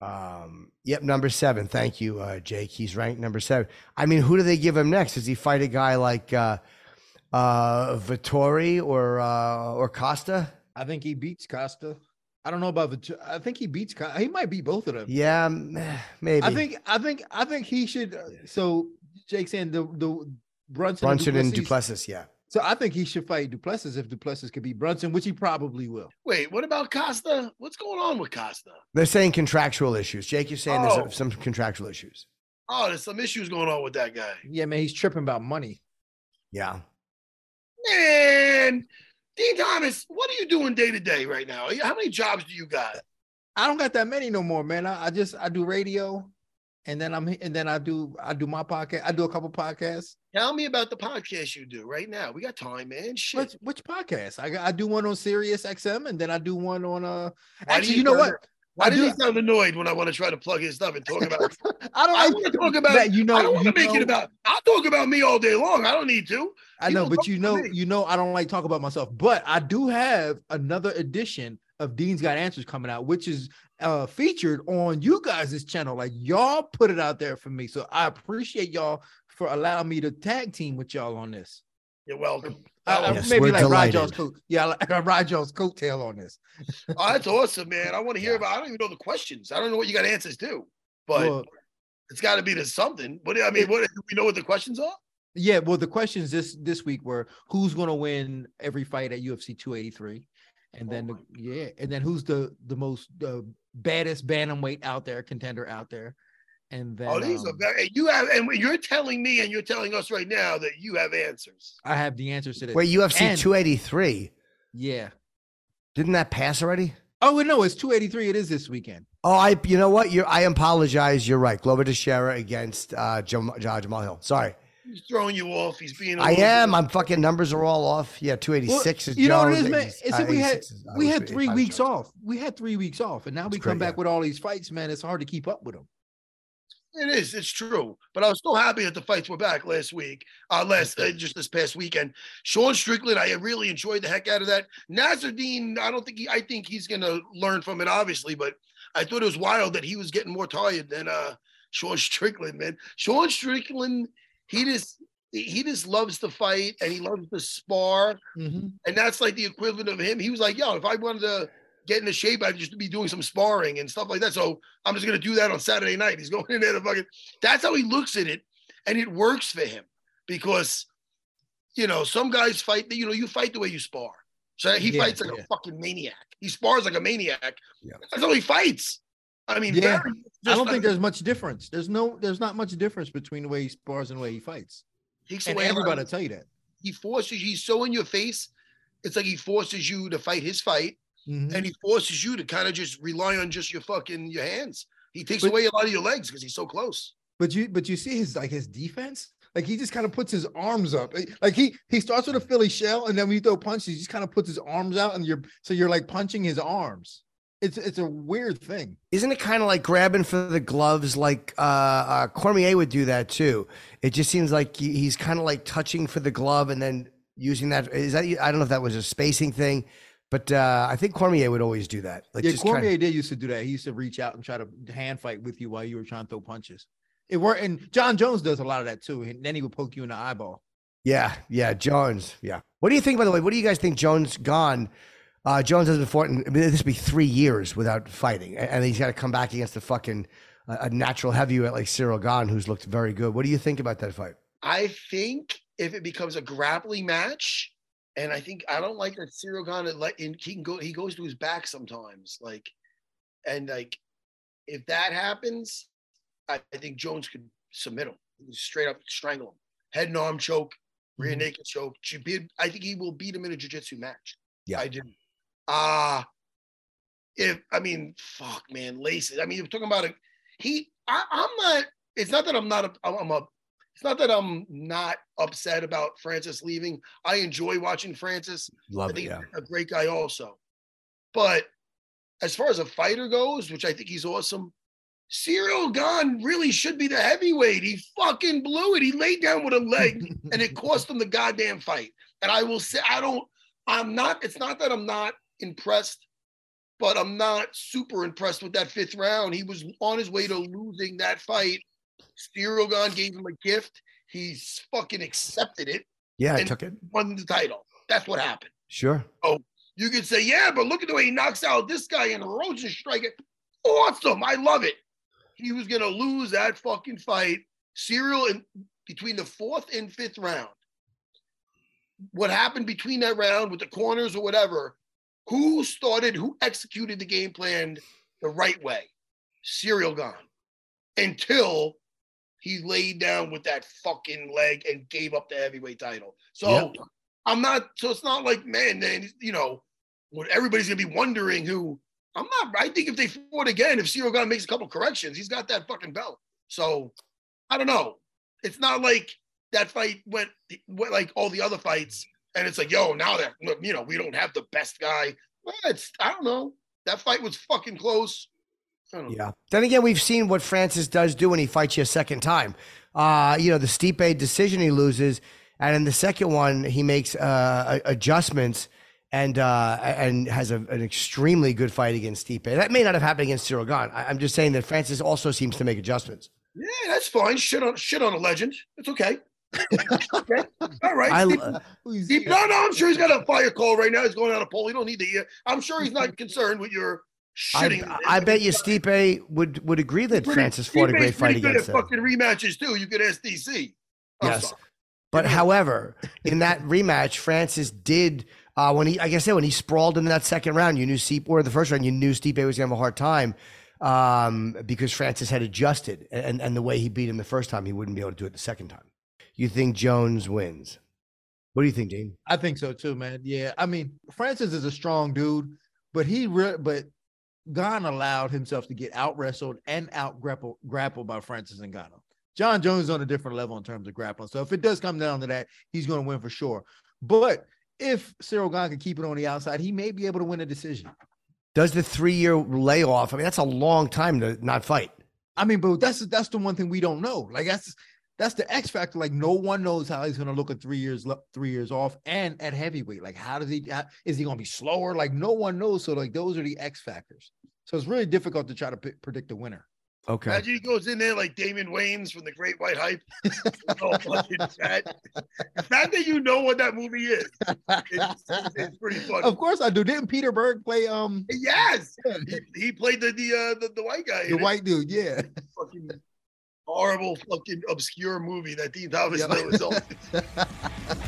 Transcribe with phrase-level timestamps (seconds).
[0.00, 1.66] Um, yep, number seven.
[1.66, 2.70] Thank you, uh, Jake.
[2.70, 3.66] He's ranked number seven.
[3.96, 5.14] I mean, who do they give him next?
[5.14, 6.58] Does he fight a guy like uh,
[7.32, 10.52] uh, Vettori or uh, or Costa?
[10.76, 11.96] I think he beats Costa.
[12.44, 13.18] I don't know about the.
[13.26, 13.94] I think he beats.
[14.16, 15.06] He might beat both of them.
[15.08, 15.48] Yeah,
[16.20, 16.44] maybe.
[16.46, 16.76] I think.
[16.86, 17.22] I think.
[17.30, 18.14] I think he should.
[18.14, 18.88] uh, So
[19.28, 20.32] Jake saying the the
[20.68, 22.08] Brunson, Brunson and du Plessis, Duplessis.
[22.08, 25.12] Yeah, So I think he should fight du Plessis if du Plessis could beat Brunson,
[25.12, 26.10] which he probably will.
[26.24, 27.52] Wait, what about Costa?
[27.58, 28.70] What's going on with Costa?
[28.94, 30.26] They're saying contractual issues.
[30.26, 30.96] Jake, you're saying Oh.
[31.02, 32.26] there's some contractual issues.
[32.68, 34.34] Oh, there's some issues going on with that guy.
[34.48, 35.80] Yeah, man, he's tripping about money.
[36.52, 36.80] Yeah.
[37.88, 38.86] Man,
[39.36, 41.68] Dean Thomas, what are you doing day to day right now?
[41.82, 42.96] How many jobs do you got?
[43.56, 44.86] I don't got that many no more, man.
[44.86, 46.28] I, I just I do radio,
[46.86, 49.02] and then I'm and then I do I do my podcast.
[49.04, 50.16] I do a couple podcasts.
[50.38, 52.30] Tell me about the podcast you do right now.
[52.30, 53.16] We got time, man.
[53.16, 53.40] Shit.
[53.40, 54.38] Which which podcast?
[54.38, 57.30] I I do one on Sirius XM, and then I do one on uh.
[57.64, 58.34] Why Actually, you you know what?
[58.76, 60.94] Why does do- he sound annoyed when I want to try to plug his stuff
[60.94, 61.40] and talk about?
[61.92, 62.16] I don't.
[62.16, 63.12] I want to talk about.
[63.12, 63.34] You know.
[63.34, 64.30] I don't want to make know- it about.
[64.44, 65.84] I'll talk about me all day long.
[65.84, 66.52] I don't need to.
[66.80, 69.08] I know, but you know, you know, I don't like talk about myself.
[69.10, 73.48] But I do have another edition of Dean's Got Answers coming out, which is
[73.80, 75.96] uh featured on you guys' channel.
[75.96, 79.02] Like y'all put it out there for me, so I appreciate y'all
[79.38, 81.62] for allowing me to tag team with y'all on this.
[82.06, 82.56] You're welcome.
[82.86, 83.92] I- I- Yes, maybe we're like Rod delighted.
[83.92, 84.34] Jones coat.
[84.48, 86.38] Yeah, like Rod Jones coattail on this.
[86.96, 87.94] Oh, that's awesome, man.
[87.94, 88.38] I want to hear Yeah.
[88.38, 88.52] about.
[88.52, 89.52] I don't even know the questions.
[89.52, 90.66] I don't know what you got answers to,
[91.06, 91.44] but Well,
[92.10, 93.20] it's got to be to something.
[93.22, 94.92] What do I mean, what do we know what the questions are?
[95.36, 99.56] yeah, well, the questions this this week were who's gonna win every fight at UFC
[99.56, 100.24] 283,
[100.74, 103.42] and then the, yeah, and then who's the the most uh,
[103.74, 106.16] baddest bantamweight out there, contender out there,
[106.70, 107.90] and then oh, these are um, very.
[107.94, 111.14] You have, and you're telling me, and you're telling us right now that you have
[111.14, 111.80] answers.
[111.84, 112.74] I have the answers to this.
[112.74, 114.30] Wait, UFC And- 283.
[114.74, 115.10] yeah.
[115.94, 116.94] Didn't that pass already?
[117.20, 118.28] Oh no, it's 283.
[118.28, 119.06] It is this weekend.
[119.24, 119.56] Oh, I.
[119.64, 120.12] You know what?
[120.12, 120.28] You're.
[120.28, 121.26] I apologize.
[121.26, 121.60] You're right.
[121.60, 124.18] Glover Teixeira against uh, Jam- Jamal Jamal Hill.
[124.20, 124.54] Sorry.
[124.84, 125.80] He's throwing you off.
[125.80, 126.20] He's being.
[126.20, 126.70] I am.
[126.70, 128.22] bit- I'm fucking numbers are all off.
[128.22, 129.86] Yeah, 286 is you know what it Jones, is, man?
[129.88, 131.90] It's uh, that we had is- we had three weeks Jones.
[131.90, 132.12] off.
[132.24, 133.98] We had three weeks off, and now we come great, back yeah.
[133.98, 134.90] with all these fights, man.
[134.90, 135.88] It's hard to keep up with them.
[136.94, 137.34] It is.
[137.34, 137.96] It's true.
[138.14, 140.24] But I was still happy that the fights were back last week.
[140.50, 142.14] Uh, last uh, just this past weekend.
[142.44, 144.66] Sean Strickland, I really enjoyed the heck out of that.
[144.90, 146.28] Nassourdine, I don't think he.
[146.28, 148.34] I think he's gonna learn from it, obviously.
[148.34, 148.54] But
[148.94, 151.34] I thought it was wild that he was getting more tired than uh
[151.70, 152.58] Sean Strickland.
[152.58, 154.08] Man, Sean Strickland,
[154.46, 154.96] he just
[155.30, 158.18] he just loves to fight and he loves to spar.
[158.38, 158.72] Mhm.
[158.86, 160.18] And that's like the equivalent of him.
[160.18, 161.50] He was like, yo, if I wanted to
[161.88, 164.32] get into shape, I'd just be doing some sparring and stuff like that.
[164.34, 166.18] So I'm just gonna do that on Saturday night.
[166.20, 167.06] He's going in there to fucking
[167.42, 168.42] that's how he looks at it.
[168.86, 169.84] And it works for him
[170.26, 170.86] because
[171.74, 174.10] you know, some guys fight, you know, you fight the way you spar.
[174.56, 175.42] So he Yeah, fights like yeah.
[175.44, 176.14] a fucking maniac.
[176.40, 177.56] He spars like a maniac.
[177.82, 177.92] Yeah.
[178.10, 179.00] That's how he fights.
[179.46, 180.00] I mean, Yeah.
[180.02, 180.12] very-
[180.46, 181.68] I don't think there's much difference.
[181.68, 184.40] There's no, there's not much difference between the way he spars and the way he
[184.40, 184.82] fights.
[185.28, 186.46] takes And away a lot of- everybody tell you that.
[186.82, 188.48] he forces he's so in your face.
[189.04, 190.98] It's like he forces you to fight his fight.
[191.28, 191.52] Mhm.
[191.54, 194.86] and he forces you to kind of just rely on just your fucking your hands.
[195.12, 197.14] He takes But- away a lot of your legs because he's so close.
[197.38, 199.28] But you, but you see his like his defense.
[199.54, 201.14] Like he just kind of puts his arms up.
[201.40, 203.94] Like he he starts with a Philly shell, and then when you throw punches, he
[203.94, 207.22] just kind of puts his arms out, and you're so you're like punching his arms.
[207.60, 208.96] It's it's a weird thing.
[209.10, 211.16] Isn't it kind of like grabbing for the gloves?
[211.16, 213.66] Like uh, uh, Cormier would do that too.
[214.02, 217.08] It just seems like he, he's kind of like touching for the glove and then
[217.36, 217.92] using that.
[217.92, 218.24] Is that?
[218.24, 219.84] I don't know if that was a spacing thing,
[220.30, 222.24] but uh, I think Cormier would always do that.
[222.34, 223.64] Like yeah, just kinda- Cormier did used to do that.
[223.64, 226.04] He used to reach out and try to hand fight with you while you were
[226.04, 226.86] trying to throw punches.
[227.28, 229.22] It worked, and Jon Jones does a lot of that too.
[229.22, 230.62] And then he would poke you in the eyeball.
[231.04, 232.34] Yeah, yeah, Jones.
[232.42, 232.60] Yeah.
[232.80, 233.40] What do you think, by the way?
[233.40, 233.96] What do you guys think?
[233.96, 234.88] Jones gone.
[235.44, 236.26] Uh, Jones hasn't fought.
[236.28, 239.12] In, I mean, this would be three years without fighting, a- and he's got to
[239.12, 240.26] come back against a fucking
[240.68, 243.32] uh, a natural heavyweight like Ciryl Gane, who's looked very good.
[243.34, 244.34] What do you think about that fight?
[244.62, 247.72] I think if it becomes a grappling match,
[248.18, 250.92] and I think I don't like that Ciryl Gane let in he can go he
[250.92, 252.38] goes to his back sometimes.
[252.40, 252.68] Like
[253.46, 253.96] and like
[254.66, 255.88] if that happens,
[256.48, 258.14] I, I think Jones could submit him.
[258.50, 259.54] Straight up strangle him.
[259.92, 260.72] Head and arm choke,
[261.16, 261.38] rear Mhm.
[261.38, 261.94] naked choke.
[262.58, 264.36] I think he will beat him in a jiu-jitsu match.
[264.66, 264.80] Yeah.
[264.80, 265.00] I do.
[265.68, 266.26] Ah,
[267.36, 269.38] if I mean, fuck, man, laces.
[269.38, 270.14] I mean, you're talking about a
[270.58, 270.90] he.
[271.06, 271.84] I, I'm not.
[272.16, 272.84] It's not that I'm not.
[272.84, 273.46] A, I'm a.
[273.98, 277.00] It's not that I'm not upset about Francis leaving.
[277.24, 278.70] I enjoy watching Francis.
[278.72, 279.24] I Love it.
[279.24, 279.40] Yeah.
[279.56, 280.56] a great guy also.
[281.34, 281.64] But
[282.40, 284.72] as far as a fighter goes, which I think he's awesome,
[285.32, 287.82] Ciryl Gane really should be the heavyweight.
[287.82, 289.02] He fucking blew it.
[289.02, 292.12] He laid down with a leg and it cost him the goddamn fight.
[292.40, 293.42] And I will say, I don't,
[293.88, 296.24] I'm not, it's not that I'm not impressed,
[297.00, 299.56] but I'm not super impressed with that fifth round.
[299.56, 301.80] He was on his way to losing that fight.
[302.54, 304.02] Gane gave him a gift.
[304.30, 306.04] He's fucking accepted it,
[306.38, 306.92] Yeah, I took it.
[307.12, 307.84] won the title.
[308.08, 308.70] That's what happened.
[308.88, 309.24] Sure.
[309.42, 309.58] Oh,
[309.96, 312.42] you could say, yeah, but look at the way he knocks out this guy in
[312.42, 313.24] a Rozenstruik.
[313.84, 314.42] Awesome.
[314.44, 314.94] I love it.
[315.54, 317.60] He was going to lose that fucking fight.
[317.96, 318.64] Ciryl in
[319.06, 320.68] between the fourth and fifth round.
[322.32, 324.96] what happened between that round with the corners or whatever,
[325.48, 327.96] who started, who executed the game plan
[328.42, 329.04] the right way?
[329.64, 330.32] Ciryl Gane
[331.16, 331.94] until
[332.68, 336.34] he laid down with that fucking leg and gave up the heavyweight title.
[336.52, 337.06] So Yep.
[337.46, 337.88] I'm not.
[337.96, 339.82] So it's not like man, then you know,
[340.30, 341.98] what everybody's gonna be wondering who.
[342.36, 342.74] I'm not.
[342.78, 345.66] I think if they fought again, if Ciryl Gane makes a couple corrections, he's got
[345.68, 346.38] that fucking belt.
[346.68, 347.12] So
[347.70, 348.16] I don't know.
[348.62, 349.30] It's not like
[349.72, 350.50] that fight went,
[350.86, 354.18] went like all the other fights, and it's like, yo, now that you know we
[354.18, 355.34] don't have the best guy.
[355.64, 356.74] Well, it's I don't know.
[357.06, 358.48] That fight was fucking close.
[359.14, 359.30] I know.
[359.30, 359.52] Yeah.
[359.70, 362.74] Then again, we've seen what Francis does do when he fights you a second time.
[363.14, 365.40] Uh, you know, the Stipe decision he loses,
[365.80, 368.88] and in the second one he makes uh, adjustments
[369.32, 372.64] and uh, and has a, an extremely good fight against Stipe.
[372.64, 374.10] That may not have happened against Ciryl Gane.
[374.14, 376.50] I- I'm just saying that Francis also seems to make adjustments.
[376.74, 377.56] Yeah, that's fine.
[377.56, 378.74] Shit on shit on a legend.
[378.98, 379.38] It's okay.
[380.34, 380.64] okay.
[381.02, 381.32] All right.
[381.32, 381.62] I, Steve-
[382.04, 384.22] Who's- Steve- no, no, I'm sure he's got a fire call right now.
[384.24, 384.88] He's going out of poll.
[384.88, 385.46] You don't need to hear.
[385.66, 387.22] I'm sure he's not concerned with your shitting.
[387.74, 391.34] I, I bet you Stipe would would agree that Pretty- Francis fought a Stipe's great
[391.34, 392.00] fight pretty good against at him.
[392.02, 392.94] fucking rematches too.
[392.96, 393.94] You could ask DC.
[394.40, 394.68] I'm Yes.
[394.70, 394.82] sorry.
[395.30, 399.70] But however, in that rematch, Francis did uh, when he, like I said, when he
[399.70, 402.64] sprawled into that second round, you knew Stipe, or the first round, you knew Stipe
[402.64, 403.54] was gonna have a hard time
[404.00, 407.84] um, because Francis had adjusted, and and the way he beat him the first time,
[407.84, 409.04] he wouldn't be able to do it the second time.
[409.56, 410.98] You think Jones wins?
[411.74, 412.36] What do you think, Dean?
[412.46, 413.40] I think so too, man.
[413.42, 415.76] Yeah, I mean, Francis is a strong dude,
[416.12, 417.04] but he re- but
[417.72, 422.20] Gane allowed himself to get out wrestled and out grappled by Francis and Ngannou.
[422.56, 424.48] Jon Jones is on a different level in terms of grappling.
[424.48, 426.84] So if it does come down to that, he's going to win for sure.
[427.22, 427.66] But
[427.98, 430.60] if Ciryl Gane can keep it on the outside, he may be able to win
[430.60, 431.10] a decision.
[431.74, 433.32] Does the three year layoff?
[433.32, 435.12] I mean, that's a long time to not fight.
[435.56, 437.48] I mean, but that's that's the one thing we don't know.
[437.52, 437.94] Like that's
[438.38, 439.18] that's the X factor.
[439.18, 442.16] Like no one knows how he's going to look at three years three years off
[442.26, 443.22] and at heavyweight.
[443.22, 443.84] Like how does he?
[443.90, 445.14] How, is he going to be slower?
[445.14, 446.04] Like no one knows.
[446.04, 447.52] So like those are the X factors.
[447.88, 449.86] So it's really difficult to try to p- predict a winner.
[450.28, 450.50] Okay.
[450.50, 453.22] Imagine he goes in there like Damon Wayans from the Great White Hype.
[454.02, 455.16] oh, fucking fat.
[455.74, 457.48] The fact that you know what that movie is,
[458.10, 458.44] it's,
[458.76, 459.44] it's pretty funny.
[459.44, 460.04] Of course I do.
[460.04, 462.14] Didn't Peter Berg play um Yes,
[462.46, 464.42] he, he played the the, uh, the the white guy.
[464.42, 464.62] in the it.
[464.62, 465.10] white dude?
[465.10, 465.40] Yeah.
[465.74, 466.10] fucking
[466.84, 469.48] horrible, fucking obscure movie that Dean Thomas Yep.
[469.50, 470.02] was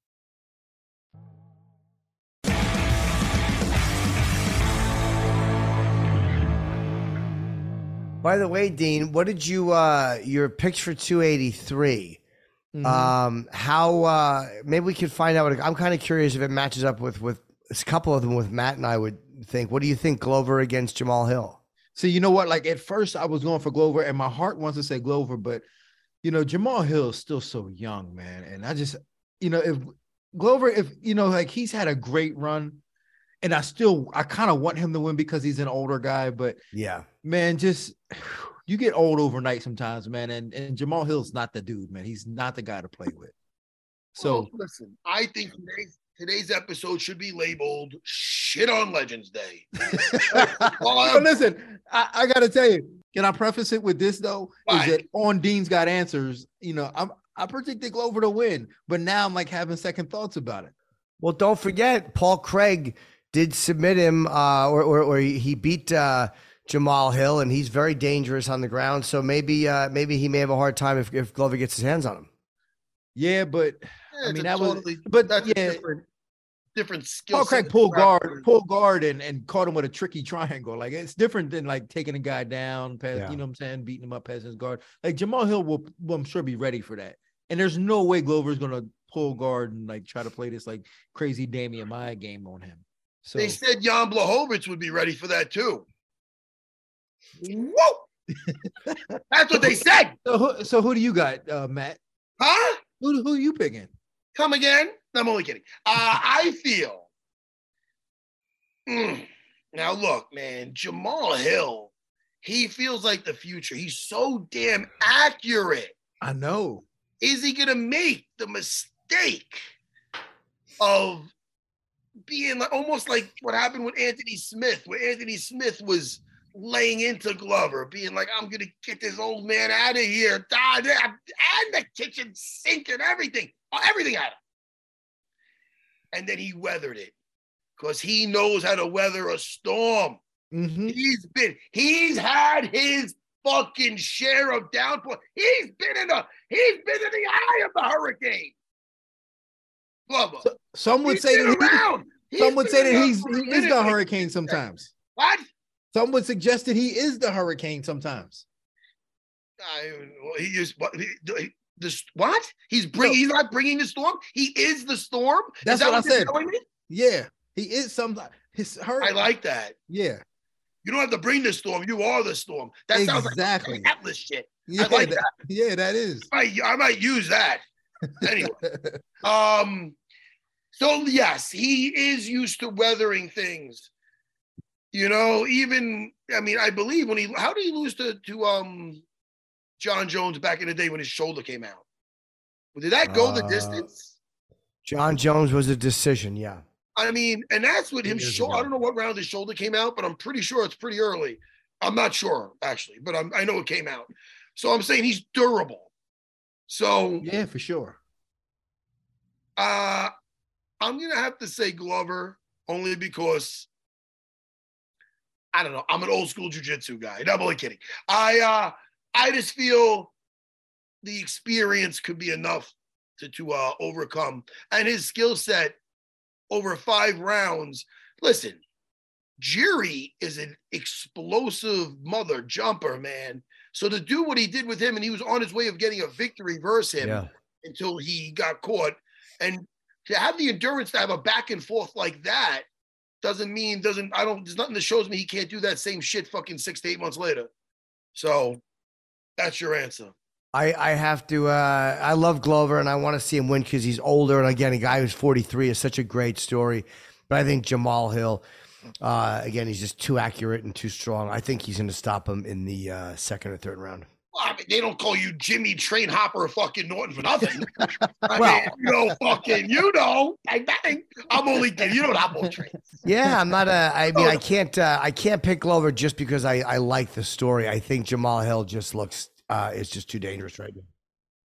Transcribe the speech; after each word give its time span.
By 8.21 8.37
the 8.37 8.47
way, 8.47 8.69
Dean, 8.69 9.11
what 9.11 9.25
did 9.27 9.45
you 9.45 9.71
uh 9.71 10.19
your 10.23 10.49
picks 10.49 10.79
for 10.79 10.93
283? 10.93 12.19
Mhm. 12.75 12.85
Um 12.85 13.47
how 13.51 14.03
uh 14.03 14.47
maybe 14.63 14.85
we 14.85 14.93
could 14.93 15.11
find 15.11 15.37
out 15.37 15.49
what 15.49 15.59
I'm 15.61 15.75
kind 15.75 15.93
of 15.93 15.99
curious 15.99 16.35
if 16.35 16.41
it 16.41 16.51
matches 16.51 16.83
up 16.83 16.99
with 16.99 17.21
with 17.21 17.41
a 17.69 17.85
couple 17.85 18.13
of 18.13 18.21
them 18.21 18.35
with 18.35 18.51
Matt 18.51 18.77
and 18.77 18.85
I 18.85 18.97
would 18.97 19.17
think. 19.45 19.71
What 19.71 19.81
do 19.81 19.87
you 19.87 19.95
think 19.95 20.19
Glover 20.19 20.59
against 20.59 20.97
Jamal 20.97 21.25
Hill? 21.25 21.59
See, 21.93 22.09
you 22.09 22.19
know 22.19 22.31
what? 22.31 22.47
Like 22.47 22.65
at 22.65 22.79
first, 22.79 23.15
I 23.15 23.25
was 23.25 23.43
going 23.43 23.59
for 23.59 23.71
Glover, 23.71 24.01
and 24.01 24.17
my 24.17 24.29
heart 24.29 24.57
wants 24.57 24.77
to 24.77 24.83
say 24.83 24.99
Glover, 24.99 25.37
but 25.37 25.61
you 26.23 26.31
know, 26.31 26.43
Jamal 26.43 26.81
Hill 26.83 27.09
is 27.09 27.15
still 27.17 27.41
so 27.41 27.69
young, 27.75 28.15
man. 28.15 28.43
And 28.43 28.65
I 28.65 28.73
just, 28.73 28.95
you 29.39 29.49
know, 29.49 29.59
if 29.59 29.77
Glover, 30.37 30.69
if 30.69 30.87
you 31.01 31.15
know, 31.15 31.27
like 31.27 31.49
he's 31.49 31.71
had 31.71 31.87
a 31.87 31.95
great 31.95 32.37
run, 32.37 32.81
and 33.41 33.53
I 33.53 33.61
still, 33.61 34.07
I 34.13 34.23
kind 34.23 34.51
of 34.51 34.59
want 34.61 34.77
him 34.77 34.93
to 34.93 34.99
win 34.99 35.15
because 35.15 35.43
he's 35.43 35.59
an 35.59 35.67
older 35.67 35.99
guy. 35.99 36.29
But 36.29 36.57
Yeah. 36.71 37.03
Man, 37.23 37.57
just 37.57 37.93
you 38.65 38.77
get 38.77 38.93
old 38.93 39.19
overnight 39.19 39.63
sometimes, 39.63 40.07
man. 40.09 40.29
And 40.29 40.53
and 40.53 40.77
Jamal 40.77 41.03
Hill's 41.03 41.33
not 41.33 41.53
the 41.53 41.61
dude, 41.61 41.91
man. 41.91 42.05
He's 42.05 42.25
not 42.25 42.55
the 42.55 42.61
guy 42.61 42.81
to 42.81 42.89
play 42.89 43.07
with. 43.15 43.31
So 44.13 44.41
Well, 44.41 44.49
listen, 44.53 44.97
I 45.05 45.27
think 45.27 45.51
today's, 45.51 45.97
today's 46.17 46.51
episode 46.51 47.01
should 47.01 47.17
be 47.17 47.31
labeled 47.31 47.95
"Shit 48.03 48.69
on 48.69 48.91
Legends 48.91 49.29
Day." 49.29 49.65
Well, 50.81 51.21
listen, 51.21 51.79
I, 51.91 52.09
I 52.13 52.25
got 52.27 52.41
to 52.41 52.49
tell 52.49 52.69
you, 52.69 52.87
can 53.15 53.25
I 53.25 53.31
preface 53.31 53.71
it 53.71 53.81
with 53.81 53.99
this 53.99 54.19
though? 54.19 54.51
Why? 54.65 54.85
Is 54.85 54.91
that 54.91 55.05
on 55.13 55.39
Dean's 55.39 55.69
got 55.69 55.87
answers? 55.87 56.47
You 56.59 56.73
know, 56.73 56.91
I'm 56.93 57.11
I 57.35 57.45
predicted 57.45 57.93
Glover 57.93 58.21
to 58.21 58.29
win, 58.29 58.67
but 58.87 58.99
now 58.99 59.25
I'm 59.25 59.33
like 59.33 59.49
having 59.49 59.77
second 59.77 60.09
thoughts 60.09 60.37
about 60.37 60.65
it. 60.65 60.73
Well, 61.21 61.33
don't 61.33 61.59
forget, 61.59 62.13
Paul 62.13 62.37
Craig 62.37 62.97
did 63.31 63.53
submit 63.53 63.97
him, 63.97 64.27
uh, 64.27 64.69
or, 64.69 64.83
or, 64.83 65.03
or 65.03 65.17
he 65.19 65.55
beat 65.55 65.91
uh, 65.91 66.29
Jamal 66.71 67.11
Hill, 67.11 67.41
and 67.41 67.51
he's 67.51 67.67
very 67.67 67.93
dangerous 67.93 68.47
on 68.49 68.61
the 68.61 68.67
ground. 68.67 69.03
So 69.05 69.21
maybe, 69.21 69.67
uh, 69.67 69.89
maybe 69.89 70.17
he 70.17 70.27
may 70.29 70.39
have 70.39 70.49
a 70.49 70.55
hard 70.55 70.77
time 70.77 70.97
if, 70.97 71.13
if 71.13 71.33
Glover 71.33 71.57
gets 71.57 71.75
his 71.75 71.83
hands 71.83 72.05
on 72.05 72.17
him. 72.17 72.29
Yeah, 73.13 73.43
but 73.45 73.75
Yeah, 73.81 74.29
I 74.29 74.31
mean, 74.31 74.39
a 74.39 74.43
that 74.43 74.59
was- 74.59 74.97
but 75.07 75.27
that's 75.27 75.45
a 75.45 75.49
yeah. 75.49 75.71
different. 75.73 76.03
different 76.73 77.05
skill. 77.05 77.39
Paul 77.39 77.45
Craig 77.45 77.65
set. 77.65 77.71
pull 77.71 77.89
guard, 77.89 78.43
pull 78.45 78.61
guard, 78.61 79.03
and, 79.03 79.21
and 79.21 79.45
caught 79.45 79.67
him 79.67 79.73
with 79.73 79.83
a 79.83 79.89
tricky 79.89 80.23
triangle. 80.31 80.77
Like 80.77 80.93
it's 80.93 81.13
different 81.13 81.49
than 81.49 81.65
like 81.65 81.89
taking 81.89 82.15
a 82.15 82.19
guy 82.19 82.45
down, 82.45 82.97
past, 82.97 83.19
Yeah. 83.19 83.29
you 83.31 83.35
know 83.35 83.43
what 83.43 83.49
I'm 83.49 83.55
saying, 83.55 83.83
beating 83.83 84.05
him 84.05 84.13
up 84.13 84.23
past 84.23 84.45
his 84.45 84.55
guard. 84.55 84.81
Like 85.03 85.17
Jamal 85.17 85.45
Hill 85.45 85.63
will, 85.63 85.85
will, 85.99 86.15
I'm 86.15 86.23
sure, 86.23 86.41
be 86.43 86.55
ready 86.55 86.79
for 86.79 86.95
that. 86.95 87.17
And 87.49 87.59
there's 87.59 87.77
no 87.77 88.03
way 88.03 88.21
Glover's 88.21 88.57
gonna 88.59 88.83
pull 89.11 89.33
guard 89.33 89.73
and 89.73 89.85
like 89.89 90.05
try 90.05 90.23
to 90.23 90.29
play 90.29 90.47
this 90.49 90.65
like 90.65 90.85
crazy 91.13 91.45
Demian 91.45 91.87
Maia 91.87 92.15
game 92.15 92.47
on 92.47 92.61
him. 92.61 92.77
So 93.23 93.37
They 93.39 93.49
said 93.49 93.81
Jan 93.81 94.09
Blachowicz 94.09 94.69
would 94.69 94.79
be 94.79 94.89
ready 94.91 95.11
for 95.13 95.27
that 95.27 95.51
too. 95.51 95.85
Whoa! 97.41 97.93
That's 99.31 99.51
what 99.51 99.61
they 99.61 99.75
said, 99.75 100.13
so 100.25 100.37
who, 100.37 100.63
so 100.63 100.81
who 100.81 100.93
do 100.93 101.01
you 101.01 101.13
got, 101.13 101.49
uh, 101.49 101.67
Matt? 101.67 101.97
huh? 102.39 102.75
Who 102.99 103.23
who 103.23 103.33
are 103.33 103.39
you 103.39 103.53
picking? 103.53 103.87
Come 104.35 104.53
again? 104.53 104.91
No, 105.13 105.21
I'm 105.21 105.29
only 105.29 105.43
kidding. 105.43 105.63
Uh, 105.85 106.19
I 106.23 106.51
feel. 106.63 107.07
Mm. 108.87 109.25
Now 109.73 109.93
look, 109.93 110.27
man, 110.33 110.71
Jamal 110.73 111.33
Hill, 111.35 111.91
he 112.41 112.67
feels 112.67 113.05
like 113.05 113.23
the 113.23 113.33
future. 113.33 113.75
He's 113.75 113.97
so 113.97 114.47
damn 114.51 114.89
accurate. 115.01 115.91
I 116.21 116.33
know. 116.33 116.83
Is 117.21 117.43
he 117.43 117.53
gonna 117.53 117.75
make 117.75 118.25
the 118.37 118.47
mistake 118.47 119.59
of 120.79 121.21
being 122.25 122.59
like 122.59 122.73
almost 122.73 123.09
like 123.09 123.31
what 123.41 123.53
happened 123.53 123.85
with 123.85 123.99
Anthony 123.99 124.35
Smith, 124.35 124.83
where 124.85 125.11
Anthony 125.11 125.37
Smith 125.37 125.81
was 125.83 126.21
laying 126.53 127.01
into 127.01 127.33
Glover, 127.33 127.85
being 127.85 128.13
like, 128.13 128.27
I'm 128.39 128.49
gonna 128.49 128.65
get 128.83 128.99
this 129.01 129.19
old 129.19 129.45
man 129.45 129.71
out 129.71 129.95
of 129.95 130.01
here. 130.01 130.35
And 130.35 130.85
the 131.73 131.85
kitchen 131.95 132.31
sink 132.33 132.89
and 132.89 133.01
everything, 133.01 133.51
uh, 133.71 133.79
everything 133.87 134.15
out 134.17 134.27
of 134.27 134.31
him. 134.31 134.37
And 136.13 136.27
then 136.27 136.37
he 136.37 136.53
weathered 136.53 136.97
it 136.97 137.13
because 137.77 137.99
he 138.01 138.25
knows 138.25 138.63
how 138.63 138.75
to 138.75 138.85
weather 138.85 139.29
a 139.29 139.39
storm. 139.39 140.19
Mhm. 140.53 140.93
He's 140.93 141.25
been, 141.27 141.55
he's 141.71 142.17
had 142.17 142.65
his 142.67 143.15
fucking 143.45 143.97
share 143.97 144.51
of 144.51 144.69
downpour. 144.71 145.17
He's 145.35 145.71
been 145.71 145.97
in 145.97 146.07
the, 146.09 146.25
he's 146.49 146.77
been 146.85 147.01
in 147.01 147.11
the 147.11 147.27
eye 147.29 147.63
of 147.65 147.71
the 147.73 147.89
hurricane. 147.89 148.53
Glover. 150.09 150.37
So- 150.43 150.57
some 150.75 151.03
would 151.03 151.13
He's 151.13 151.21
say 151.23 151.37
that 151.37 151.49
he, 151.49 151.55
around. 151.65 152.05
He's 152.29 152.39
some 152.39 152.55
would 152.55 152.69
say 152.69 152.83
that 152.93 153.03
he's 153.05 153.23
he 153.25 153.51
is 153.51 153.67
the 153.67 153.83
hurricane 153.83 154.29
sometimes. 154.29 154.93
What? 155.15 155.39
Some 155.93 156.11
would 156.11 156.25
suggest 156.25 156.65
that 156.67 156.75
he 156.75 156.89
is 156.89 157.19
the 157.19 157.31
hurricane 157.31 157.83
sometimes. 157.83 158.45
I, 159.61 159.91
well, 160.23 160.33
he 160.37 160.45
is 160.45 160.73
what? 160.77 160.95
He, 160.95 161.07
he- 161.37 161.55
this 161.77 162.03
what? 162.13 162.43
He's 162.69 162.85
bringing. 162.85 163.17
He's 163.17 163.27
not 163.29 163.51
bringing 163.51 163.79
the 163.79 163.85
storm. 163.87 164.13
He 164.35 164.45
is 164.55 164.85
the 164.85 164.95
storm. 164.95 165.41
Is 165.57 165.63
That's 165.65 165.79
that 165.81 165.91
what 165.91 166.05
I 166.05 166.09
you're 166.15 166.25
said. 166.27 166.45
me? 166.45 166.59
Yeah, 166.89 167.25
he 167.55 167.63
is 167.63 167.91
some 167.91 168.19
his 168.53 168.77
her. 168.77 169.01
I 169.03 169.09
like 169.11 169.41
that. 169.43 169.73
Yeah, 169.89 170.17
You 170.83 170.91
don't 170.91 171.01
have 171.01 171.09
to 171.09 171.17
bring 171.17 171.41
the 171.41 171.53
storm. 171.53 171.83
You 171.87 172.03
are 172.03 172.23
the 172.23 172.35
storm. 172.35 172.69
That 172.87 172.99
sounds 172.99 173.25
Exactly. 173.25 173.75
like 173.79 173.87
Atlas 173.87 174.17
shit. 174.17 174.47
yeah, 174.67 174.85
like 174.87 175.09
that, 175.09 175.23
yeah, 175.49 175.73
that 175.73 175.95
is. 175.95 176.21
I, 176.31 176.55
I 176.63 176.75
might 176.75 177.01
use 177.01 177.29
that. 177.29 177.59
Anyway. 178.27 178.49
Um, 179.23 179.93
so 180.71 181.03
yes, 181.05 181.51
he 181.51 181.87
is 181.87 182.27
used 182.29 182.59
to 182.61 182.69
weathering 182.69 183.29
things. 183.29 183.89
You 184.91 185.09
know, 185.09 185.47
even 185.47 186.11
I 186.35 186.41
mean, 186.41 186.57
I 186.59 186.69
believe 186.69 187.07
when 187.07 187.17
he 187.17 187.33
how 187.35 187.53
did 187.53 187.63
he 187.63 187.71
lose 187.71 187.93
to 187.95 188.15
to 188.15 188.45
um 188.45 189.01
Jon 189.79 190.07
Jones 190.09 190.37
back 190.39 190.61
in 190.61 190.67
the 190.67 190.73
day 190.73 190.89
when 190.89 190.99
his 190.99 191.07
shoulder 191.07 191.41
came 191.41 191.63
out? 191.63 191.85
Did 192.79 192.91
that 192.91 193.13
go 193.13 193.31
the 193.31 193.43
Uh, 193.43 193.47
distance? 193.49 194.17
Jon 194.83 195.15
Jones 195.17 195.51
was 195.53 195.69
a 195.69 195.75
decision. 195.75 196.35
Yeah. 196.35 196.61
I 196.97 197.11
mean, 197.11 197.43
and 197.51 197.63
that's 197.63 197.91
with 197.91 198.05
him 198.05 198.19
Years. 198.19 198.39
I 198.41 198.61
don't 198.61 198.69
know 198.69 198.77
what 198.77 198.95
round 198.95 199.17
his 199.17 199.25
shoulder 199.25 199.53
came 199.53 199.75
out, 199.75 199.95
but 199.95 200.03
I'm 200.03 200.15
pretty 200.15 200.41
sure 200.41 200.65
it's 200.65 200.75
pretty 200.75 200.99
early. 200.99 201.37
I'm 201.81 201.95
not 201.95 202.13
sure 202.13 202.51
actually, 202.61 202.99
but 203.01 203.15
I'm, 203.15 203.31
I 203.33 203.43
know 203.45 203.59
it 203.59 203.65
came 203.65 203.87
out. 203.87 204.11
So 204.55 204.73
I'm 204.73 204.81
saying 204.81 205.03
he's 205.05 205.23
durable. 205.33 205.91
So 206.67 207.21
yeah, 207.23 207.45
for 207.45 207.59
sure. 207.59 207.97
Uh, 209.57 210.09
I'm 210.79 210.99
gonna 210.99 211.15
have 211.15 211.37
to 211.39 211.47
say 211.47 211.71
Glover 211.71 212.37
only 212.67 212.95
because 212.95 213.67
I 215.53 215.63
don't 215.63 215.73
know. 215.73 215.83
I'm 215.89 216.03
an 216.03 216.09
old 216.09 216.29
school 216.29 216.49
jujitsu 216.49 216.99
guy. 216.99 217.23
No, 217.25 217.33
I'm 217.33 217.41
only 217.41 217.55
kidding. 217.55 217.77
I 218.07 218.39
uh, 218.39 218.71
I 219.13 219.31
just 219.31 219.53
feel 219.53 220.13
the 221.03 221.19
experience 221.19 221.99
could 221.99 222.17
be 222.17 222.31
enough 222.31 222.73
to 223.19 223.29
to 223.29 223.51
uh, 223.51 223.71
overcome, 223.79 224.43
and 224.71 224.87
his 224.87 225.05
skill 225.05 225.35
set 225.35 225.75
over 226.49 226.75
five 226.75 227.19
rounds. 227.19 227.85
Listen, 228.21 228.59
Jiri 229.41 230.11
is 230.21 230.37
an 230.37 230.55
explosive 230.71 231.87
mother 232.03 232.41
jumper, 232.41 232.99
man. 232.99 233.43
So 233.73 233.89
to 233.89 233.99
do 233.99 234.23
what 234.23 234.37
he 234.37 234.47
did 234.47 234.67
with 234.67 234.79
him, 234.79 234.95
and 234.95 235.03
he 235.03 235.09
was 235.09 235.21
on 235.21 235.41
his 235.41 235.53
way 235.53 235.67
of 235.67 235.77
getting 235.77 236.01
a 236.01 236.07
victory 236.07 236.57
versus 236.59 236.99
him 236.99 237.09
Yeah. 237.09 237.27
until 237.63 237.97
he 237.97 238.31
got 238.31 238.61
caught. 238.61 238.93
And 239.39 239.65
to 240.07 240.17
have 240.17 240.37
the 240.37 240.49
endurance 240.49 240.91
to 240.91 240.99
have 240.99 241.09
a 241.09 241.17
back 241.17 241.49
and 241.51 241.63
forth 241.63 241.91
like 241.95 242.21
that 242.23 242.63
doesn't 243.21 243.53
mean 243.53 243.81
doesn't 243.81 244.11
I 244.15 244.25
don't 244.25 244.43
there's 244.43 244.57
nothing 244.57 244.73
that 244.73 244.81
shows 244.81 245.09
me 245.09 245.17
he 245.17 245.25
can't 245.25 245.49
do 245.49 245.59
that 245.61 245.79
same 245.79 246.01
shit 246.01 246.27
fucking 246.27 246.57
six 246.57 246.81
to 246.81 246.89
eight 246.89 246.99
months 246.99 247.17
later. 247.17 247.49
So 248.13 248.59
that's 249.37 249.61
your 249.61 249.75
answer. 249.75 250.09
I, 250.53 250.73
I 250.73 250.89
have 250.91 251.25
to. 251.27 251.47
Uh, 251.47 251.97
I 252.01 252.13
love 252.13 252.41
Glover, 252.41 252.79
and 252.79 252.89
I 252.89 252.95
want 252.95 253.13
to 253.15 253.19
see 253.19 253.37
him 253.37 253.47
win 253.47 253.61
because 253.61 253.83
he's 253.83 253.99
older. 253.99 254.39
And 254.39 254.49
again, 254.49 254.73
a 254.73 254.77
guy 254.77 254.99
who's 254.99 255.13
43 255.13 255.69
is 255.69 255.77
such 255.77 255.97
a 255.97 256.03
great 256.03 256.37
story. 256.37 256.83
But 257.29 257.39
I 257.39 257.43
think 257.45 257.65
Jamal 257.65 258.09
Hill, 258.09 258.43
uh, 258.99 259.41
again, 259.43 259.67
he's 259.67 259.79
just 259.79 259.97
too 259.97 260.17
accurate 260.17 260.65
and 260.65 260.75
too 260.75 260.89
strong. 260.89 261.29
I 261.29 261.39
think 261.39 261.61
he's 261.61 261.77
going 261.77 261.87
to 261.87 261.93
stop 261.93 262.27
him 262.27 262.45
in 262.45 262.65
the 262.65 262.91
uh, 262.91 263.15
second 263.15 263.51
or 263.51 263.57
third 263.57 263.77
round. 263.77 264.05
Well, 264.33 264.43
I 264.45 264.53
mean, 264.55 264.65
they 264.69 264.79
don't 264.79 264.97
call 264.97 265.15
you 265.15 265.33
Jimmy 265.33 265.75
Train 265.75 266.07
Hopper 266.07 266.47
fucking 266.47 266.87
Norton 266.87 267.13
for 267.15 267.21
nothing. 267.21 267.65
I 268.21 268.39
Well- 268.39 268.53
mean, 268.61 268.69
you 268.79 268.91
know, 268.91 269.15
fucking, 269.21 269.69
you 269.69 269.91
know, 269.93 270.37
bang, 270.45 270.65
bang. 270.83 271.03
I'm 271.29 271.47
only 271.47 271.71
kidding. 271.71 271.95
You 271.95 272.03
know 272.03 272.07
what 272.09 272.17
Hopper 272.17 272.47
train. 272.49 272.69
Yeah, 273.05 273.39
I'm 273.41 273.49
not 273.49 273.67
a. 273.67 273.91
I 273.93 274.11
mean, 274.13 274.27
I 274.27 274.37
can't. 274.37 274.77
Uh, 274.77 274.99
I 275.01 275.11
can't 275.11 275.43
pick 275.43 275.59
Glover 275.59 275.91
just 275.91 276.15
because 276.15 276.45
I, 276.45 276.59
I 276.59 276.77
like 276.77 277.11
the 277.13 277.23
story. 277.23 277.67
I 277.67 277.79
think 277.79 278.05
Jamal 278.05 278.39
Hill 278.41 278.63
just 278.63 278.95
looks. 278.95 279.29
Uh, 279.49 279.71
is 279.75 279.89
just 279.89 280.09
too 280.09 280.17
dangerous 280.19 280.59
right 280.59 280.71
now. 280.73 280.81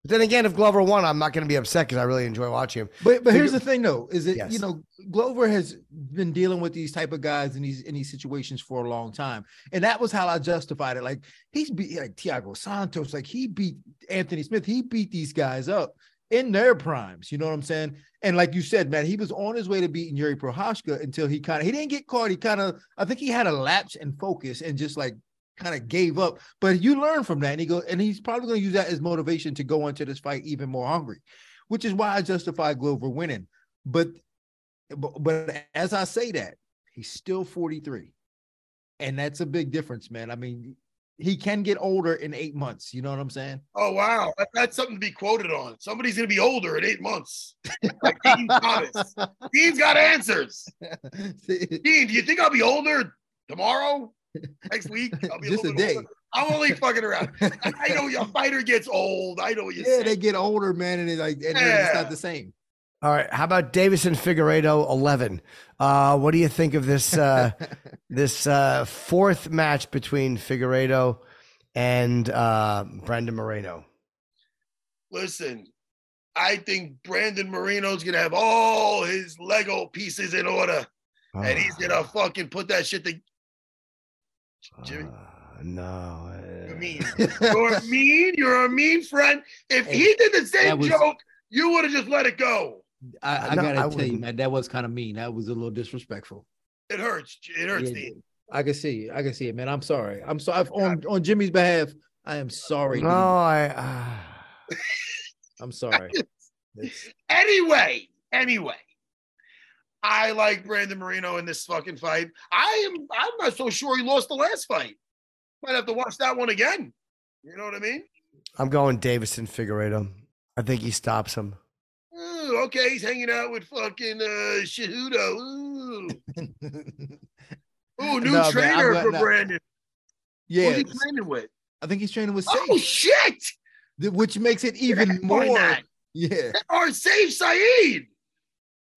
But 0.07 0.13
then 0.13 0.21
again, 0.21 0.47
if 0.47 0.55
Glover 0.55 0.83
won, 0.83 1.05
I'm 1.05 1.19
not 1.19 1.33
going 1.33 1.43
to 1.43 1.49
be 1.49 1.57
upset 1.57 1.89
because 1.89 1.99
I 1.99 2.05
really 2.05 2.27
enjoy 2.27 2.49
watching 2.49 2.83
him. 2.83 2.89
But 3.03 3.25
but 3.25 3.35
here's 3.35 3.51
the 3.51 3.59
thing 3.59 3.83
though, 3.83 4.09
is 4.13 4.25
that 4.27 4.37
Yes. 4.37 4.53
you 4.53 4.61
know 4.61 4.81
Glover 5.11 5.49
has 5.49 5.79
been 6.13 6.33
dealing 6.33 6.61
with 6.61 6.73
these 6.73 6.93
type 6.93 7.13
of 7.13 7.21
guys 7.21 7.57
in 7.57 7.63
these 7.63 7.83
in 7.83 7.93
these 7.93 8.09
situations 8.11 8.61
for 8.61 8.85
a 8.85 8.89
long 8.89 9.13
time, 9.13 9.45
and 9.73 9.83
that 9.83 10.01
was 10.01 10.13
how 10.13 10.29
I 10.29 10.39
justified 10.39 10.97
it. 10.97 11.03
Like 11.03 11.25
he's 11.51 11.71
beat 11.71 11.99
like 11.99 12.15
Thiago 12.15 12.57
Santos, 12.57 13.13
like 13.13 13.27
he 13.27 13.49
beat 13.49 13.77
Anthony 14.09 14.45
Smith, 14.45 14.65
he 14.65 14.83
beat 14.83 15.11
these 15.11 15.33
guys 15.33 15.69
up 15.69 15.95
in 16.31 16.53
their 16.53 16.77
primes. 16.77 17.33
You 17.33 17.39
know 17.39 17.47
what 17.47 17.55
I'm 17.55 17.63
saying? 17.63 17.97
And 18.23 18.37
like 18.37 18.55
you 18.55 18.63
said, 18.63 18.91
man, 18.91 19.07
he 19.07 19.17
was 19.17 19.33
on 19.33 19.57
his 19.57 19.69
way 19.69 19.81
to 19.81 19.89
beating 19.89 20.17
Jiri 20.17 20.37
Prochazka 20.37 21.03
until 21.03 21.27
he 21.27 21.41
kind 21.41 21.61
of 21.61 21.67
he 21.67 21.73
didn't 21.73 21.91
get 21.91 22.07
caught. 22.07 22.31
He 22.31 22.37
kind 22.37 22.61
of 22.61 22.81
I 22.97 23.05
think 23.05 23.19
he 23.19 23.29
had 23.29 23.49
a 23.49 23.53
lapse 23.53 23.97
in 23.97 24.13
focus 24.13 24.61
and 24.61 24.79
just 24.79 24.97
like 24.97 25.17
kind 25.57 25.75
of 25.75 25.89
gave 25.89 26.19
up. 26.19 26.39
But 26.61 26.83
you 26.83 27.01
learn 27.01 27.25
from 27.25 27.41
that, 27.41 27.53
and 27.53 27.61
he 27.61 27.67
go 27.67 27.83
and 27.89 28.01
he's 28.01 28.21
probably 28.21 28.49
going 28.49 28.61
to 28.61 28.65
use 28.65 28.75
that 28.75 28.89
as 28.89 29.01
motivation 29.01 29.55
to 29.57 29.65
go 29.65 29.89
into 29.89 30.05
this 30.05 30.19
fight 30.19 30.45
even 30.45 30.69
more 30.69 30.87
hungry 30.87 31.21
which 31.69 31.85
is 31.85 31.95
why 31.95 32.15
I 32.15 32.23
justify 32.23 32.75
Glover 32.75 33.09
winning. 33.09 33.47
But, 33.85 34.09
but 34.91 35.23
but 35.23 35.65
as 35.75 35.93
I 35.93 36.05
say 36.05 36.33
that, 36.33 36.55
he's 36.93 37.11
still 37.11 37.45
43. 37.45 38.13
And 39.01 39.19
that's 39.19 39.41
a 39.41 39.47
big 39.47 39.71
difference, 39.73 40.11
man. 40.11 40.31
I 40.31 40.37
mean, 40.37 40.77
he 41.19 41.37
can 41.37 41.63
get 41.63 41.79
older 41.81 42.15
in 42.15 42.35
eight 42.35 42.55
months. 42.55 42.95
You 42.95 43.03
know 43.03 43.11
what 43.11 43.19
I'm 43.19 43.31
saying? 43.31 43.61
Oh 43.75 43.93
wow, 43.93 44.33
that, 44.39 44.49
that's 44.55 44.77
something 44.77 44.97
to 44.97 45.01
be 45.01 45.11
quoted 45.11 45.51
on. 45.51 45.77
Somebody's 45.81 46.17
gonna 46.17 46.29
be 46.29 46.39
older 46.39 46.77
in 46.77 46.85
eight 46.85 47.01
months. 47.01 47.57
Like 48.03 48.19
Dean 48.23 48.49
Thomas. 48.49 49.15
Dean's 49.53 49.79
got 49.79 49.97
answers. 49.97 50.67
Dean, 51.47 52.07
do 52.07 52.13
you 52.13 52.23
think 52.23 52.41
I'll 52.41 52.51
be 52.51 52.63
older 52.63 53.15
tomorrow? 53.49 54.13
Next 54.71 54.91
week? 54.91 55.13
I'll 55.33 55.41
be 55.41 55.51
Just 55.51 55.65
a 55.65 55.69
little 55.69 55.77
bit 55.77 55.89
day. 55.89 55.97
older. 55.97 56.09
I'm 56.33 56.53
only 56.53 56.73
fucking 56.73 57.05
around. 57.05 57.31
I 57.41 57.89
know 57.95 58.09
your 58.09 58.27
fighter 58.27 58.63
gets 58.63 58.89
old. 58.89 59.41
I 59.41 59.53
know 59.53 59.65
what 59.65 59.75
you 59.75 59.85
yeah, 59.87 59.99
say. 59.99 60.03
they 60.03 60.17
get 60.17 60.35
older, 60.35 60.75
man, 60.75 60.99
and 60.99 61.09
it's 61.09 61.21
like 61.21 61.37
and 61.37 61.57
then 61.57 61.87
it's 61.87 61.95
not 61.95 62.11
the 62.11 62.17
same. 62.17 62.53
All 63.03 63.11
right, 63.13 63.31
how 63.33 63.45
about 63.45 63.73
Deiveson 63.73 64.17
Figueiredo 64.17 64.89
11? 64.91 65.43
Uh, 65.79 66.19
what 66.19 66.31
do 66.33 66.39
you 66.39 66.49
think 66.49 66.75
of 66.75 66.87
this 66.87 67.17
uh, 67.17 67.51
this 68.11 68.47
uh, 68.47 68.85
fourth 68.87 69.51
match 69.51 69.91
between 69.91 70.37
Figueiredo 70.37 71.19
and 71.75 72.29
uh, 72.31 72.85
Brandon 73.05 73.35
Moreno? 73.35 73.85
Listen, 75.11 75.67
I 76.35 76.57
think 76.57 77.03
Brandon 77.05 77.51
Moreno's 77.51 78.03
gonna 78.03 78.19
have 78.19 78.35
all 78.35 79.05
his 79.05 79.39
Lego 79.39 79.87
pieces 79.87 80.35
in 80.35 80.47
order, 80.47 80.87
and 81.35 81.59
he's 81.59 81.75
gonna 81.77 82.03
fucking 82.03 82.49
put 82.49 82.69
that 82.69 82.87
shit 82.87 83.05
to 83.05 83.15
Jimmy. 84.85 85.05
Uh, 85.05 85.63
no. 85.63 85.83
uh, 86.33 86.67
You're 86.69 86.77
mean. 86.77 87.03
You're 87.41 87.81
mean. 87.83 88.35
You're 88.37 88.65
a 88.67 88.69
mean 88.69 89.03
friend. 89.03 89.43
If 89.71 89.87
he 89.91 90.15
did 90.19 90.33
the 90.33 90.47
same 90.47 90.79
was- 90.79 90.89
joke, 90.89 91.17
you 91.51 91.71
would 91.73 91.85
have 91.85 91.93
just 91.93 92.09
let 92.09 92.27
it 92.27 92.37
go. 92.39 92.83
I, 93.23 93.49
I 93.49 93.55
No, 93.55 93.63
gotta 93.63 93.79
I 93.79 93.83
tell 93.83 93.91
you, 93.93 93.97
wouldn't. 93.97 94.21
man, 94.21 94.37
that 94.37 94.51
was 94.51 94.69
kind 94.69 94.85
of 94.87 94.93
mean. 94.93 95.17
That 95.17 95.33
was 95.33 95.49
a 95.49 95.53
little 95.55 95.71
disrespectful. 95.71 96.47
It 96.91 96.99
hurts. 97.01 97.39
It 97.57 97.69
hurts, 97.69 97.91
Yeah, 97.91 97.95
Dean. 97.95 98.23
I 98.51 98.63
can 98.63 98.75
see 98.75 99.03
it. 99.05 99.11
I 99.15 99.23
can 99.23 99.35
see 99.35 99.49
it, 99.49 99.55
man. 99.55 99.69
I'm 99.69 99.83
sorry. 99.83 100.23
I'm 100.25 100.39
sorry 100.39 100.67
on 100.73 101.03
on 101.09 101.23
Jimmy's 101.23 101.51
behalf. 101.51 101.89
I 102.25 102.37
am 102.37 102.49
sorry. 102.51 103.01
No, 103.01 103.09
dude. 103.09 103.15
I. 103.15 104.19
Uh, 104.71 104.75
I'm 105.61 105.73
sorry. 105.73 106.11
Anyway, 107.29 108.09
anyway, 108.33 108.75
I 110.09 110.31
like 110.31 110.65
Brandon 110.65 110.99
Moreno 111.01 111.37
in 111.39 111.45
this 111.47 111.65
fucking 111.65 111.97
fight. 111.97 112.29
I 112.53 112.87
am. 112.89 113.09
I'm 113.13 113.31
not 113.41 113.57
so 113.57 113.71
sure 113.71 113.97
he 113.97 114.05
lost 114.05 114.29
the 114.29 114.35
last 114.35 114.67
fight. 114.67 114.95
Might 115.65 115.75
have 115.75 115.87
to 115.87 115.93
watch 115.93 116.17
that 116.19 116.37
one 116.37 116.49
again. 116.49 116.93
You 117.43 117.57
know 117.57 117.65
what 117.65 117.75
I 117.75 117.81
mean? 117.81 118.05
I'm 118.57 118.69
going 118.69 119.01
Deiveson 119.01 119.49
Figueiredo. 119.49 120.09
I 120.57 120.63
think 120.63 120.81
he 120.83 120.93
stops 120.93 121.35
him. 121.35 121.57
Ooh, 122.17 122.59
okay, 122.67 122.91
he's 122.91 123.03
hanging 123.03 123.31
out 123.31 123.51
with 123.51 123.65
fucking 123.65 124.21
uh, 124.23 124.63
Shahudo. 124.65 125.39
Ooh, 125.41 126.09
Ooh 128.03 128.21
new 128.21 128.31
No, 128.31 128.51
trainer 128.51 128.93
glad- 128.93 129.05
for. 129.05 129.11
Brandon. 129.19 129.59
yeah, 130.49 130.69
Who's 130.71 130.77
he 130.77 130.85
training 130.85 131.27
with? 131.29 131.47
I 131.83 131.87
think 131.87 132.01
he's 132.01 132.13
training 132.13 132.35
with 132.35 132.47
Oh 132.49 132.79
shit! 132.79 133.43
which 134.01 134.39
makes 134.39 134.63
it 134.65 134.77
even 134.77 135.21
more. 135.23 135.59
Yeah, 136.15 136.53
Or 136.71 136.91
Safe 136.93 137.33
Saeed. 137.33 138.07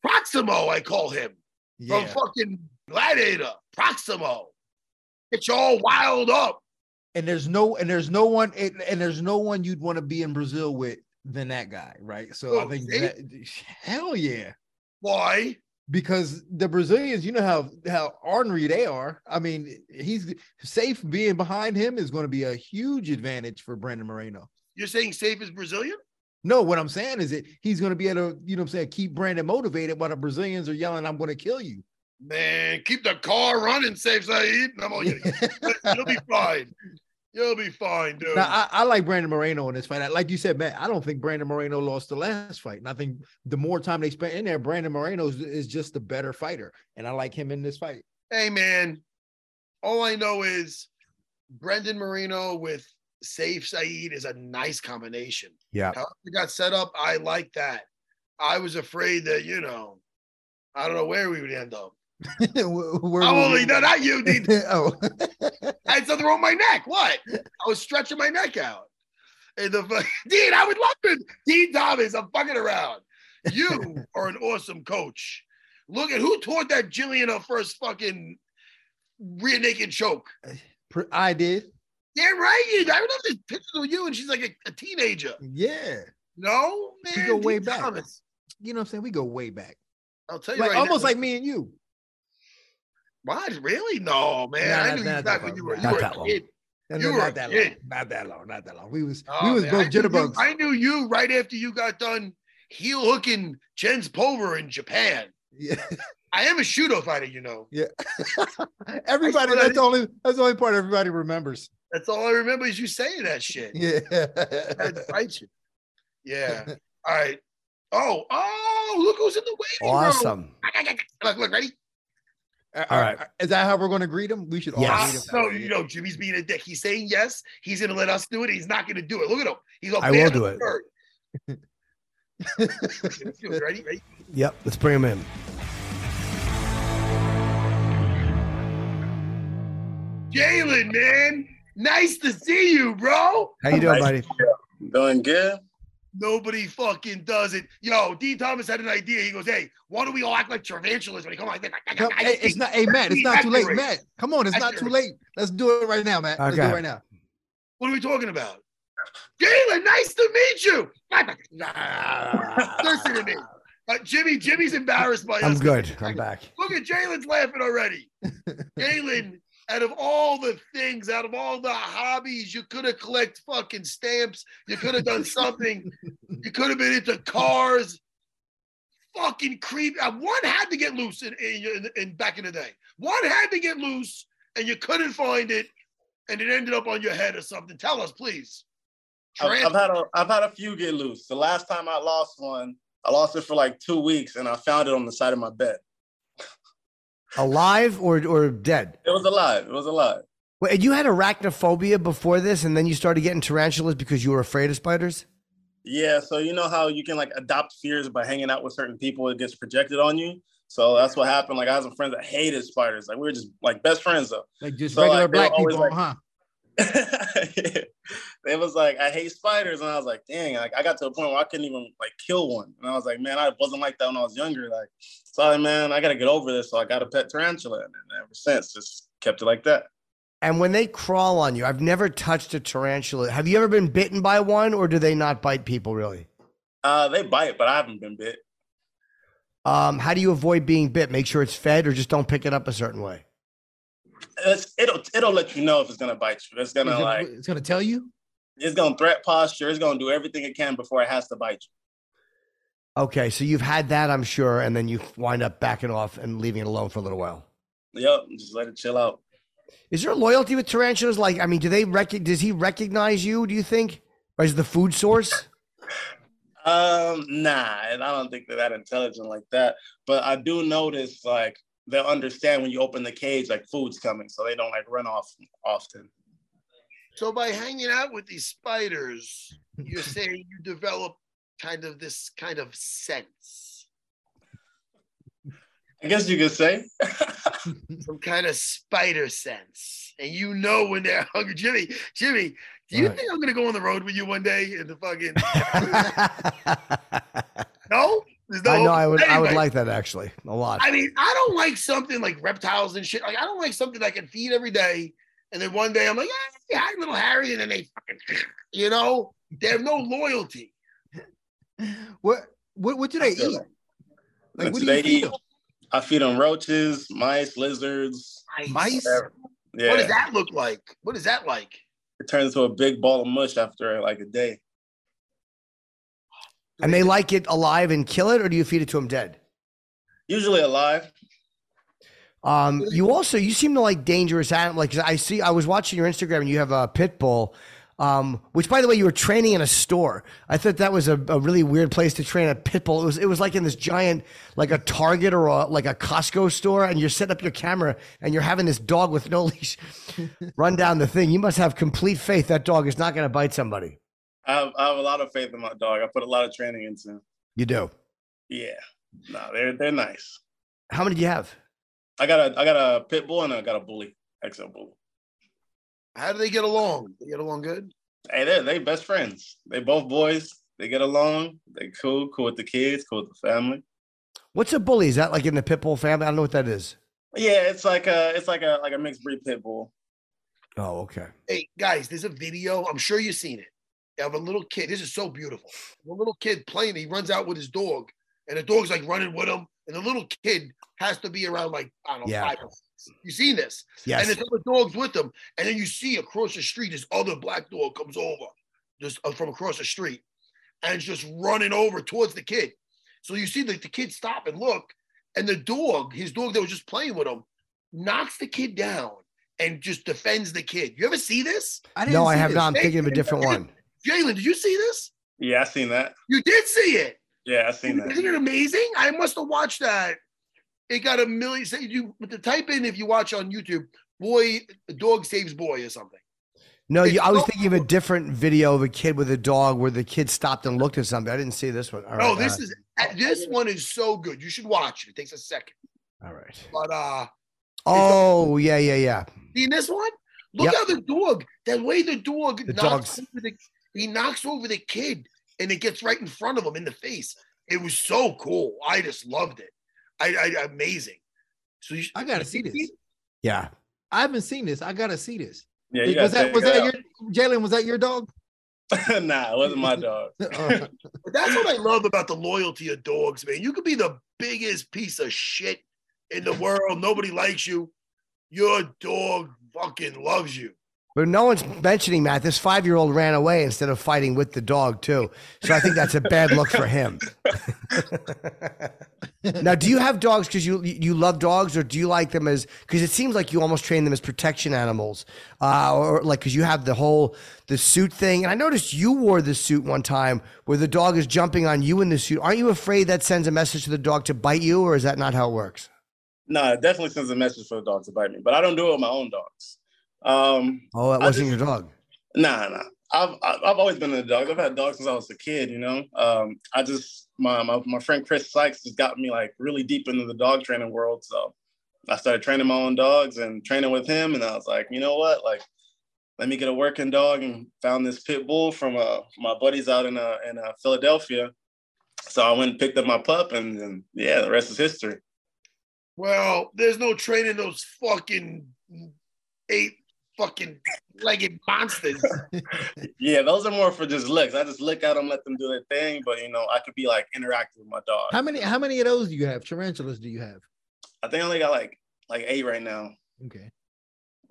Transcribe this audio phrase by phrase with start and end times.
[0.02, 1.32] Proximo, I call him.
[1.78, 2.06] yeah.
[2.06, 3.52] From fucking Gladiator.
[3.76, 4.48] Proximo.
[5.32, 6.60] Get you all wild up.
[7.16, 10.02] and there's no and there's no one and and there's no one you'd want to
[10.02, 12.34] be in Brazil with than that guy, right?
[12.36, 13.18] So I Oh, think that
[13.82, 14.54] hell yeah.
[15.02, 15.58] Why?
[15.92, 19.22] Because the Brazilians, you know how how ornery they are.
[19.28, 23.76] I mean, he's safe being behind him is going to be a huge advantage for
[23.76, 24.50] Brandon Moreno.
[24.76, 25.98] You're saying Safe is Brazilian?
[26.44, 28.70] No, what I'm saying is that he's going to be able to, you know what
[28.70, 31.84] I'm saying, keep Brandon motivated while the Brazilians are yelling, I'm going to kill you.
[32.22, 34.72] Man, keep the car running, Safe Saeed.
[34.82, 36.74] I'm all, you'll be fine.
[37.32, 38.36] You'll be fine, dude.
[38.36, 40.12] Now, I, I like Brandon Moreno in this fight.
[40.12, 42.80] Like you said, man, I don't think Brandon Moreno lost the last fight.
[42.80, 45.96] And I think the more time they spent in there, Brandon Moreno is, is just
[45.96, 46.74] a better fighter.
[46.98, 48.04] And I like him in this fight.
[48.32, 49.02] hey, man,
[49.84, 50.88] all I know is
[51.50, 52.86] Brandon Moreno with
[53.22, 55.50] Safe Saeed is a nice combination.
[55.72, 55.92] Yeah.
[55.94, 57.84] How it got set up, I like that.
[58.40, 60.00] I was afraid that, you know,
[60.76, 61.94] I don't know where we would end up.
[62.54, 64.46] Where I'm only, no, not you, Dean.
[64.70, 64.92] oh,
[65.88, 66.86] I had something wrong with my neck.
[66.86, 67.18] What?
[67.34, 68.90] I was stretching my neck out.
[69.58, 69.82] And the
[70.28, 71.20] Dean, I would love it.
[71.46, 73.02] Dean Thomas, I'm fucking around.
[73.52, 75.44] You are an awesome coach.
[75.88, 78.38] Look at who taught that Jillian her first fucking
[79.20, 80.28] rear naked choke.
[80.48, 81.72] Uh, I did.
[82.22, 82.64] Damn right.
[82.72, 85.34] You, I remember this picture of you, and she's like a, a teenager.
[85.40, 86.02] Yeah.
[86.38, 87.14] No, man.
[87.16, 87.80] We go way back.
[87.80, 88.22] Thomas.
[88.62, 89.04] You know what I'm saying?
[89.04, 89.78] We go way back.
[90.30, 91.10] I'll tell you Like right almost now.
[91.10, 91.72] like me and you.
[93.24, 93.54] what?
[93.62, 94.00] Really?
[94.00, 94.70] No, man.
[94.70, 96.18] Nah, I not- knew you not back when you were, you Not were that a
[96.20, 96.28] long.
[96.28, 96.44] kid.
[96.90, 97.68] No, You no, were not a that kid.
[97.68, 97.76] long.
[97.88, 98.48] Not that long.
[98.48, 98.92] Not that long.
[98.92, 101.56] We was Oh, we was man, I both knew you- I knew you right after
[101.56, 102.34] you got done
[102.70, 105.26] heel hooking Jens Pulver in Japan.
[105.58, 105.76] yeah.
[106.32, 107.68] I am a judo fighter, you know.
[107.72, 107.86] Yeah.
[109.08, 111.70] everybody, that's the only that's the only part everybody remembers.
[111.92, 113.72] That's all I remember is you saying that shit.
[113.76, 114.00] Yeah.
[114.80, 115.48] I had to fight you.
[116.24, 116.66] Yeah.
[117.08, 117.40] All right.
[117.92, 120.06] Oh, oh, look who's in the waiting room.
[120.06, 120.52] Awesome.
[121.24, 121.72] Look, look, ready?
[122.76, 123.18] All right.
[123.40, 124.48] Is that how we're going to greet him?
[124.48, 125.28] We should all Yes.
[125.28, 125.52] greet him.
[125.52, 126.62] No, you know, Jimmy's being a dick.
[126.62, 127.42] He's saying yes.
[127.64, 128.52] He's going to let us do it.
[128.52, 129.30] He's not going to do it.
[129.30, 129.56] Look at him.
[129.82, 130.56] He's a I man will
[131.48, 131.58] do
[133.48, 133.62] it.
[133.62, 133.82] ready?
[133.82, 134.02] Ready?
[134.34, 134.56] Yep.
[134.66, 135.26] Let's bring him in.
[140.32, 141.48] Jalen, man.
[141.80, 143.52] Nice to see you, bro.
[143.64, 144.22] How you doing, buddy?
[144.92, 145.60] Doing good.
[146.14, 147.68] Nobody fucking does it.
[147.82, 149.22] Yo, Dean Thomas had an idea.
[149.22, 151.72] He goes, "Hey, why don't we all act like tarantulas when he come like this?"
[151.98, 152.72] No, hey, it's not.
[152.72, 153.66] Hey, Matt, it's not too late.
[153.74, 155.14] Matt, come on, it's not too late.
[155.38, 156.38] Let's do it right now, Matt.
[156.38, 157.02] Let's do it right now.
[157.78, 158.58] What are we talking about?
[159.42, 160.92] Jalen, nice to meet you.
[162.84, 163.36] Listen to me.
[163.88, 165.60] Uh, Jimmy, Jimmy's embarrassed by I'm us.
[165.60, 165.96] good.
[166.02, 166.42] I'm back.
[166.60, 168.10] Look at Jalen's laughing already.
[168.78, 169.40] Jalen,
[169.70, 173.84] out of all the things, out of all the hobbies, you could have collected fucking
[173.84, 174.44] stamps.
[174.68, 175.92] You could have done something.
[176.28, 178.00] you could have been into cars.
[179.16, 179.96] Fucking creep.
[180.02, 182.70] Uh, One had to get loose in, in, in, in back in the day.
[182.98, 185.68] One had to get loose, and you couldn't find it,
[186.30, 187.78] and it ended up on your head or something.
[187.78, 188.66] Tell us, please.
[189.42, 191.28] I've, I've had a I've had a few get loose.
[191.28, 194.56] The last time I lost one, I lost it for like two weeks, and I
[194.56, 195.78] found it on the side of my bed.
[197.38, 198.98] Alive or or dead?
[199.06, 199.66] It was alive.
[199.66, 200.24] It was alive.
[200.62, 204.40] Wait, you had arachnophobia before this, and then you started getting tarantulas because you were
[204.42, 205.26] afraid of spiders.
[205.86, 206.20] Yeah.
[206.20, 209.30] So you know how you can like adopt fears by hanging out with certain people.
[209.30, 210.42] It gets projected on you.
[210.68, 211.58] So that's what happened.
[211.58, 213.08] Like I had some friends that hated spiders.
[213.08, 214.44] Like we were just like best friends though.
[214.62, 216.14] Like just So, regular like, black people, like- huh?
[218.46, 221.08] they was like, I hate spiders, and I was like, dang, like I got to
[221.08, 223.52] a point where I couldn't even like kill one, and I was like, man, I
[223.60, 224.70] wasn't like that when I was younger.
[224.70, 226.72] Like, so I, man, I gotta get over this.
[226.72, 229.86] So I got a pet tarantula, and ever since, just kept it like that.
[230.42, 233.30] And when they crawl on you, I've never touched a tarantula.
[233.30, 236.28] Have you ever been bitten by one, or do they not bite people really?
[236.84, 238.38] Uh, they bite, but I haven't been bit.
[239.66, 241.12] Um, how do you avoid being bit?
[241.12, 243.26] Make sure it's fed, or just don't pick it up a certain way.
[244.46, 246.62] It's, it'll it'll let you know if it's gonna bite you.
[246.62, 248.10] It's gonna like it's gonna tell you.
[248.58, 249.70] it's gonna threat posture.
[249.70, 253.02] It's gonna do everything it can before it has to bite you.
[253.04, 256.42] Okay, so you've had that, I'm sure, and then you wind up backing off and
[256.42, 257.46] leaving it alone for a little while.
[257.94, 259.22] Yep, just let it chill out.
[259.92, 261.18] Is there loyalty with tarantulas?
[261.18, 263.48] Like, I mean, do they rec- does he recognize you?
[263.48, 264.02] Do you think,
[264.38, 265.48] or is the food source?
[266.66, 269.76] Um, nah, and I don't think they're that intelligent like that.
[270.06, 271.58] But I do notice like
[271.90, 275.08] they'll understand when you open the cage, like food's coming, so they don't like run
[275.08, 275.28] off
[275.66, 276.10] often.
[277.16, 281.16] So by hanging out with these spiders, you're saying you develop
[281.62, 283.88] kind of this kind of sense,
[286.02, 286.86] I guess you could say.
[288.00, 291.56] some kind of spider sense, and you know when they're hungry.
[291.56, 292.56] Jimmy, Jimmy,
[292.90, 293.18] do you Right.
[293.18, 295.34] think I'm gonna go on the road with you one day in the fucking?
[297.92, 298.92] no, There's no I know.
[298.92, 299.24] I would.
[299.24, 300.80] I would like that actually a lot.
[300.82, 303.22] I mean, I don't like something like reptiles and shit.
[303.22, 305.14] Like, I don't like something that I can feed every day.
[305.52, 307.52] And then one day I'm like, ah, yeah, hi, little Harry.
[307.52, 310.74] And then they fucking, you know, they have no loyalty.
[312.22, 312.40] What
[312.74, 313.38] what what do they eat?
[313.38, 313.52] that.
[313.52, 313.66] Like
[314.56, 315.28] What what do do they eat?
[315.92, 318.44] I feed them roaches, mice, lizards.
[318.70, 319.06] Mice?
[319.06, 319.34] whatever.
[319.76, 320.82] Yeah, What does that look like?
[321.04, 321.74] What is that like?
[322.20, 324.60] it turns into a big ball of mush after like a day.
[326.82, 329.08] And they like it alive and kill it, or do you feed it to them
[329.08, 329.38] dead?
[330.28, 331.12] Usually alive.
[332.44, 334.96] Um, you also you seem to like dangerous animals.
[334.96, 337.56] Like I see, I was watching your Instagram, and you have a pit bull.
[337.98, 340.24] Um, which, by the way, you were training in a store.
[340.48, 343.02] I thought that was a, a really weird place to train a pit bull.
[343.02, 344.24] It was it was like in this giant,
[344.56, 347.98] like a Target or a, like a Costco store, and you're setting up your camera,
[348.22, 349.78] and you're having this dog with no leash
[350.56, 351.30] run down the thing.
[351.30, 354.00] You must have complete faith that dog is not going to bite somebody.
[354.50, 356.02] I have, I have a lot of faith in my dog.
[356.02, 357.10] I put a lot of training into.
[357.18, 357.22] him.
[357.56, 357.92] You do.
[358.50, 358.80] Yeah,
[359.30, 360.40] no, they're they're nice.
[360.92, 361.54] How many do you have?
[362.20, 364.16] I got a I got a pit bull and I got a bully,
[364.52, 364.94] XL bully.
[366.16, 367.14] How do they get along?
[367.20, 367.92] They get along good?
[368.32, 369.58] Hey, they they best friends.
[369.68, 370.52] They both boys.
[370.80, 371.60] They get along.
[371.72, 373.84] They cool, cool with the kids, cool with the family.
[374.54, 375.10] What's a bully?
[375.10, 376.26] Is that like in the pit bull family?
[376.26, 376.96] I don't know what that is.
[377.36, 379.92] Yeah, it's like a it's like a like a mixed breed pit bull.
[380.76, 381.28] Oh, okay.
[381.48, 382.86] Hey, guys, there's a video.
[382.86, 383.68] I'm sure you've seen it.
[384.20, 384.90] Of a little kid.
[384.90, 385.70] This is so beautiful.
[386.10, 386.96] A little kid playing.
[386.96, 388.10] He runs out with his dog,
[388.50, 389.66] and the dog's like running with him.
[389.88, 392.48] And the little kid has to be around like I don't know Yeah.
[392.48, 392.58] five.
[392.62, 393.18] or six.
[393.24, 393.86] You seen this?
[394.06, 394.20] Yes.
[394.22, 395.32] And there's other dogs with them.
[395.58, 398.46] And then you see across the street, this other black dog comes over
[399.02, 400.22] just uh, from across the street
[400.84, 402.74] and it's just running over towards the kid.
[403.22, 404.94] So you see the, the kid stop and look,
[405.38, 407.44] and the dog, his dog that was just playing with him,
[407.94, 409.12] knocks the kid down
[409.60, 410.94] and just defends the kid.
[410.98, 411.82] You ever see this?
[411.96, 412.56] I No, I have this.
[412.58, 412.68] not.
[412.68, 413.70] I'm thinking of a different one.
[414.08, 415.12] Jalen, did you see this?
[415.40, 416.14] Yeah, I seen that.
[416.28, 417.18] You did see it.
[417.46, 418.12] Yeah, I seen that.
[418.12, 418.92] Isn't it amazing?
[418.98, 420.18] I must have watched that.
[420.90, 421.66] It got a million.
[421.66, 423.86] Say you but to type in if you watch on YouTube,
[424.20, 424.60] boy,
[424.98, 426.20] dog saves boy or something.
[426.92, 429.78] No, you, I was thinking of a different video of a kid with a dog
[429.78, 431.32] where the kid stopped and looked at something.
[431.32, 432.04] I didn't see this one.
[432.06, 432.76] All No, right, this uh, is
[433.16, 434.42] this one is so good.
[434.42, 435.12] You should watch it.
[435.12, 435.74] It takes a second.
[436.26, 436.68] all right.
[436.74, 437.28] But uh
[437.86, 439.26] Oh, yeah, yeah, yeah.
[439.56, 440.10] seen this one?
[440.54, 440.76] Look Yep.
[440.76, 443.54] how the dog, that way the dog The knocks dog's- over the
[443.94, 445.28] he knocks over the kid
[445.60, 447.36] and it gets right in front of him in the face.
[447.68, 448.78] It was so cool.
[448.88, 449.70] I just loved it.
[450.20, 451.18] I, I amazing.
[451.82, 452.92] So you, I gotta see this.
[453.44, 453.70] Yeah.
[454.12, 454.82] I haven't seen this.
[454.82, 455.66] I gotta see this.
[455.92, 457.62] Yeah, you was that was that it your Jalen?
[457.62, 458.30] Was that your dog?
[459.22, 460.32] nah, it wasn't my dog.
[460.42, 460.88] Oh.
[461.24, 463.62] But that's what I love about the loyalty of dogs, man.
[463.62, 465.80] You could be the biggest piece of shit
[466.32, 467.00] in the world.
[467.00, 467.92] Nobody likes you.
[468.50, 470.72] Your dog fucking loves you.
[471.20, 472.44] But no one's mentioning Matt.
[472.44, 475.30] This five year old ran away instead of fighting with the dog, too.
[475.62, 477.20] So I think that's a bad look for him.
[479.62, 482.48] now, do you have dogs because you you love dogs, or do you like them
[482.48, 485.26] as because it seems like you almost train them as protection animals,
[485.60, 487.36] uh, or like because you have the whole
[487.68, 488.46] the suit thing.
[488.46, 491.82] And I noticed you wore the suit one time where the dog is jumping on
[491.82, 492.40] you in the suit.
[492.40, 495.04] Aren't you afraid that sends a message to the dog to bite you, or is
[495.04, 495.90] that not how it works?
[496.48, 498.78] No, it definitely sends a message for the dog to bite me, but I don't
[498.78, 499.79] do it with my own dogs.
[500.24, 501.90] Um, Oh, that wasn't just- your dog.
[502.36, 502.84] Nah, nah.
[503.12, 504.50] I've I've I've always been into dogs.
[504.52, 505.70] I've had dogs since I was a kid.
[505.72, 509.56] You know, um, I just my, my my friend Chris Sykes has got me like
[509.58, 511.24] really deep into the dog training world.
[511.24, 511.56] So
[512.08, 515.00] I started training my own dogs and training with him, and I was like, you
[515.00, 515.62] know what, like.
[516.38, 519.90] Let me get a working dog and found this pit bull from uh, my buddies
[519.90, 521.50] out in uh, in uh, Philadelphia.
[522.22, 525.18] So I went and picked up my pup, and, and yeah, the rest is history.
[526.16, 528.66] Well, there's no training those fucking
[529.68, 529.98] eight
[530.40, 530.80] fucking
[531.22, 532.24] legged monsters.
[533.20, 534.56] Yeah, those are more for just looks.
[534.56, 536.22] I just look at them, let them do their thing.
[536.26, 538.30] But you know, I could be like interactive with my dog.
[538.32, 539.64] How many how many of those do you have?
[539.64, 540.62] Tarantulas do you have?
[541.22, 543.12] I think I only got like like eight right now.
[543.46, 543.70] Okay.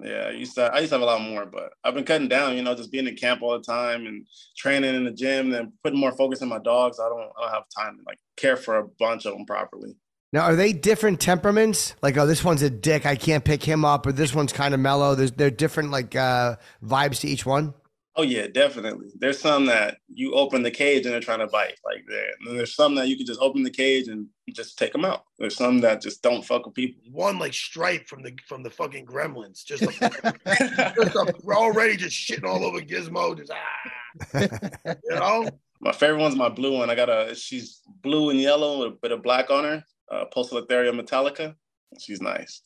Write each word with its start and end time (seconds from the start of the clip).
Yeah, 0.01 0.27
I 0.29 0.31
used 0.31 0.55
to 0.55 0.73
I 0.73 0.79
used 0.79 0.91
to 0.91 0.97
have 0.97 1.03
a 1.03 1.07
lot 1.07 1.23
more, 1.23 1.47
but 1.47 1.73
I've 1.83 1.95
been 1.95 2.05
cutting 2.05 2.29
down. 2.29 2.57
You 2.57 2.63
know, 2.63 2.75
just 2.75 2.93
being 2.93 3.07
in 3.09 3.17
camp 3.17 3.43
all 3.43 3.59
the 3.59 3.65
time 3.65 4.07
and 4.07 4.27
training 4.57 4.95
in 4.95 5.05
the 5.05 5.11
gym, 5.11 5.53
and 5.55 5.73
putting 5.83 5.99
more 5.99 6.13
focus 6.13 6.43
on 6.43 6.49
my 6.49 6.61
dogs. 6.61 7.01
I 7.01 7.09
don't 7.09 7.31
I 7.37 7.43
don't 7.43 7.55
have 7.55 7.65
time 7.77 7.97
to 7.99 8.03
like 8.07 8.19
care 8.37 8.57
for 8.57 8.79
a 8.79 8.89
bunch 8.99 9.27
of 9.27 9.33
them 9.33 9.47
properly. 9.47 9.97
Now, 10.33 10.43
are 10.43 10.57
they 10.57 10.73
different 10.75 11.21
temperaments? 11.21 11.95
Like, 12.03 12.17
oh, 12.19 12.27
this 12.27 12.45
one's 12.45 12.63
a 12.63 12.69
dick. 12.69 13.07
I 13.07 13.17
can't 13.17 13.45
pick 13.45 13.63
him 13.63 13.85
up, 13.85 14.07
or 14.07 14.13
this 14.13 14.35
one's 14.35 14.53
kind 14.53 14.75
of 14.75 14.81
mellow. 14.81 15.15
There's 15.15 15.33
they're 15.33 15.51
different 15.51 15.91
like 15.91 16.15
uh, 16.15 16.57
vibes 16.85 17.21
to 17.21 17.29
each 17.29 17.47
one. 17.47 17.73
Oh 18.19 18.23
yeah, 18.23 18.49
definitely. 18.49 19.13
There's 19.17 19.39
some 19.39 19.67
that 19.67 19.99
you 20.13 20.35
open 20.35 20.65
the 20.65 20.73
cage 20.73 21.07
and 21.07 21.15
they're 21.15 21.21
trying 21.21 21.39
to 21.39 21.47
bite, 21.47 21.79
like 21.85 22.05
there. 22.09 22.33
And 22.45 22.59
there's 22.59 22.75
some 22.75 22.97
that 22.97 23.07
you 23.07 23.17
can 23.17 23.25
just 23.25 23.41
open 23.41 23.63
the 23.63 23.71
cage 23.71 24.09
and 24.09 24.27
just 24.51 24.77
take 24.77 24.91
them 24.93 25.05
out. 25.05 25.23
There's 25.39 25.55
some 25.55 25.81
that 25.83 26.03
just 26.03 26.21
don't 26.21 26.45
fuck 26.45 26.67
with 26.67 26.75
people. 26.75 27.01
One 27.13 27.39
like 27.39 27.55
Stripe 27.55 28.09
from 28.09 28.23
the 28.23 28.37
from 28.47 28.65
the 28.65 28.71
fucking 28.71 29.07
Gremlins, 29.07 29.65
just, 29.65 29.85
a, 29.85 29.87
just 30.97 31.15
a, 31.15 31.33
we're 31.45 31.57
already 31.57 31.97
just 31.97 32.17
shitting 32.17 32.45
all 32.45 32.65
over 32.65 32.81
Gizmo, 32.81 33.37
just 33.37 33.53
ah, 33.53 34.41
you 35.05 35.15
know. 35.15 35.49
My 35.81 35.93
favorite 35.93 36.21
one's 36.21 36.35
my 36.35 36.49
blue 36.49 36.77
one. 36.77 36.91
I 36.91 36.97
got 36.97 37.09
a 37.09 37.37
she's 37.37 37.83
blue 38.03 38.31
and 38.31 38.41
yellow 38.41 38.81
with 38.81 38.95
a 38.95 38.97
bit 39.01 39.13
of 39.13 39.23
black 39.23 39.49
on 39.49 39.63
her. 39.63 39.85
Uh, 40.11 40.25
Poecilotheria 40.35 40.93
metallica. 40.99 41.55
She's 41.99 42.21
nice. 42.21 42.63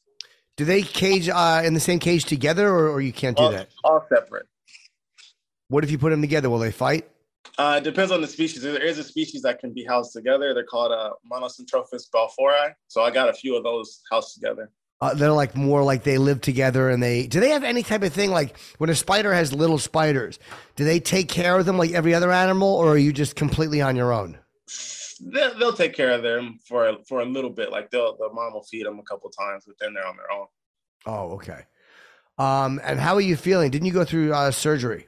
Do 0.56 0.64
they 0.64 0.82
cage 0.82 1.28
uh, 1.28 1.62
in 1.64 1.74
the 1.74 1.80
same 1.80 1.98
cage 1.98 2.24
together, 2.24 2.68
or, 2.68 2.90
or 2.90 3.00
you 3.00 3.12
can't 3.12 3.36
do 3.36 3.44
all, 3.44 3.50
that? 3.50 3.68
All 3.84 4.04
separate. 4.08 4.46
What 5.68 5.84
if 5.84 5.90
you 5.90 5.98
put 5.98 6.10
them 6.10 6.20
together? 6.20 6.50
Will 6.50 6.58
they 6.58 6.72
fight? 6.72 7.08
Uh, 7.58 7.76
it 7.78 7.84
depends 7.84 8.12
on 8.12 8.20
the 8.20 8.26
species. 8.26 8.62
There 8.62 8.82
is 8.82 8.98
a 8.98 9.04
species 9.04 9.42
that 9.42 9.58
can 9.58 9.72
be 9.72 9.84
housed 9.84 10.12
together. 10.12 10.54
They're 10.54 10.64
called 10.64 10.92
uh, 10.92 11.10
Monocentropus 11.30 12.08
balfouri. 12.14 12.74
So 12.88 13.02
I 13.02 13.10
got 13.10 13.28
a 13.28 13.32
few 13.32 13.56
of 13.56 13.64
those 13.64 14.02
housed 14.10 14.34
together. 14.34 14.70
Uh, 15.00 15.12
they're 15.14 15.32
like 15.32 15.56
more 15.56 15.82
like 15.82 16.04
they 16.04 16.16
live 16.16 16.40
together 16.40 16.88
and 16.88 17.02
they 17.02 17.26
do 17.26 17.40
they 17.40 17.48
have 17.48 17.64
any 17.64 17.82
type 17.82 18.04
of 18.04 18.12
thing 18.12 18.30
like 18.30 18.56
when 18.78 18.88
a 18.88 18.94
spider 18.94 19.34
has 19.34 19.52
little 19.52 19.76
spiders 19.76 20.38
do 20.76 20.84
they 20.84 21.00
take 21.00 21.28
care 21.28 21.58
of 21.58 21.66
them 21.66 21.76
like 21.76 21.90
every 21.90 22.14
other 22.14 22.30
animal 22.30 22.68
or 22.68 22.90
are 22.90 22.96
you 22.96 23.12
just 23.12 23.34
completely 23.34 23.82
on 23.82 23.96
your 23.96 24.12
own 24.12 24.38
they'll, 25.22 25.58
they'll 25.58 25.72
take 25.72 25.94
care 25.94 26.10
of 26.10 26.22
them 26.22 26.58
for 26.66 26.96
for 27.08 27.20
a 27.20 27.24
little 27.24 27.50
bit. 27.50 27.70
Like 27.70 27.90
they'll 27.90 28.16
the 28.16 28.28
mom 28.32 28.52
will 28.54 28.62
feed 28.64 28.86
them 28.86 28.98
a 28.98 29.02
couple 29.02 29.30
times 29.30 29.64
but 29.66 29.76
then 29.80 29.94
they're 29.94 30.06
on 30.06 30.16
their 30.16 30.30
own. 30.32 30.46
Oh 31.06 31.32
okay. 31.34 31.64
Um 32.38 32.80
and 32.84 32.98
how 32.98 33.14
are 33.14 33.20
you 33.20 33.36
feeling? 33.36 33.70
Didn't 33.70 33.86
you 33.86 33.92
go 33.92 34.04
through 34.04 34.32
uh, 34.32 34.50
surgery? 34.50 35.06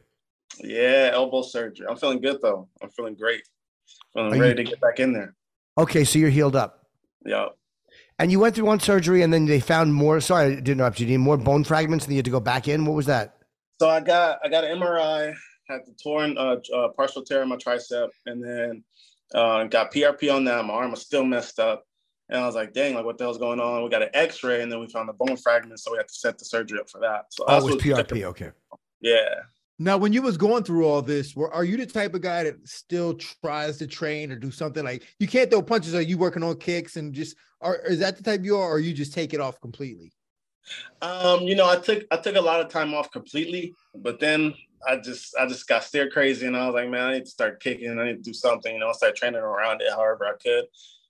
Yeah 0.63 1.11
elbow 1.13 1.43
surgery. 1.43 1.87
I'm 1.89 1.97
feeling 1.97 2.21
good 2.21 2.39
though. 2.43 2.69
I'm 2.83 2.91
feeling 2.91 3.15
great. 3.15 3.43
Feeling 4.13 4.35
Are 4.35 4.39
ready 4.41 4.61
you- 4.61 4.65
to 4.67 4.71
get 4.71 4.81
back 4.81 5.01
in 5.01 5.13
there. 5.13 5.35
Okay 5.79 6.05
so 6.05 6.19
you're 6.19 6.31
healed 6.31 6.57
up. 6.57 6.87
Yeah 7.25 7.49
and 8.19 8.31
you 8.31 8.39
went 8.39 8.55
through 8.55 8.67
one 8.67 8.81
surgery 8.81 9.23
and 9.23 9.33
then 9.33 9.45
they 9.47 9.61
found 9.61 9.93
more 9.93 10.21
sorry 10.21 10.47
i 10.47 10.51
didn't 10.55 10.69
interrupt 10.69 11.01
you, 11.01 11.07
you 11.07 11.13
need 11.19 11.25
more 11.25 11.37
bone 11.37 11.65
fragments 11.65 12.05
and 12.05 12.15
you 12.15 12.19
had 12.19 12.25
to 12.25 12.31
go 12.31 12.41
back 12.41 12.69
in? 12.69 12.85
What 12.85 12.95
was 12.95 13.07
that? 13.07 13.37
So 13.81 13.89
I 13.89 14.01
got 14.01 14.39
I 14.45 14.49
got 14.49 14.65
an 14.65 14.79
MRI, 14.79 15.35
had 15.69 15.81
the 15.87 15.95
torn 16.01 16.39
uh, 16.39 16.57
uh, 16.75 16.89
partial 16.97 17.25
tear 17.25 17.43
in 17.43 17.49
my 17.49 17.57
tricep, 17.57 18.09
and 18.27 18.43
then 18.43 18.85
uh, 19.35 19.65
got 19.65 19.93
PRP 19.93 20.35
on 20.35 20.45
that. 20.45 20.65
My 20.65 20.75
arm 20.75 20.91
was 20.93 21.03
still 21.03 21.25
messed 21.25 21.59
up, 21.59 21.85
and 22.29 22.41
I 22.41 22.47
was 22.47 22.55
like, 22.55 22.73
"Dang, 22.73 22.95
like 22.95 23.05
what 23.05 23.19
the 23.19 23.25
hell's 23.25 23.39
going 23.39 23.61
on?" 23.61 23.83
We 23.83 23.91
got 23.91 24.03
an 24.03 24.11
X-ray, 24.15 24.63
and 24.63 24.71
then 24.71 24.81
we 24.81 24.89
found 24.89 25.09
the 25.09 25.13
bone 25.13 25.37
fragment, 25.37 25.81
so 25.81 25.93
we 25.93 25.99
had 25.99 26.09
to 26.09 26.15
set 26.15 26.39
the 26.39 26.45
surgery 26.45 26.79
up 26.79 26.89
for 26.89 27.01
that. 27.01 27.27
So 27.31 27.45
oh 27.47 27.53
that's 27.53 27.65
it 27.65 27.75
was 27.75 27.97
what- 27.99 28.09
prp 28.09 28.23
okay 28.25 28.51
Yeah, 29.01 29.35
Now, 29.79 29.97
when 29.99 30.13
you 30.13 30.23
was 30.23 30.37
going 30.37 30.63
through 30.65 30.87
all 30.87 31.03
this, 31.03 31.35
were 31.35 31.53
are 31.53 31.65
you 31.65 31.77
the 31.77 31.87
type 31.87 32.15
of 32.15 32.21
guy 32.21 32.45
that 32.45 32.67
still 32.67 33.15
tries 33.15 33.77
to 33.79 33.87
train 33.87 34.31
or 34.31 34.37
do 34.37 34.51
something 34.51 34.85
like 34.85 35.03
you 35.19 35.27
can't 35.27 35.51
throw 35.51 35.63
punches? 35.63 35.95
Are 35.95 36.01
you 36.01 36.17
working 36.17 36.43
on 36.43 36.57
kicks 36.57 36.97
and 36.97 37.13
just 37.13 37.37
are 37.61 37.77
is 37.77 37.99
that 37.99 38.17
the 38.17 38.23
type 38.23 38.45
you 38.45 38.57
are, 38.57 38.71
or 38.71 38.79
you 38.79 38.93
just 38.95 39.13
take 39.13 39.35
it 39.35 39.41
off 39.41 39.61
completely? 39.61 40.13
Um, 41.03 41.43
you 41.43 41.55
know, 41.57 41.69
I 41.69 41.77
took 41.77 42.05
I 42.11 42.17
took 42.17 42.37
a 42.37 42.41
lot 42.41 42.61
of 42.61 42.69
time 42.69 42.95
off 42.95 43.11
completely, 43.11 43.75
but 43.97 44.21
then 44.21 44.55
I 44.87 44.97
just 44.97 45.35
I 45.37 45.47
just 45.47 45.67
got 45.67 45.85
stir 45.85 46.11
crazy, 46.11 46.47
and 46.47 46.57
I 46.57 46.67
was 46.67 46.75
like, 46.75 46.89
man, 46.89 47.07
I 47.07 47.13
need 47.15 47.25
to 47.25 47.31
start 47.31 47.63
kicking. 47.63 47.99
I 47.99 48.05
need 48.05 48.17
to 48.17 48.31
do 48.31 48.35
something. 48.35 48.73
You 48.73 48.81
know, 48.81 48.89
I 48.89 48.93
started 48.93 49.17
training 49.17 49.41
around 49.41 49.81
it 49.81 49.91
however 49.91 50.27
I 50.27 50.37
could. 50.43 50.65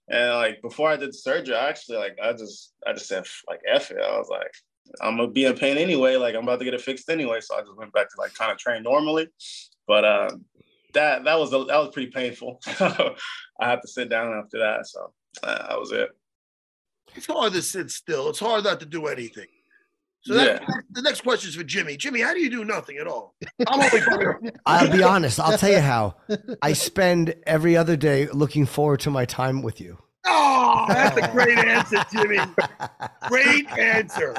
And 0.08 0.34
like 0.34 0.62
before 0.62 0.90
I 0.90 0.96
did 0.96 1.10
the 1.10 1.14
surgery, 1.14 1.54
I 1.54 1.68
actually 1.68 1.98
like 1.98 2.18
I 2.22 2.32
just 2.32 2.74
I 2.86 2.92
just 2.92 3.08
said 3.08 3.24
like 3.48 3.60
F 3.66 3.90
it. 3.90 3.98
I 4.02 4.18
was 4.18 4.28
like, 4.28 4.52
I'm 5.00 5.16
gonna 5.16 5.30
be 5.30 5.46
in 5.46 5.54
pain 5.54 5.78
anyway. 5.78 6.16
Like 6.16 6.34
I'm 6.34 6.42
about 6.42 6.58
to 6.58 6.64
get 6.64 6.74
it 6.74 6.80
fixed 6.80 7.08
anyway. 7.08 7.40
So 7.40 7.56
I 7.56 7.60
just 7.60 7.76
went 7.76 7.92
back 7.92 8.10
to 8.10 8.16
like 8.18 8.34
kind 8.34 8.52
of 8.52 8.58
train 8.58 8.82
normally. 8.82 9.28
But 9.86 10.04
um, 10.04 10.44
that 10.92 11.24
that 11.24 11.38
was 11.38 11.50
that 11.50 11.66
was 11.66 11.90
pretty 11.92 12.10
painful. 12.10 12.60
I 12.66 13.14
had 13.60 13.82
to 13.82 13.88
sit 13.88 14.10
down 14.10 14.32
after 14.34 14.58
that. 14.58 14.86
So 14.86 15.12
uh, 15.42 15.68
that 15.68 15.78
was 15.78 15.92
it. 15.92 16.10
It's 17.14 17.26
hard 17.26 17.52
to 17.52 17.62
sit 17.62 17.90
still. 17.90 18.28
It's 18.30 18.40
hard 18.40 18.64
not 18.64 18.80
to 18.80 18.86
do 18.86 19.06
anything. 19.06 19.46
So 20.26 20.34
that, 20.34 20.62
the 20.90 21.02
next 21.02 21.20
question 21.22 21.50
is 21.50 21.54
for 21.56 21.64
Jimmy. 21.64 21.96
Jimmy, 21.98 22.20
how 22.20 22.32
do 22.32 22.40
you 22.40 22.48
do 22.50 22.64
nothing 22.64 22.96
at 22.96 23.06
all? 23.06 23.34
I'm 23.66 23.80
only 23.80 23.88
fucking- 24.00 24.52
i'll 24.66 24.90
be 24.90 25.02
honest 25.02 25.38
i'll 25.38 25.58
tell 25.58 25.70
you 25.70 25.80
how 25.80 26.14
i 26.62 26.72
spend 26.72 27.34
every 27.46 27.76
other 27.76 27.96
day 27.96 28.26
looking 28.32 28.64
forward 28.66 29.00
to 29.00 29.10
my 29.10 29.24
time 29.26 29.62
with 29.62 29.80
you 29.80 29.98
Oh, 30.26 30.86
that's 30.88 31.16
a 31.18 31.28
great 31.32 31.58
answer, 31.58 32.02
Jimmy. 32.10 32.38
Great 33.28 33.68
answer. 33.78 34.34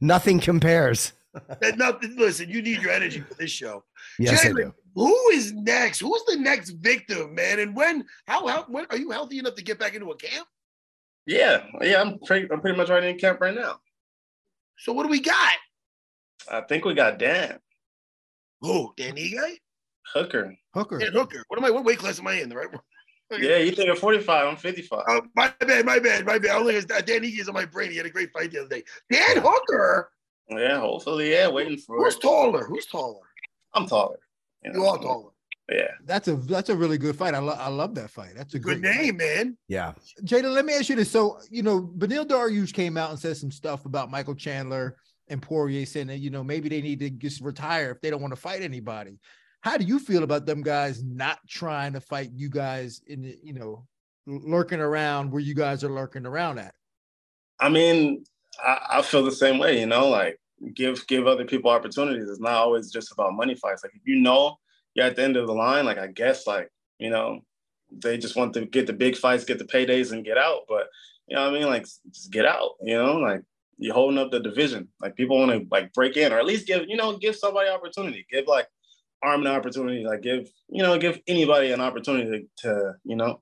nothing 0.00 0.40
compares 0.40 1.12
That 1.60 1.78
nothing. 1.78 2.16
Listen, 2.18 2.48
you 2.50 2.60
need 2.60 2.82
your 2.82 2.90
energy 2.92 3.20
for 3.20 3.34
this 3.34 3.50
show. 3.52 3.84
yes 4.18 4.44
i 4.44 4.48
do 4.52 4.74
Who 4.96 5.16
is 5.30 5.52
next? 5.52 6.00
Who's 6.00 6.24
the 6.26 6.36
next 6.36 6.70
victim, 6.70 7.34
man? 7.36 7.60
And 7.60 7.74
when? 7.76 8.04
How? 8.26 8.46
How? 8.48 8.64
When 8.68 8.84
are 8.90 8.98
you 8.98 9.10
healthy 9.10 9.38
enough 9.38 9.54
to 9.54 9.62
get 9.62 9.78
back 9.78 9.94
into 9.94 10.10
a 10.10 10.16
camp? 10.16 10.46
Yeah, 11.26 11.64
yeah. 11.80 12.00
I'm 12.00 12.18
pretty 12.18 12.50
I'm 12.52 12.60
pretty 12.60 12.76
much 12.76 12.90
right 12.90 13.02
in 13.04 13.16
camp 13.18 13.40
right 13.40 13.54
now. 13.54 13.78
So 14.82 14.92
what 14.92 15.04
do 15.04 15.08
we 15.08 15.20
got? 15.20 15.52
I 16.50 16.60
think 16.62 16.84
we 16.84 16.94
got 16.94 17.18
Dan 17.20 17.58
Who? 18.62 18.92
Danny 18.96 19.30
guy? 19.30 19.52
Hooker. 20.12 20.56
Hooker. 20.74 20.98
Dan 20.98 21.12
Hooker. 21.12 21.44
What 21.46 21.58
am 21.58 21.64
I? 21.64 21.70
What 21.70 21.84
weight 21.84 21.98
class 21.98 22.18
am 22.18 22.26
I 22.26 22.34
in? 22.40 22.48
The 22.48 22.56
right 22.56 22.70
one? 22.70 22.80
Yeah, 23.40 23.56
you 23.56 23.72
think 23.72 23.88
of 23.88 23.98
45, 23.98 24.46
I'm 24.46 24.56
55. 24.56 25.04
Oh, 25.08 25.22
my 25.34 25.50
bad, 25.60 25.86
my 25.86 25.98
bad, 25.98 26.26
my 26.26 26.38
bad. 26.38 26.50
Only 26.54 26.74
has 26.74 26.84
uh, 26.90 27.00
Dan 27.00 27.22
Ige 27.22 27.38
is 27.40 27.48
on 27.48 27.54
my 27.54 27.64
brain. 27.64 27.90
He 27.90 27.96
had 27.96 28.04
a 28.04 28.10
great 28.10 28.30
fight 28.30 28.50
the 28.50 28.58
other 28.58 28.68
day. 28.68 28.82
Dan 29.10 29.38
Hooker. 29.42 30.10
Yeah, 30.50 30.80
hopefully, 30.80 31.32
yeah, 31.32 31.48
waiting 31.48 31.78
for 31.78 31.96
Who's 31.96 32.16
it. 32.16 32.20
taller? 32.20 32.64
Who's 32.66 32.84
taller? 32.84 33.24
I'm 33.72 33.86
taller. 33.86 34.18
You 34.62 34.84
are 34.84 34.98
taller. 34.98 35.30
Yeah. 35.72 35.88
That's 36.04 36.28
a 36.28 36.36
that's 36.36 36.68
a 36.68 36.76
really 36.76 36.98
good 36.98 37.16
fight. 37.16 37.34
I, 37.34 37.38
lo- 37.38 37.56
I 37.58 37.68
love 37.68 37.94
that 37.94 38.10
fight. 38.10 38.32
That's 38.36 38.54
a 38.54 38.58
Good 38.58 38.82
great 38.82 38.94
fight. 38.94 39.02
name, 39.02 39.16
man. 39.16 39.56
yeah 39.68 39.92
Jada, 40.24 40.52
let 40.52 40.64
me 40.64 40.74
ask 40.74 40.88
you 40.88 40.96
this. 40.96 41.10
So, 41.10 41.38
you 41.50 41.62
know, 41.62 41.80
Beneil 41.80 42.26
Dariush 42.26 42.72
came 42.72 42.96
out 42.96 43.10
and 43.10 43.18
said 43.18 43.36
some 43.36 43.50
stuff 43.50 43.86
about 43.86 44.10
Michael 44.10 44.34
Chandler 44.34 44.96
and 45.28 45.40
Poirier 45.40 45.86
saying 45.86 46.08
that, 46.08 46.18
you 46.18 46.30
know, 46.30 46.44
maybe 46.44 46.68
they 46.68 46.82
need 46.82 47.00
to 47.00 47.10
just 47.10 47.40
retire 47.40 47.90
if 47.90 48.00
they 48.00 48.10
don't 48.10 48.20
want 48.20 48.34
to 48.34 48.40
fight 48.40 48.62
anybody. 48.62 49.18
How 49.62 49.76
do 49.78 49.84
you 49.84 49.98
feel 49.98 50.24
about 50.24 50.44
them 50.44 50.62
guys 50.62 51.02
not 51.04 51.38
trying 51.48 51.92
to 51.94 52.00
fight 52.00 52.30
you 52.34 52.50
guys 52.50 53.00
in 53.06 53.22
the, 53.22 53.38
you 53.42 53.52
know, 53.54 53.86
lurking 54.26 54.80
around 54.80 55.30
where 55.30 55.40
you 55.40 55.54
guys 55.54 55.84
are 55.84 55.88
lurking 55.90 56.26
around 56.26 56.58
at? 56.58 56.74
I 57.60 57.68
mean, 57.68 58.24
I, 58.62 58.98
I 58.98 59.02
feel 59.02 59.24
the 59.24 59.30
same 59.30 59.58
way, 59.58 59.78
you 59.80 59.86
know, 59.86 60.08
like 60.08 60.38
give 60.74 61.06
give 61.06 61.26
other 61.26 61.44
people 61.44 61.70
opportunities. 61.70 62.28
It's 62.28 62.40
not 62.40 62.54
always 62.54 62.90
just 62.90 63.12
about 63.12 63.34
money 63.34 63.54
fights. 63.54 63.82
Like 63.84 63.92
if 63.94 64.02
you 64.04 64.16
know 64.20 64.58
you're 64.94 65.06
at 65.06 65.16
the 65.16 65.22
end 65.22 65.36
of 65.36 65.46
the 65.46 65.54
line, 65.54 65.84
like 65.84 65.98
I 65.98 66.08
guess 66.08 66.46
like, 66.46 66.70
you 66.98 67.10
know, 67.10 67.40
they 67.90 68.18
just 68.18 68.36
want 68.36 68.54
to 68.54 68.66
get 68.66 68.86
the 68.86 68.92
big 68.92 69.16
fights, 69.16 69.44
get 69.44 69.58
the 69.58 69.64
paydays 69.64 70.12
and 70.12 70.24
get 70.24 70.38
out. 70.38 70.62
But 70.68 70.88
you 71.28 71.36
know 71.36 71.44
what 71.44 71.54
I 71.54 71.58
mean? 71.58 71.68
Like 71.68 71.84
just 71.84 72.30
get 72.30 72.46
out, 72.46 72.72
you 72.82 72.96
know, 72.96 73.14
like 73.14 73.42
you're 73.78 73.94
holding 73.94 74.18
up 74.18 74.30
the 74.30 74.40
division. 74.40 74.88
Like 75.00 75.16
people 75.16 75.38
want 75.38 75.50
to 75.52 75.66
like 75.70 75.92
break 75.92 76.16
in 76.16 76.32
or 76.32 76.38
at 76.38 76.46
least 76.46 76.66
give, 76.66 76.84
you 76.88 76.96
know, 76.96 77.16
give 77.16 77.36
somebody 77.36 77.68
opportunity. 77.68 78.26
Give 78.30 78.46
like 78.46 78.68
arm 79.22 79.42
an 79.42 79.52
opportunity, 79.52 80.04
like 80.04 80.22
give, 80.22 80.48
you 80.68 80.82
know, 80.82 80.98
give 80.98 81.20
anybody 81.26 81.72
an 81.72 81.80
opportunity 81.80 82.48
to, 82.58 82.68
to 82.68 82.94
you 83.04 83.16
know, 83.16 83.40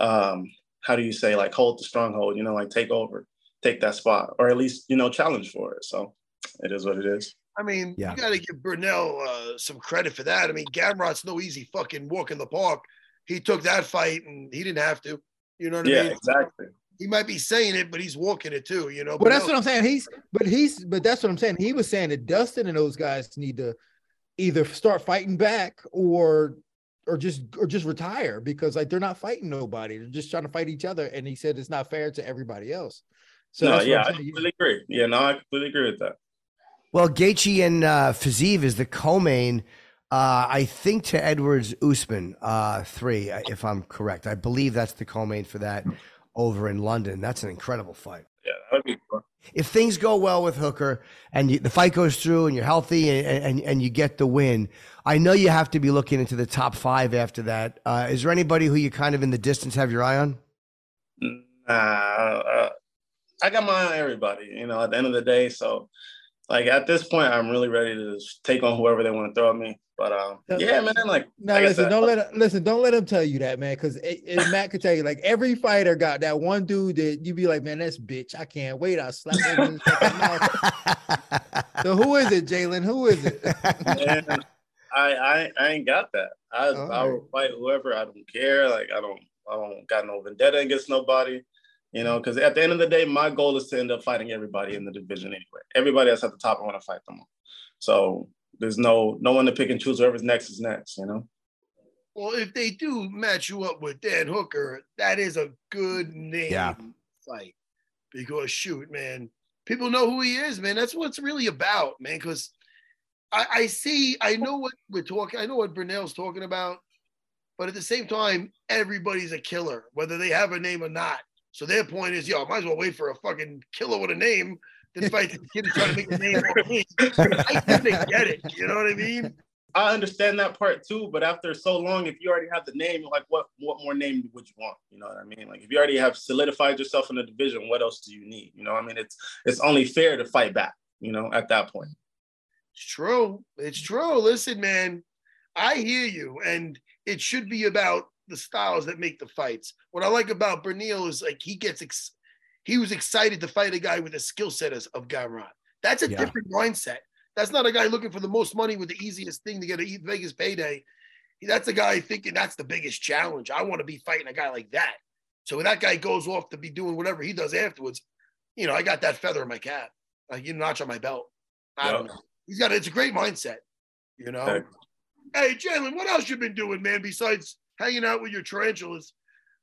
um, 0.00 0.50
how 0.82 0.96
do 0.96 1.02
you 1.02 1.12
say 1.12 1.36
like 1.36 1.54
hold 1.54 1.78
the 1.78 1.84
stronghold, 1.84 2.36
you 2.36 2.42
know, 2.42 2.54
like 2.54 2.70
take 2.70 2.90
over, 2.90 3.26
take 3.62 3.80
that 3.80 3.94
spot, 3.94 4.34
or 4.38 4.48
at 4.48 4.56
least, 4.56 4.84
you 4.88 4.96
know, 4.96 5.10
challenge 5.10 5.50
for 5.50 5.74
it. 5.74 5.84
So 5.84 6.14
it 6.60 6.72
is 6.72 6.84
what 6.84 6.98
it 6.98 7.06
is. 7.06 7.34
I 7.58 7.62
mean, 7.62 7.94
Yeah. 7.98 8.10
you 8.12 8.16
got 8.16 8.30
to 8.30 8.38
give 8.38 8.56
Beneil 8.56 9.26
uh, 9.26 9.58
some 9.58 9.78
credit 9.78 10.12
for 10.14 10.22
that. 10.22 10.48
I 10.48 10.52
mean, 10.52 10.64
Gamrot's 10.72 11.24
no 11.24 11.40
easy 11.40 11.68
fucking 11.72 12.08
walk 12.08 12.30
in 12.30 12.38
the 12.38 12.46
park. 12.46 12.84
He 13.26 13.40
took 13.40 13.62
that 13.64 13.84
fight 13.84 14.24
and 14.26 14.52
he 14.52 14.62
didn't 14.62 14.82
have 14.82 15.00
to. 15.02 15.20
You 15.58 15.70
know 15.70 15.78
what 15.78 15.86
Yeah, 15.86 16.00
I 16.00 16.02
mean? 16.04 16.12
exactly. 16.12 16.66
He 16.98 17.06
might 17.06 17.26
be 17.26 17.38
saying 17.38 17.74
it, 17.74 17.90
but 17.90 18.00
he's 18.00 18.16
walking 18.16 18.52
it 18.52 18.64
too. 18.64 18.88
You 18.90 19.04
know. 19.04 19.16
Well, 19.18 19.30
that's 19.30 19.44
Beneil- 19.44 19.48
what 19.48 19.56
I'm 19.58 19.62
saying. 19.62 19.84
He's, 19.84 20.08
but 20.32 20.46
he's, 20.46 20.84
but 20.84 21.02
that's 21.02 21.22
what 21.22 21.30
I'm 21.30 21.38
saying. 21.38 21.56
He 21.58 21.72
was 21.72 21.88
saying 21.88 22.08
that 22.10 22.26
Dustin 22.26 22.66
and 22.68 22.76
those 22.76 22.96
guys 22.96 23.36
need 23.36 23.56
to 23.58 23.74
either 24.38 24.64
start 24.64 25.02
fighting 25.02 25.36
back 25.36 25.78
or, 25.92 26.56
or 27.06 27.18
just, 27.18 27.42
or 27.58 27.66
just 27.66 27.84
retire 27.84 28.40
because 28.40 28.76
like 28.76 28.88
they're 28.88 28.98
not 29.00 29.18
fighting 29.18 29.50
nobody. 29.50 29.98
They're 29.98 30.08
just 30.08 30.30
trying 30.30 30.44
to 30.44 30.48
fight 30.48 30.68
each 30.68 30.84
other. 30.84 31.06
And 31.06 31.26
he 31.26 31.34
said 31.34 31.58
it's 31.58 31.68
not 31.70 31.90
fair 31.90 32.10
to 32.12 32.26
everybody 32.26 32.72
else. 32.72 33.02
So 33.52 33.66
no, 33.66 33.80
yeah, 33.82 33.96
I'm 33.96 34.00
I 34.00 34.04
saying. 34.16 34.16
completely 34.28 34.52
agree. 34.58 34.84
Yeah, 34.88 35.06
no, 35.06 35.18
I 35.18 35.32
completely 35.34 35.68
agree 35.68 35.90
with 35.90 35.98
that. 36.00 36.16
Well, 36.92 37.08
Gaethje 37.08 37.66
and 37.66 37.84
uh, 37.84 38.12
Fiziev 38.12 38.62
is 38.62 38.76
the 38.76 38.84
co-main. 38.84 39.64
Uh, 40.10 40.46
I 40.46 40.66
think 40.66 41.04
to 41.04 41.24
Edwards 41.24 41.74
Usman 41.80 42.36
uh, 42.42 42.84
three, 42.84 43.30
if 43.30 43.64
I'm 43.64 43.82
correct. 43.84 44.26
I 44.26 44.34
believe 44.34 44.74
that's 44.74 44.92
the 44.92 45.06
co-main 45.06 45.44
for 45.44 45.58
that 45.58 45.86
over 46.34 46.68
in 46.68 46.80
London. 46.80 47.22
That's 47.22 47.42
an 47.44 47.48
incredible 47.48 47.94
fight. 47.94 48.26
Yeah, 48.44 48.52
that 48.70 48.76
would 48.76 48.84
be 48.84 48.98
fun. 49.10 49.22
if 49.54 49.68
things 49.68 49.96
go 49.96 50.16
well 50.16 50.42
with 50.42 50.56
Hooker 50.56 51.02
and 51.32 51.50
you, 51.50 51.58
the 51.58 51.70
fight 51.70 51.94
goes 51.94 52.22
through 52.22 52.46
and 52.46 52.54
you're 52.54 52.64
healthy 52.64 53.08
and, 53.08 53.44
and, 53.44 53.60
and 53.62 53.82
you 53.82 53.88
get 53.88 54.18
the 54.18 54.26
win, 54.26 54.68
I 55.06 55.16
know 55.16 55.32
you 55.32 55.48
have 55.48 55.70
to 55.70 55.80
be 55.80 55.90
looking 55.90 56.20
into 56.20 56.36
the 56.36 56.46
top 56.46 56.74
five 56.74 57.14
after 57.14 57.42
that. 57.42 57.80
Uh, 57.86 58.08
is 58.10 58.22
there 58.22 58.32
anybody 58.32 58.66
who 58.66 58.74
you 58.74 58.90
kind 58.90 59.14
of 59.14 59.22
in 59.22 59.30
the 59.30 59.38
distance 59.38 59.74
have 59.76 59.90
your 59.90 60.02
eye 60.02 60.18
on? 60.18 60.38
Nah, 61.20 61.74
uh, 61.74 62.70
I 63.42 63.50
got 63.50 63.64
my 63.64 63.72
eye 63.72 63.86
on 63.86 63.92
everybody. 63.94 64.46
You 64.46 64.66
know, 64.66 64.82
at 64.82 64.90
the 64.90 64.98
end 64.98 65.06
of 65.06 65.14
the 65.14 65.22
day, 65.22 65.48
so 65.48 65.88
like 66.52 66.66
at 66.66 66.86
this 66.86 67.02
point, 67.04 67.32
I'm 67.32 67.48
really 67.48 67.68
ready 67.68 67.94
to 67.94 68.20
take 68.44 68.62
on 68.62 68.76
whoever 68.76 69.02
they 69.02 69.10
want 69.10 69.34
to 69.34 69.40
throw 69.40 69.50
at 69.50 69.56
me. 69.56 69.80
But 69.96 70.12
um, 70.12 70.38
yeah, 70.58 70.80
man, 70.80 70.94
like 71.06 71.26
No, 71.38 71.54
like 71.54 71.62
I 71.62 71.66
listen, 71.68 71.84
said, 71.84 71.88
don't 71.88 72.04
let 72.04 72.18
him, 72.18 72.38
listen, 72.38 72.62
don't 72.62 72.82
let 72.82 72.92
him 72.92 73.06
tell 73.06 73.22
you 73.22 73.38
that, 73.38 73.58
man. 73.58 73.74
Because 73.74 73.98
Matt 74.50 74.70
could 74.70 74.82
tell 74.82 74.92
you, 74.92 75.02
like 75.02 75.18
every 75.24 75.54
fighter 75.54 75.96
got 75.96 76.20
that 76.20 76.38
one 76.38 76.66
dude 76.66 76.96
that 76.96 77.20
you'd 77.24 77.36
be 77.36 77.46
like, 77.46 77.62
man, 77.62 77.78
that's 77.78 77.98
bitch. 77.98 78.38
I 78.38 78.44
can't 78.44 78.78
wait. 78.78 79.00
I'll 79.00 79.12
slap 79.12 79.36
him 79.36 79.60
in 79.60 79.72
his 79.72 79.80
fucking 79.82 80.18
mouth. 80.18 80.48
So 81.82 81.96
who 81.96 82.14
is 82.14 82.30
it, 82.30 82.46
Jalen? 82.46 82.84
Who 82.84 83.08
is 83.08 83.24
it? 83.24 83.42
man, 83.84 84.44
I, 84.94 85.14
I 85.14 85.50
I 85.58 85.68
ain't 85.70 85.84
got 85.84 86.12
that. 86.12 86.30
I 86.52 86.68
All 86.68 86.92
I 86.92 87.04
will 87.04 87.28
fight 87.32 87.50
whoever. 87.58 87.92
I 87.92 88.04
don't 88.04 88.32
care. 88.32 88.68
Like 88.68 88.88
I 88.94 89.00
don't 89.00 89.20
I 89.50 89.56
don't 89.56 89.84
got 89.88 90.06
no 90.06 90.20
vendetta 90.20 90.58
against 90.58 90.88
nobody. 90.88 91.42
You 91.92 92.04
know, 92.04 92.18
because 92.18 92.38
at 92.38 92.54
the 92.54 92.62
end 92.62 92.72
of 92.72 92.78
the 92.78 92.86
day, 92.86 93.04
my 93.04 93.28
goal 93.28 93.56
is 93.56 93.66
to 93.68 93.78
end 93.78 93.90
up 93.90 94.02
fighting 94.02 94.32
everybody 94.32 94.76
in 94.76 94.84
the 94.84 94.92
division 94.92 95.28
anyway. 95.28 95.60
Everybody 95.74 96.08
that's 96.10 96.24
at 96.24 96.30
the 96.30 96.38
top, 96.38 96.58
I 96.60 96.64
want 96.64 96.80
to 96.80 96.84
fight 96.84 97.04
them 97.06 97.18
all. 97.20 97.28
So 97.80 98.28
there's 98.58 98.78
no 98.78 99.18
no 99.20 99.32
one 99.32 99.44
to 99.46 99.52
pick 99.52 99.70
and 99.70 99.80
choose. 99.80 99.98
Whoever's 99.98 100.22
next 100.22 100.48
is 100.50 100.60
next. 100.60 100.96
You 100.96 101.06
know. 101.06 101.28
Well, 102.14 102.32
if 102.32 102.52
they 102.54 102.70
do 102.70 103.08
match 103.10 103.48
you 103.48 103.64
up 103.64 103.80
with 103.82 104.00
Dan 104.00 104.26
Hooker, 104.26 104.82
that 104.98 105.18
is 105.18 105.36
a 105.36 105.50
good 105.70 106.14
name 106.14 106.52
Yeah. 106.52 106.74
fight. 107.26 107.54
Because 108.10 108.50
shoot, 108.50 108.90
man, 108.90 109.30
people 109.64 109.88
know 109.90 110.10
who 110.10 110.20
he 110.20 110.36
is, 110.36 110.60
man. 110.60 110.76
That's 110.76 110.94
what 110.94 111.08
it's 111.08 111.18
really 111.18 111.46
about, 111.46 111.94
man. 112.00 112.18
Because 112.18 112.50
I, 113.32 113.46
I 113.50 113.66
see, 113.66 114.16
I 114.20 114.36
know 114.36 114.58
what 114.58 114.74
we're 114.90 115.02
talking, 115.02 115.40
I 115.40 115.46
know 115.46 115.56
what 115.56 115.74
Beneil's 115.74 116.12
talking 116.12 116.42
about, 116.42 116.78
but 117.56 117.68
at 117.68 117.74
the 117.74 117.80
same 117.80 118.06
time, 118.06 118.52
everybody's 118.68 119.32
a 119.32 119.38
killer, 119.38 119.84
whether 119.94 120.18
they 120.18 120.28
have 120.28 120.52
a 120.52 120.60
name 120.60 120.82
or 120.82 120.90
not. 120.90 121.20
So 121.52 121.66
their 121.66 121.84
point 121.84 122.14
is, 122.14 122.28
yo, 122.28 122.44
I 122.44 122.48
might 122.48 122.58
as 122.58 122.64
well 122.64 122.76
wait 122.76 122.96
for 122.96 123.10
a 123.10 123.14
fucking 123.16 123.62
killer 123.72 123.98
with 123.98 124.10
a 124.10 124.14
name 124.14 124.58
than 124.94 125.10
fight 125.10 125.30
the 125.30 125.38
kid 125.52 125.66
trying 125.66 125.90
to 125.90 125.96
make 125.96 126.12
a 126.12 126.18
name 126.18 126.40
for 126.40 126.68
me. 126.68 126.84
I 126.98 127.60
think 127.60 127.82
they 127.82 127.90
get 127.90 128.26
it. 128.26 128.40
You 128.56 128.66
know 128.66 128.76
what 128.76 128.86
I 128.86 128.94
mean? 128.94 129.34
I 129.74 129.94
understand 129.94 130.38
that 130.38 130.58
part 130.58 130.86
too, 130.86 131.08
but 131.12 131.22
after 131.22 131.54
so 131.54 131.78
long, 131.78 132.06
if 132.06 132.16
you 132.20 132.30
already 132.30 132.48
have 132.52 132.66
the 132.66 132.72
name, 132.72 133.04
like 133.10 133.24
what 133.28 133.46
what 133.58 133.78
more 133.82 133.94
name 133.94 134.28
would 134.34 134.46
you 134.46 134.54
want? 134.58 134.76
You 134.90 134.98
know 134.98 135.06
what 135.06 135.16
I 135.16 135.24
mean? 135.24 135.48
Like 135.48 135.62
if 135.62 135.70
you 135.70 135.78
already 135.78 135.96
have 135.96 136.16
solidified 136.16 136.78
yourself 136.78 137.08
in 137.08 137.16
the 137.16 137.22
division, 137.22 137.68
what 137.68 137.80
else 137.80 138.00
do 138.00 138.12
you 138.12 138.26
need? 138.26 138.52
You 138.54 138.64
know, 138.64 138.74
I 138.74 138.82
mean, 138.82 138.98
it's 138.98 139.16
it's 139.46 139.60
only 139.60 139.84
fair 139.84 140.16
to 140.16 140.26
fight 140.26 140.52
back. 140.52 140.74
You 141.00 141.12
know, 141.12 141.30
at 141.32 141.48
that 141.48 141.72
point. 141.72 141.88
It's 142.74 142.84
true. 142.84 143.44
It's 143.56 143.80
true. 143.80 144.18
Listen, 144.18 144.60
man, 144.60 145.02
I 145.56 145.76
hear 145.76 146.06
you, 146.06 146.40
and 146.44 146.78
it 147.06 147.20
should 147.20 147.48
be 147.48 147.64
about 147.64 148.04
the 148.32 148.36
styles 148.38 148.86
that 148.86 148.98
make 148.98 149.18
the 149.18 149.26
fights. 149.28 149.74
What 149.90 150.02
I 150.02 150.08
like 150.08 150.30
about 150.30 150.64
Beneil 150.64 151.06
is 151.06 151.22
like 151.22 151.38
he 151.40 151.54
gets 151.54 151.82
ex- 151.82 152.12
he 152.64 152.78
was 152.78 152.90
excited 152.90 153.40
to 153.42 153.48
fight 153.48 153.74
a 153.74 153.78
guy 153.78 154.00
with 154.00 154.12
the 154.12 154.20
skill 154.20 154.50
set 154.50 154.72
as- 154.72 154.86
of 154.88 155.06
Gamrot. 155.06 155.50
That's 155.82 156.02
a 156.02 156.08
Yeah. 156.08 156.16
different 156.18 156.50
mindset. 156.50 156.98
That's 157.36 157.50
not 157.50 157.66
a 157.66 157.72
guy 157.72 157.86
looking 157.86 158.10
for 158.10 158.20
the 158.20 158.28
most 158.28 158.56
money 158.56 158.76
with 158.76 158.88
the 158.88 159.04
easiest 159.04 159.44
thing 159.44 159.60
to 159.60 159.66
get 159.66 159.80
a 159.80 159.98
Vegas 159.98 160.32
payday. 160.32 160.82
That's 161.42 161.68
a 161.68 161.72
guy 161.72 162.00
thinking 162.00 162.32
that's 162.34 162.56
the 162.56 162.64
biggest 162.64 163.02
challenge. 163.02 163.50
I 163.50 163.62
want 163.62 163.80
to 163.80 163.84
be 163.84 163.98
fighting 163.98 164.28
a 164.28 164.32
guy 164.32 164.48
like 164.50 164.70
that. 164.70 164.94
So 165.44 165.56
when 165.56 165.64
that 165.64 165.80
guy 165.80 165.96
goes 165.96 166.26
off 166.28 166.48
to 166.50 166.56
be 166.56 166.70
doing 166.70 166.96
whatever 166.96 167.22
he 167.22 167.32
does 167.32 167.52
afterwards, 167.52 168.00
you 168.56 168.66
know, 168.66 168.74
I 168.74 168.82
got 168.82 169.00
that 169.02 169.16
feather 169.16 169.42
in 169.42 169.48
my 169.48 169.58
cap, 169.58 169.90
like 170.30 170.46
you 170.46 170.54
notch 170.54 170.80
on 170.80 170.88
my 170.88 170.98
belt. 170.98 171.28
I 171.76 171.90
don't 171.90 172.06
know. 172.06 172.20
He's 172.46 172.58
got 172.58 172.70
it's 172.72 172.86
a 172.86 172.90
great 172.90 173.12
mindset, 173.12 173.56
you 174.18 174.30
know. 174.30 174.40
Okay. 174.42 174.66
Hey, 175.34 175.54
Jalen, 175.54 175.96
what 175.96 176.08
else 176.08 176.28
you 176.28 176.36
been 176.36 176.54
doing, 176.54 176.82
man? 176.82 177.02
Besides 177.02 177.56
hanging 177.82 178.04
out 178.04 178.22
with 178.22 178.32
your 178.32 178.42
tarantulas, 178.42 179.12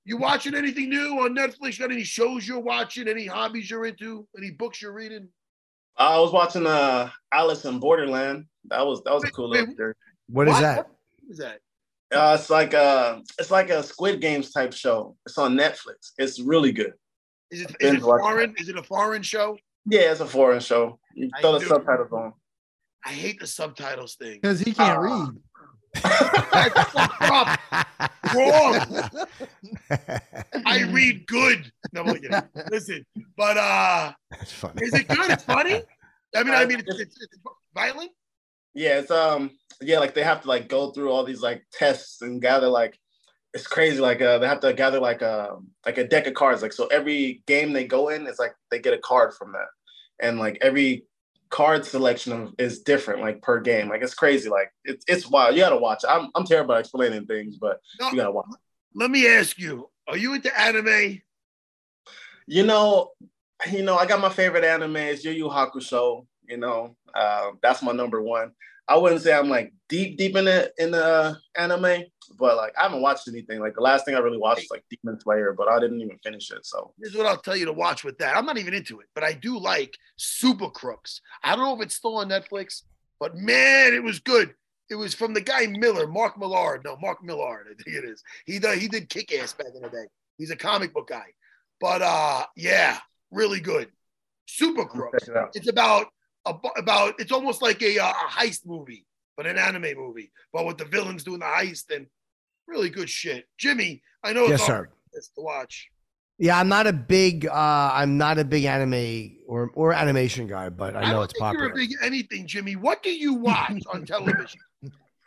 you 0.05 0.17
watching 0.17 0.55
anything 0.55 0.89
new 0.89 1.19
on 1.19 1.35
Netflix? 1.35 1.79
Got 1.79 1.91
any 1.91 2.03
shows 2.03 2.47
you're 2.47 2.59
watching? 2.59 3.07
Any 3.07 3.25
hobbies 3.25 3.69
you're 3.69 3.85
into? 3.85 4.27
Any 4.37 4.51
books 4.51 4.81
you're 4.81 4.93
reading? 4.93 5.29
I 5.97 6.19
was 6.19 6.31
watching 6.31 6.65
uh 6.65 7.09
Alice 7.33 7.65
in 7.65 7.79
Borderland. 7.79 8.45
That 8.65 8.85
was 8.85 9.01
that 9.03 9.13
was 9.13 9.23
a 9.23 9.31
cool 9.31 9.49
Wait, 9.51 9.61
little 9.61 9.75
series. 9.75 9.95
What 10.27 10.47
is 10.47 10.53
What? 10.53 10.61
that? 10.61 10.77
What 10.77 10.87
is 11.31 11.37
that? 11.39 11.59
Uh, 12.11 12.35
it's 12.39 12.49
like 12.49 12.73
a 12.73 13.21
it's 13.37 13.51
like 13.51 13.69
a 13.69 13.83
Squid 13.83 14.19
Games 14.21 14.51
type 14.51 14.73
show. 14.73 15.15
It's 15.25 15.37
on 15.37 15.55
Netflix. 15.55 16.11
It's 16.17 16.39
really 16.39 16.71
good. 16.71 16.93
Is 17.51 17.61
it, 17.61 17.69
is 17.69 17.75
Binge 17.79 17.97
it 17.99 18.03
watch 18.03 18.21
foreign? 18.21 18.55
Is 18.57 18.69
it 18.69 18.77
a 18.77 18.83
foreign 18.83 19.21
show? 19.21 19.57
Yeah, 19.85 20.11
it's 20.11 20.19
a 20.19 20.25
foreign 20.25 20.59
show. 20.59 20.99
You 21.15 21.29
I 21.35 21.41
throw 21.41 21.59
the 21.59 21.65
subtitles 21.65 22.11
on. 22.11 22.33
I 23.05 23.09
hate 23.09 23.39
the 23.39 23.47
subtitles 23.47 24.15
thing. 24.15 24.39
Because 24.41 24.59
he 24.59 24.73
can't 24.73 24.97
Ah. 24.97 25.01
read. 25.01 25.37
That's 25.93 26.91
fucked 26.91 27.21
up. 27.21 27.59
Wrong. 28.35 29.27
I 30.65 30.83
read 30.91 31.25
good. 31.27 31.71
No, 31.93 32.03
I'm 32.03 32.15
kidding. 32.15 32.41
Listen, 32.69 33.05
but 33.37 33.57
uh, 33.57 34.13
That's 34.31 34.51
funny. 34.51 34.83
is 34.83 34.93
it 34.93 35.07
good? 35.07 35.31
It's 35.31 35.43
funny. 35.43 35.81
I 36.35 36.43
mean, 36.43 36.53
I 36.53 36.65
mean, 36.65 36.79
it's, 36.79 36.99
it's, 36.99 37.21
it's 37.21 37.37
violent. 37.73 38.11
Yeah, 38.73 38.99
it's 38.99 39.11
um 39.11 39.51
yeah, 39.81 39.99
like 39.99 40.13
they 40.13 40.23
have 40.23 40.41
to 40.43 40.47
like 40.47 40.67
go 40.67 40.91
through 40.91 41.11
all 41.11 41.23
these 41.23 41.41
like 41.41 41.63
tests 41.73 42.21
and 42.21 42.41
gather 42.41 42.67
like 42.67 42.99
it's 43.53 43.67
crazy. 43.67 43.99
Like 43.99 44.21
uh, 44.21 44.37
they 44.37 44.47
have 44.47 44.59
to 44.59 44.73
gather 44.73 44.99
like 44.99 45.21
a 45.21 45.57
like 45.85 45.97
a 45.97 46.07
deck 46.07 46.27
of 46.27 46.33
cards. 46.33 46.61
Like 46.61 46.73
so 46.73 46.87
every 46.87 47.43
game 47.47 47.73
they 47.73 47.85
go 47.85 48.09
in, 48.09 48.27
it's 48.27 48.39
like 48.39 48.53
they 48.69 48.79
get 48.79 48.93
a 48.93 48.99
card 48.99 49.33
from 49.33 49.53
that, 49.53 49.67
and 50.21 50.37
like 50.39 50.57
every 50.61 51.05
card 51.49 51.85
selection 51.85 52.31
of, 52.33 52.53
is 52.57 52.81
different 52.81 53.21
like 53.21 53.41
per 53.41 53.59
game. 53.59 53.89
Like 53.89 54.01
it's 54.01 54.13
crazy. 54.13 54.49
Like 54.49 54.71
it's 54.83 55.03
it's 55.07 55.29
wild. 55.29 55.55
You 55.55 55.61
gotta 55.61 55.77
watch. 55.77 56.03
I'm 56.07 56.29
I'm 56.35 56.45
terrible 56.45 56.75
at 56.75 56.81
explaining 56.81 57.25
things, 57.25 57.57
but 57.57 57.79
No, 57.99 58.09
you 58.11 58.17
gotta 58.17 58.31
watch. 58.31 58.45
let 58.95 59.09
me 59.11 59.27
ask 59.27 59.57
you: 59.57 59.89
Are 60.07 60.17
you 60.17 60.33
into 60.33 60.57
anime? 60.59 61.21
You 62.47 62.65
know, 62.65 63.11
you 63.71 63.83
know, 63.83 63.95
I 63.97 64.05
got 64.05 64.21
my 64.21 64.29
favorite 64.29 64.63
anime 64.63 64.95
is 64.97 65.23
Yu 65.23 65.31
Yu 65.31 65.45
Hakusho. 65.49 66.25
You 66.47 66.57
know, 66.57 66.95
uh, 67.13 67.51
that's 67.61 67.83
my 67.83 67.91
number 67.91 68.21
one. 68.21 68.53
I 68.89 68.97
wouldn't 68.97 69.21
say 69.21 69.33
I'm 69.33 69.49
like 69.49 69.71
deep, 69.87 70.17
deep 70.17 70.35
in 70.35 70.45
the 70.45 70.71
in 70.79 70.91
the 70.91 71.05
uh, 71.05 71.33
anime, 71.55 72.05
but 72.39 72.57
like 72.57 72.73
I 72.77 72.83
haven't 72.83 73.01
watched 73.01 73.27
anything. 73.27 73.59
Like 73.59 73.75
the 73.75 73.81
last 73.81 74.03
thing 74.03 74.15
I 74.15 74.19
really 74.19 74.39
watched 74.39 74.61
was 74.61 74.71
like 74.71 74.83
Demon 74.89 75.19
Slayer, 75.21 75.53
but 75.53 75.67
I 75.67 75.79
didn't 75.79 76.01
even 76.01 76.17
finish 76.23 76.49
it. 76.51 76.65
So 76.65 76.93
Here's 76.99 77.15
what 77.15 77.27
I'll 77.27 77.37
tell 77.37 77.55
you 77.55 77.65
to 77.65 77.73
watch 77.73 78.03
with 78.03 78.17
that. 78.17 78.35
I'm 78.35 78.47
not 78.47 78.57
even 78.57 78.73
into 78.73 78.99
it, 78.99 79.07
but 79.13 79.23
I 79.23 79.33
do 79.33 79.59
like 79.59 79.95
Super 80.17 80.69
Crooks. 80.69 81.21
I 81.43 81.55
don't 81.55 81.65
know 81.65 81.75
if 81.75 81.81
it's 81.81 81.95
still 81.95 82.17
on 82.17 82.29
Netflix, 82.29 82.81
but 83.19 83.35
man, 83.35 83.93
it 83.93 84.03
was 84.03 84.19
good. 84.19 84.55
It 84.89 84.95
was 84.95 85.13
from 85.13 85.35
the 85.35 85.41
guy 85.41 85.67
Miller, 85.67 86.07
Mark 86.07 86.39
Millard. 86.39 86.83
No, 86.83 86.97
Mark 86.97 87.23
Millard, 87.23 87.67
I 87.71 87.83
think 87.83 87.95
it 87.95 88.09
is. 88.09 88.23
He 88.45 88.57
did, 88.57 88.79
he 88.79 88.87
did 88.87 89.07
kick 89.07 89.31
ass 89.33 89.53
back 89.53 89.67
in 89.75 89.83
the 89.83 89.89
day. 89.89 90.05
He's 90.39 90.49
a 90.49 90.55
comic 90.55 90.93
book 90.93 91.09
guy. 91.09 91.27
But 91.79 92.01
uh 92.01 92.45
yeah, 92.55 92.97
really 93.29 93.59
good. 93.59 93.89
Super 94.47 94.85
Crooks. 94.85 95.27
it. 95.27 95.33
It's 95.53 95.69
about 95.69 96.07
abo- 96.07 96.09
about 96.45 97.15
it's 97.19 97.31
almost 97.31 97.61
like 97.61 97.81
a, 97.81 97.99
uh, 97.99 98.09
a 98.09 98.29
heist 98.31 98.65
movie, 98.65 99.05
but 99.37 99.45
an 99.45 99.57
anime 99.57 99.97
movie, 99.97 100.31
but 100.53 100.65
with 100.65 100.77
the 100.77 100.85
villains 100.85 101.23
doing 101.23 101.39
the 101.39 101.45
heist 101.45 101.93
and 101.95 102.07
really 102.67 102.89
good 102.89 103.09
shit. 103.09 103.47
Jimmy, 103.57 104.01
I 104.23 104.33
know 104.33 104.43
it's 104.43 104.51
Yes, 104.59 104.65
sir. 104.65 104.89
this 105.13 105.29
to 105.35 105.41
watch. 105.41 105.87
Yeah, 106.41 106.57
I'm 106.57 106.69
not 106.69 106.87
a 106.87 106.93
big 106.93 107.45
uh 107.47 107.91
I'm 107.93 108.17
not 108.17 108.37
a 108.37 108.45
big 108.45 108.63
anime 108.63 109.37
or 109.47 109.71
or 109.75 109.91
animation 109.93 110.47
guy, 110.47 110.69
but 110.69 110.95
I 110.95 111.01
know 111.01 111.11
don't 111.17 111.23
it's 111.25 111.33
popular. 111.39 111.65
You're 111.65 111.73
a 111.73 111.75
big 111.75 111.89
anything, 112.01 112.47
Jimmy. 112.47 112.75
What 112.77 113.03
do 113.03 113.11
you 113.13 113.33
watch 113.33 113.83
on 113.93 114.05
television? 114.05 114.59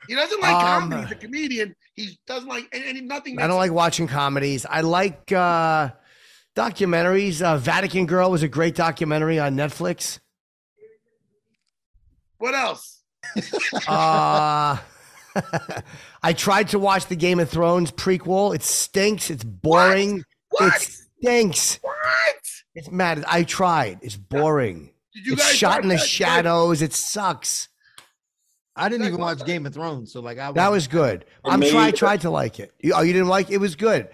He 0.08 0.14
doesn't 0.14 0.40
like 0.40 0.54
Um, 0.54 0.90
comedy. 0.90 1.02
He's 1.02 1.12
a 1.12 1.14
comedian. 1.16 1.76
He 1.94 2.18
doesn't 2.26 2.48
like 2.48 2.66
any 2.72 3.02
nothing. 3.02 3.40
I 3.40 3.46
don't 3.46 3.58
like 3.58 3.72
watching 3.72 4.06
comedies. 4.08 4.64
I 4.64 4.80
like 4.80 5.30
uh 5.32 5.90
documentaries. 6.56 7.42
Uh, 7.42 7.56
Vatican 7.58 8.06
Girl 8.06 8.30
was 8.30 8.42
a 8.42 8.48
great 8.48 8.74
documentary 8.74 9.38
on 9.38 9.54
Netflix. 9.54 10.18
What 12.42 12.56
else? 12.56 13.02
Uh 13.86 14.76
I 16.24 16.32
tried 16.32 16.70
to 16.70 16.80
watch 16.80 17.06
the 17.06 17.14
Game 17.14 17.38
of 17.38 17.48
Thrones 17.48 17.92
prequel. 17.92 18.52
It 18.52 18.64
stinks. 18.64 19.30
It's 19.30 19.44
boring. 19.44 20.24
What? 20.50 20.74
It 20.74 20.98
stinks. 21.22 21.78
What? 21.82 22.36
It's 22.74 22.90
mad. 22.90 23.24
I 23.28 23.44
tried. 23.44 24.00
It's 24.02 24.16
boring. 24.16 24.90
Did 25.14 25.24
you 25.24 25.32
It's 25.34 25.42
guys 25.46 25.54
shot 25.54 25.82
in 25.84 25.88
the 25.88 25.94
that? 25.94 26.04
shadows. 26.04 26.82
It 26.82 26.92
sucks. 26.92 27.68
I 28.74 28.88
didn't 28.88 29.06
even 29.06 29.20
watch 29.20 29.44
Game 29.46 29.64
of 29.64 29.72
Thrones, 29.72 30.12
so 30.12 30.20
like 30.20 30.38
I 30.40 30.50
That 30.50 30.72
was 30.72 30.88
good. 30.88 31.24
I'm 31.44 31.60
made- 31.60 31.70
try 31.70 31.92
tried 31.92 32.22
to 32.22 32.30
like 32.30 32.58
it. 32.58 32.72
You, 32.80 32.94
oh, 32.96 33.02
you 33.02 33.12
didn't 33.12 33.28
like 33.28 33.50
it? 33.50 33.54
It 33.54 33.60
was 33.60 33.76
good. 33.76 34.08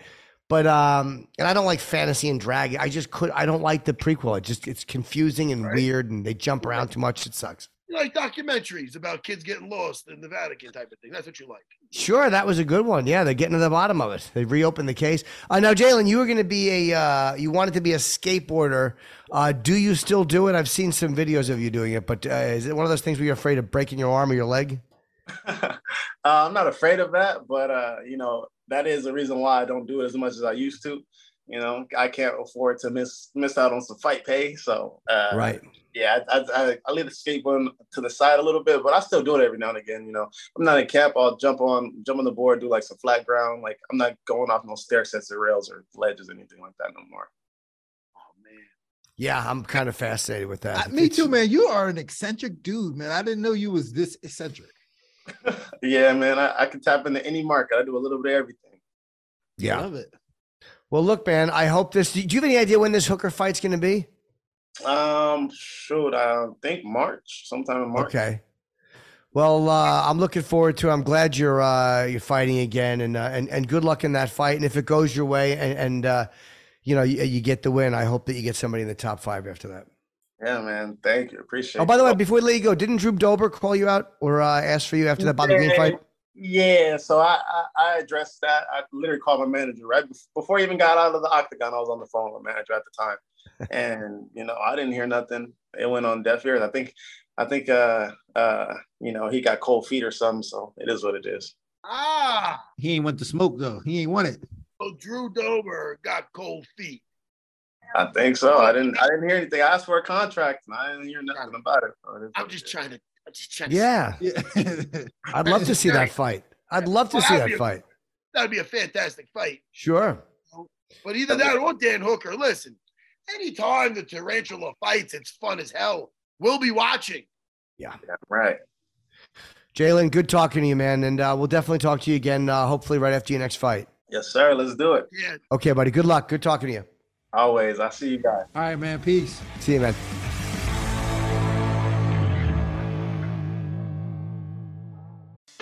But 0.51 0.67
um, 0.67 1.29
and 1.39 1.49
I 1.49 1.55
don't 1.55 1.65
like 1.65 1.81
fantasy 1.81 2.29
and 2.29 2.39
drag. 2.39 2.77
I 2.77 2.91
just 2.91 3.11
could. 3.11 3.31
I 3.31 3.47
don't 3.47 3.63
like 3.63 3.87
the 3.87 3.95
prequel. 3.95 4.37
It 4.37 4.45
just 4.45 4.69
it's 4.69 4.85
confusing 4.85 5.51
and 5.51 5.65
weird, 5.65 6.11
and 6.11 6.27
they 6.27 6.35
jump 6.35 6.67
around 6.67 6.89
too 6.89 7.01
much. 7.01 7.27
It 7.27 7.33
sucks. 7.35 7.71
You 7.89 7.97
like 7.97 8.15
documentaries 8.15 8.97
about 8.97 9.23
kids 9.23 9.43
getting 9.43 9.71
lost 9.71 10.09
in 10.11 10.21
the 10.21 10.29
Vatican 10.29 10.73
type 10.73 10.93
of 10.93 10.99
thing. 10.99 11.11
That's 11.11 11.27
what 11.27 11.41
you 11.41 11.49
like. 11.49 11.65
Sure, 11.91 12.29
that 12.29 12.47
was 12.47 12.59
a 12.59 12.65
good 12.65 12.85
one. 12.85 13.07
Yeah, 13.07 13.25
they're 13.25 13.33
getting 13.33 13.55
to 13.55 13.59
the 13.59 13.71
bottom 13.71 14.03
of 14.03 14.13
it. 14.13 14.31
They 14.35 14.45
reopened 14.45 14.89
the 14.89 14.95
case. 14.95 15.25
Uh, 15.49 15.59
now, 15.61 15.73
Jalen, 15.73 16.07
you 16.07 16.19
were 16.19 16.27
going 16.27 16.37
to 16.37 16.45
be 16.45 16.91
a, 16.91 16.99
uh, 16.99 17.35
you 17.35 17.51
wanted 17.51 17.75
to 17.75 17.81
be 17.81 17.95
a 17.95 17.99
skateboarder. 17.99 18.95
Uh, 19.33 19.53
do 19.53 19.75
you 19.75 19.95
still 19.95 20.25
do 20.25 20.49
it? 20.49 20.55
I've 20.55 20.69
seen 20.69 20.93
some 20.93 21.17
videos 21.17 21.49
of 21.49 21.61
you 21.61 21.71
doing 21.71 21.95
it, 21.95 22.07
but 22.07 22.27
uh, 22.27 22.31
is 22.31 22.67
it 22.67 22.77
one 22.77 22.85
of 22.85 22.91
those 22.91 23.01
things 23.01 23.19
where 23.19 23.25
you're 23.25 23.35
afraid 23.35 23.57
of 23.57 23.71
breaking 23.71 23.99
your 23.99 24.13
arm 24.13 24.31
or 24.31 24.35
your 24.35 24.45
leg? 24.45 24.81
uh, 25.47 25.77
I'm 26.25 26.53
not 26.53 26.67
afraid 26.67 27.01
of 27.01 27.13
that, 27.13 27.47
but 27.49 27.71
uh, 27.71 27.97
you 28.07 28.17
know 28.17 28.47
that 28.69 28.87
is 28.87 29.05
the 29.05 29.13
reason 29.13 29.39
why 29.39 29.63
I 29.63 29.65
don't 29.65 29.87
do 29.87 30.01
it 30.03 30.07
as 30.07 30.15
much 30.15 30.33
as 30.33 30.43
I 30.43 30.53
used 30.53 30.83
to. 30.85 31.01
You 31.47 31.61
know, 31.61 31.87
I 31.97 32.09
can't 32.09 32.35
afford 32.41 32.79
to 32.81 32.91
miss 32.91 33.31
miss 33.35 33.57
out 33.57 33.73
on 33.73 33.81
some 33.81 33.99
fight 33.99 34.25
pay. 34.25 34.55
So 34.55 35.01
uh, 35.09 35.33
Right. 35.35 35.61
Yeah, 35.99 36.21
I, 36.29 36.45
I, 36.55 36.79
I 36.87 36.93
leave 36.93 37.07
the 37.07 37.11
skateboarding 37.11 37.71
to 37.93 38.01
the 38.01 38.09
side 38.09 38.39
a 38.39 38.43
little 38.43 38.63
bit, 38.63 38.83
but 38.85 38.95
I 38.95 39.01
still 39.01 39.23
do 39.23 39.35
it 39.37 39.45
every 39.45 39.59
now 39.59 39.71
and 39.71 39.79
again. 39.79 40.07
You 40.07 40.13
know, 40.13 40.31
I'm 40.57 40.65
not 40.65 40.79
in 40.79 40.87
camp. 40.87 41.15
I'll 41.17 41.37
jump 41.37 41.61
on 41.61 41.93
jump 42.07 42.21
on 42.21 42.25
the 42.25 42.31
board, 42.31 42.61
do 42.61 42.69
like 42.69 42.85
some 42.85 42.99
flat 42.99 43.27
ground. 43.27 43.63
Like 43.63 43.79
I'm 43.91 43.99
not 43.99 44.17
going 44.25 44.51
off 44.51 44.65
no 44.65 44.77
stair 44.77 45.05
sets 45.05 45.33
or 45.33 45.41
rails 45.41 45.69
or 45.69 45.85
ledges, 45.97 46.29
or 46.29 46.33
anything 46.33 46.61
like 46.61 46.75
that 46.79 46.93
no 46.95 47.03
more. 47.11 47.29
Oh 48.17 48.33
man, 48.43 48.63
yeah, 49.17 49.45
I'm 49.45 49.65
kind 49.65 49.89
of 49.89 49.97
fascinated 49.97 50.49
with 50.49 50.61
that. 50.61 50.87
Uh, 50.87 50.91
me 50.91 51.09
too, 51.09 51.27
man. 51.27 51.51
You 51.51 51.67
are 51.67 51.89
an 51.89 51.99
eccentric 51.99 52.63
dude, 52.63 52.97
man. 52.97 53.11
I 53.11 53.23
didn't 53.23 53.43
know 53.43 53.53
you 53.53 53.73
was 53.73 53.93
this 53.93 54.17
eccentric. 54.23 54.71
Yeah, 55.83 56.13
man, 56.15 56.39
I, 56.39 56.63
I 56.63 56.67
can 56.67 56.81
tap 56.81 57.07
into 57.07 57.25
any 57.25 57.45
market. 57.45 57.79
I 57.79 57.85
do 57.85 57.97
a 57.97 58.01
little 58.01 58.21
bit 58.21 58.33
of 58.33 58.39
everything. 58.41 58.81
Yeah. 59.59 59.79
I 59.79 59.83
love 59.83 59.95
it. 59.95 60.13
Well, 60.91 61.05
look, 61.05 61.27
man, 61.27 61.51
I 61.51 61.67
hope 61.67 61.93
this. 61.93 62.13
Do 62.13 62.21
you 62.21 62.41
have 62.41 62.45
any 62.45 62.57
idea 62.57 62.79
when 62.79 62.93
this 62.93 63.07
hooker 63.07 63.31
fight's 63.31 63.61
going 63.61 63.73
to 63.73 63.79
be? 63.79 64.07
Um, 64.85 65.51
shoot, 65.53 66.15
I 66.15 66.47
think 66.63 66.85
March, 66.85 67.49
sometime 67.49 67.83
in 67.83 67.93
March. 67.93 68.15
Okay. 68.15 68.41
Well, 69.33 69.69
uh, 69.69 70.09
I'm 70.09 70.19
looking 70.19 70.43
forward 70.43 70.77
to. 70.79 70.89
it. 70.89 70.93
I'm 70.93 71.03
glad 71.03 71.37
you're 71.37 71.61
uh, 71.61 72.05
you're 72.05 72.21
fighting 72.21 72.59
again, 72.59 73.01
and 73.01 73.17
uh, 73.17 73.29
and 73.33 73.49
and 73.51 73.69
good 73.69 73.85
luck 73.85 74.03
in 74.03 74.13
that 74.13 74.31
fight. 74.31 74.57
And 74.57 74.65
if 74.65 74.77
it 74.77 74.87
goes 74.87 75.15
your 75.15 75.27
way, 75.27 75.53
and, 75.53 75.79
and 75.79 76.07
uh, 76.07 76.27
you 76.83 76.95
know 76.95 77.03
you, 77.03 77.23
you 77.23 77.41
get 77.41 77.63
the 77.63 77.71
win, 77.71 77.95
I 77.95 78.05
hope 78.05 78.27
that 78.27 78.35
you 78.35 78.43
get 78.43 78.57
somebody 78.57 78.83
in 78.83 78.89
the 78.89 78.95
top 78.95 79.21
five 79.21 79.47
after 79.47 79.69
that. 79.69 79.87
Yeah, 80.43 80.61
man. 80.61 80.99
Thank 81.03 81.33
you. 81.33 81.41
Appreciate 81.41 81.81
Oh, 81.83 81.85
by 81.85 81.97
the 81.97 82.05
way, 82.05 82.15
before 82.15 82.37
we 82.37 82.41
let 82.43 82.55
you 82.55 82.63
go, 82.63 82.75
didn't 82.75 82.97
Drew 82.99 83.13
Dober 83.13 83.51
call 83.51 83.75
you 83.77 83.89
out 83.89 84.13
or 84.21 84.41
uh, 84.41 84.61
ask 84.61 84.89
for 84.89 84.97
you 84.97 85.09
after 85.09 85.25
that 85.25 85.35
Bobby 85.35 85.57
Green 85.57 85.75
fight? 85.75 86.01
Yeah, 86.41 86.97
so 86.99 87.19
I, 87.19 87.41
I 87.49 87.65
I 87.77 87.99
addressed 87.99 88.41
that. 88.43 88.65
I 88.73 88.83
literally 88.93 89.21
called 89.21 89.41
my 89.41 89.47
manager 89.47 89.87
right 89.87 90.05
before 90.37 90.61
I 90.61 90.63
even 90.63 90.79
got 90.79 90.97
out 90.97 91.15
of 91.15 91.23
the 91.23 91.29
octagon. 91.31 91.75
I 91.75 91.79
was 91.79 91.89
on 91.89 91.99
the 91.99 92.07
phone 92.07 92.33
with 92.33 92.45
my 92.45 92.53
manager 92.53 92.75
at 92.75 92.83
the 92.85 93.05
time, 93.05 93.69
and 93.73 94.27
you 94.35 94.45
know 94.45 94.55
I 94.55 94.77
didn't 94.77 94.93
hear 94.93 95.07
nothing. 95.07 95.53
It 95.79 95.91
went 95.91 96.07
on 96.07 96.23
deaf 96.23 96.47
ears. 96.47 96.63
I 96.63 96.69
think 96.69 96.95
I 97.37 97.45
think 97.45 97.69
uh 97.69 98.13
uh 98.37 98.75
you 99.01 99.13
know 99.13 99.29
he 99.29 99.41
got 99.41 99.59
cold 99.59 99.89
feet 99.89 100.05
or 100.05 100.13
something. 100.13 100.45
So 100.45 100.75
it 100.77 100.89
is 100.89 101.03
what 101.03 101.17
it 101.17 101.27
is. 101.27 101.55
Ah, 101.85 102.63
He 102.77 102.93
ain't 102.95 103.05
want 103.05 103.19
to 103.19 103.25
smoke 103.25 103.59
though. 103.59 103.81
He 103.81 104.01
ain't 104.03 104.11
want 104.13 104.29
it. 104.29 104.39
so 104.81 104.95
Drew 105.01 105.31
Dober 105.31 105.99
got 106.05 106.33
cold 106.33 106.67
feet. 106.77 107.03
I 107.95 108.07
think 108.13 108.37
so. 108.37 108.59
I 108.59 108.73
didn't 108.73 108.97
I 109.01 109.07
didn't 109.09 109.29
hear 109.29 109.39
anything. 109.39 109.61
I 109.63 109.67
asked 109.75 109.87
for 109.87 109.99
a 109.99 110.03
contract 110.05 110.67
and 110.69 110.77
I 110.77 110.93
didn't 110.93 111.09
hear 111.09 111.23
nothing 111.23 111.55
about 111.57 111.83
it. 111.83 111.93
So 112.05 112.17
it 112.17 112.27
is 112.27 112.31
I'm 112.37 112.49
just 112.49 112.71
trying 112.71 112.91
to. 112.91 113.01
I'm 113.29 113.33
just 113.35 113.53
trying. 113.53 113.71
Yeah, 113.71 114.15
Yeah. 114.21 114.41
I'd 115.35 115.47
love 115.49 115.65
to 115.67 115.75
see 115.75 115.91
that 115.91 116.11
fight. 116.11 116.45
I'd 116.71 116.89
love 116.89 117.11
to 117.11 117.17
Well, 117.19 117.27
see 117.27 117.37
that'd 117.37 117.55
a- 117.55 117.59
fight. 117.59 117.83
That'd 118.35 118.51
be 118.51 118.59
a 118.59 118.65
fantastic 118.65 119.29
fight. 119.33 119.61
Sure. 119.73 120.23
But 121.05 121.17
either 121.17 121.37
that 121.37 121.57
or 121.57 121.73
Dan 121.75 122.01
Hooker. 122.01 122.35
Listen, 122.35 122.77
anytime 123.35 123.95
the 123.95 124.03
tarantula 124.03 124.73
fights, 124.81 125.13
it's 125.15 125.31
fun 125.31 125.61
as 125.61 125.71
hell. 125.71 126.13
We'll 126.41 126.59
be 126.59 126.71
watching. 126.71 127.25
Yeah, 127.79 127.95
right. 128.29 128.57
Jalen, 129.77 130.11
good 130.11 130.29
talking 130.29 130.63
to 130.63 130.69
you, 130.69 130.77
man, 130.77 131.05
and 131.05 131.21
uh, 131.21 131.35
we'll 131.39 131.47
definitely 131.47 131.79
talk 131.79 132.01
to 132.03 132.11
you 132.11 132.17
again. 132.17 132.49
Uh, 132.49 132.67
hopefully, 132.67 132.99
right 132.99 133.13
after 133.13 133.33
your 133.33 133.41
next 133.41 133.57
fight. 133.57 133.89
Yes, 134.11 134.29
sir. 134.29 134.55
Let's 134.55 134.75
do 134.77 134.95
it. 134.95 135.07
Yeah. 135.13 135.37
Okay, 135.53 135.73
buddy. 135.73 135.91
Good 135.91 136.07
luck. 136.07 136.29
Good 136.29 136.43
talking 136.43 136.69
to 136.69 136.73
you. 136.73 136.85
Always. 137.33 137.79
I'll 137.79 137.91
see 137.91 138.09
you 138.11 138.19
guys. 138.19 138.45
All 138.55 138.63
right, 138.63 138.77
man. 138.77 139.01
Peace. 139.01 139.41
See 139.61 139.75
you, 139.75 139.81
man. 139.81 139.95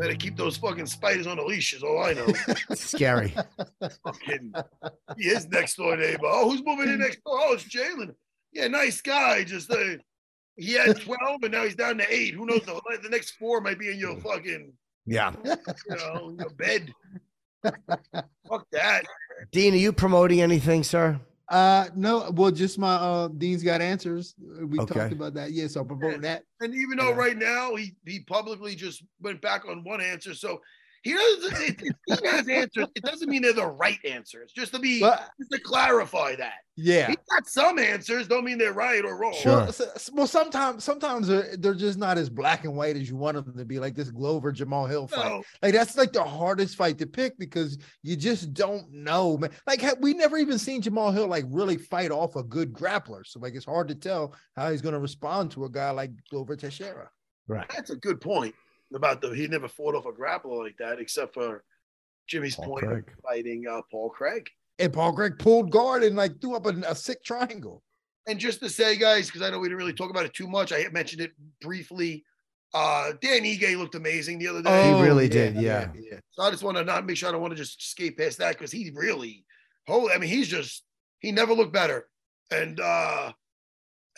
Better 0.00 0.14
keep 0.14 0.36
those 0.36 0.56
fucking 0.56 0.86
spiders 0.86 1.26
on 1.26 1.38
a 1.38 1.44
leash, 1.44 1.74
is 1.74 1.82
all 1.82 2.02
I 2.02 2.14
know. 2.14 2.26
Scary. 2.74 3.34
fucking 4.04 4.52
his 5.18 5.46
next 5.48 5.76
door 5.76 5.96
neighbor. 5.96 6.22
Oh, 6.24 6.50
who's 6.50 6.62
moving 6.64 6.88
in 6.88 6.98
next 6.98 7.16
door? 7.24 7.38
Oh, 7.38 7.52
it's 7.52 7.64
Jalen. 7.64 8.14
Yeah, 8.52 8.68
nice 8.68 9.00
guy. 9.02 9.44
Just 9.44 9.70
uh, 9.70 9.96
he 10.56 10.72
had 10.72 11.00
12 11.00 11.42
and 11.42 11.52
now 11.52 11.64
he's 11.64 11.74
down 11.74 11.98
to 11.98 12.12
eight. 12.12 12.34
Who 12.34 12.46
knows? 12.46 12.62
The, 12.64 12.80
the 13.02 13.08
next 13.10 13.32
four 13.32 13.60
might 13.60 13.78
be 13.78 13.90
in 13.90 13.98
your 13.98 14.16
fucking, 14.20 14.72
Yeah. 15.06 15.34
you 15.44 15.56
know, 15.96 16.34
your 16.38 16.50
bed. 16.50 16.92
Fuck 17.62 18.66
that. 18.72 19.02
Dean, 19.52 19.74
are 19.74 19.76
you 19.78 19.92
promoting 19.92 20.40
anything, 20.40 20.82
sir? 20.82 21.20
Uh 21.50 21.88
no, 21.96 22.30
well, 22.30 22.52
just 22.52 22.78
my 22.78 22.94
uh 22.94 23.26
Dean's 23.26 23.64
got 23.64 23.80
answers. 23.80 24.36
We 24.38 24.78
Okay. 24.78 24.94
talked 24.94 25.12
about 25.12 25.34
that. 25.34 25.50
Yeah, 25.50 25.66
so 25.66 25.80
I'm 25.80 25.88
promoting 25.88 26.20
that. 26.20 26.44
And 26.60 26.72
even 26.74 26.96
though 26.96 27.08
Yeah. 27.08 27.16
right 27.16 27.36
now 27.36 27.74
he 27.74 27.96
he 28.06 28.20
publicly 28.20 28.76
just 28.76 29.02
went 29.20 29.40
back 29.42 29.66
on 29.68 29.82
one 29.82 30.00
answer, 30.00 30.32
so 30.32 30.60
he 31.02 31.12
doesn't. 31.12 31.60
It, 31.60 31.82
it, 31.82 32.20
he 32.20 32.26
has 32.28 32.48
answers. 32.48 32.86
It 32.94 33.02
doesn't 33.02 33.28
mean 33.28 33.42
they're 33.42 33.52
the 33.52 33.66
right 33.66 33.98
answers. 34.04 34.52
Just 34.52 34.72
to 34.74 34.78
be, 34.78 35.00
But 35.00 35.28
just 35.38 35.50
to 35.52 35.60
clarify 35.60 36.36
that 36.36 36.54
yeah. 36.82 37.08
he 37.08 37.16
got 37.30 37.46
some 37.46 37.78
answers. 37.78 38.26
Don't 38.26 38.44
mean 38.44 38.58
they're 38.58 38.72
right 38.72 39.04
or 39.04 39.16
wrong. 39.16 39.34
Sure. 39.34 39.66
Well, 39.66 39.74
well, 40.12 40.26
sometimes 40.26 40.84
sometimes 40.84 41.28
they're, 41.28 41.56
they're 41.56 41.74
just 41.74 41.98
not 41.98 42.18
as 42.18 42.28
black 42.28 42.64
and 42.64 42.74
white 42.74 42.96
as 42.96 43.08
you 43.08 43.16
want 43.16 43.44
them 43.44 43.56
to 43.56 43.64
be, 43.64 43.78
like 43.78 43.94
this 43.94 44.10
Glover 44.10 44.52
Jamal 44.52 44.86
Hill 44.86 45.06
fight. 45.06 45.24
No, 45.24 45.42
Like 45.62 45.74
that's 45.74 45.96
like 45.96 46.12
the 46.12 46.24
hardest 46.24 46.76
fight 46.76 46.98
to 46.98 47.06
pick 47.06 47.38
because 47.38 47.78
you 48.02 48.16
just 48.16 48.54
don't 48.54 48.90
know, 48.92 49.36
man. 49.36 49.50
Like 49.66 49.82
ha- 49.82 49.96
we 50.00 50.14
never 50.14 50.38
even 50.38 50.58
seen 50.58 50.82
Jamal 50.82 51.12
Hill 51.12 51.28
like 51.28 51.44
really 51.48 51.76
fight 51.76 52.10
off 52.10 52.36
a 52.36 52.42
good 52.42 52.72
grappler, 52.72 53.26
so 53.26 53.40
like 53.40 53.54
it's 53.54 53.66
hard 53.66 53.88
to 53.88 53.94
tell 53.94 54.34
how 54.56 54.70
he's 54.70 54.82
going 54.82 54.94
to 54.94 55.00
respond 55.00 55.50
to 55.52 55.64
a 55.64 55.70
guy 55.70 55.90
like 55.90 56.10
Glover 56.30 56.56
Teixeira. 56.56 57.10
Right. 57.48 57.68
that's 57.74 57.90
a 57.90 57.96
good 57.96 58.20
point 58.20 58.54
about 58.94 59.20
the 59.20 59.30
he 59.30 59.46
never 59.46 59.68
fought 59.68 59.94
off 59.94 60.06
a 60.06 60.12
grappler 60.12 60.58
like 60.64 60.76
that, 60.78 60.98
except 60.98 61.34
for 61.34 61.62
Jimmy's 62.28 62.56
Paul 62.56 62.66
point 62.66 62.84
of 62.84 62.90
Craig. 62.90 63.04
fighting 63.22 63.66
uh, 63.70 63.80
Paul 63.90 64.10
Craig. 64.10 64.48
And 64.78 64.92
Paul 64.92 65.12
Craig 65.12 65.34
pulled 65.38 65.70
guard 65.70 66.02
and 66.02 66.16
like 66.16 66.40
threw 66.40 66.54
up 66.56 66.66
a, 66.66 66.70
a 66.86 66.94
sick 66.94 67.22
triangle. 67.24 67.82
And 68.26 68.38
just 68.38 68.60
to 68.60 68.68
say, 68.68 68.96
guys, 68.96 69.26
because 69.26 69.42
I 69.42 69.50
know 69.50 69.58
we 69.58 69.66
didn't 69.68 69.78
really 69.78 69.92
talk 69.92 70.10
about 70.10 70.24
it 70.24 70.34
too 70.34 70.46
much, 70.46 70.72
I 70.72 70.86
mentioned 70.92 71.22
it 71.22 71.32
briefly. 71.60 72.24
Uh, 72.72 73.12
Dan 73.20 73.42
Ige 73.42 73.76
looked 73.76 73.96
amazing 73.96 74.38
the 74.38 74.46
other 74.46 74.62
day. 74.62 74.94
He 74.94 75.02
really 75.02 75.28
did, 75.28 75.56
yeah. 75.56 75.88
yeah. 75.94 76.18
So 76.30 76.42
I 76.44 76.50
just 76.50 76.62
want 76.62 76.76
to 76.76 76.84
not 76.84 77.04
make 77.04 77.16
sure 77.16 77.28
I 77.28 77.32
don't 77.32 77.40
want 77.40 77.52
to 77.52 77.56
just 77.56 77.82
skate 77.90 78.16
past 78.16 78.38
that 78.38 78.56
because 78.56 78.70
he 78.70 78.92
really, 78.94 79.44
holy, 79.88 80.12
I 80.12 80.18
mean, 80.18 80.30
he's 80.30 80.46
just 80.48 80.84
he 81.18 81.32
never 81.32 81.52
looked 81.52 81.72
better, 81.72 82.08
and 82.52 82.78
uh 82.78 83.32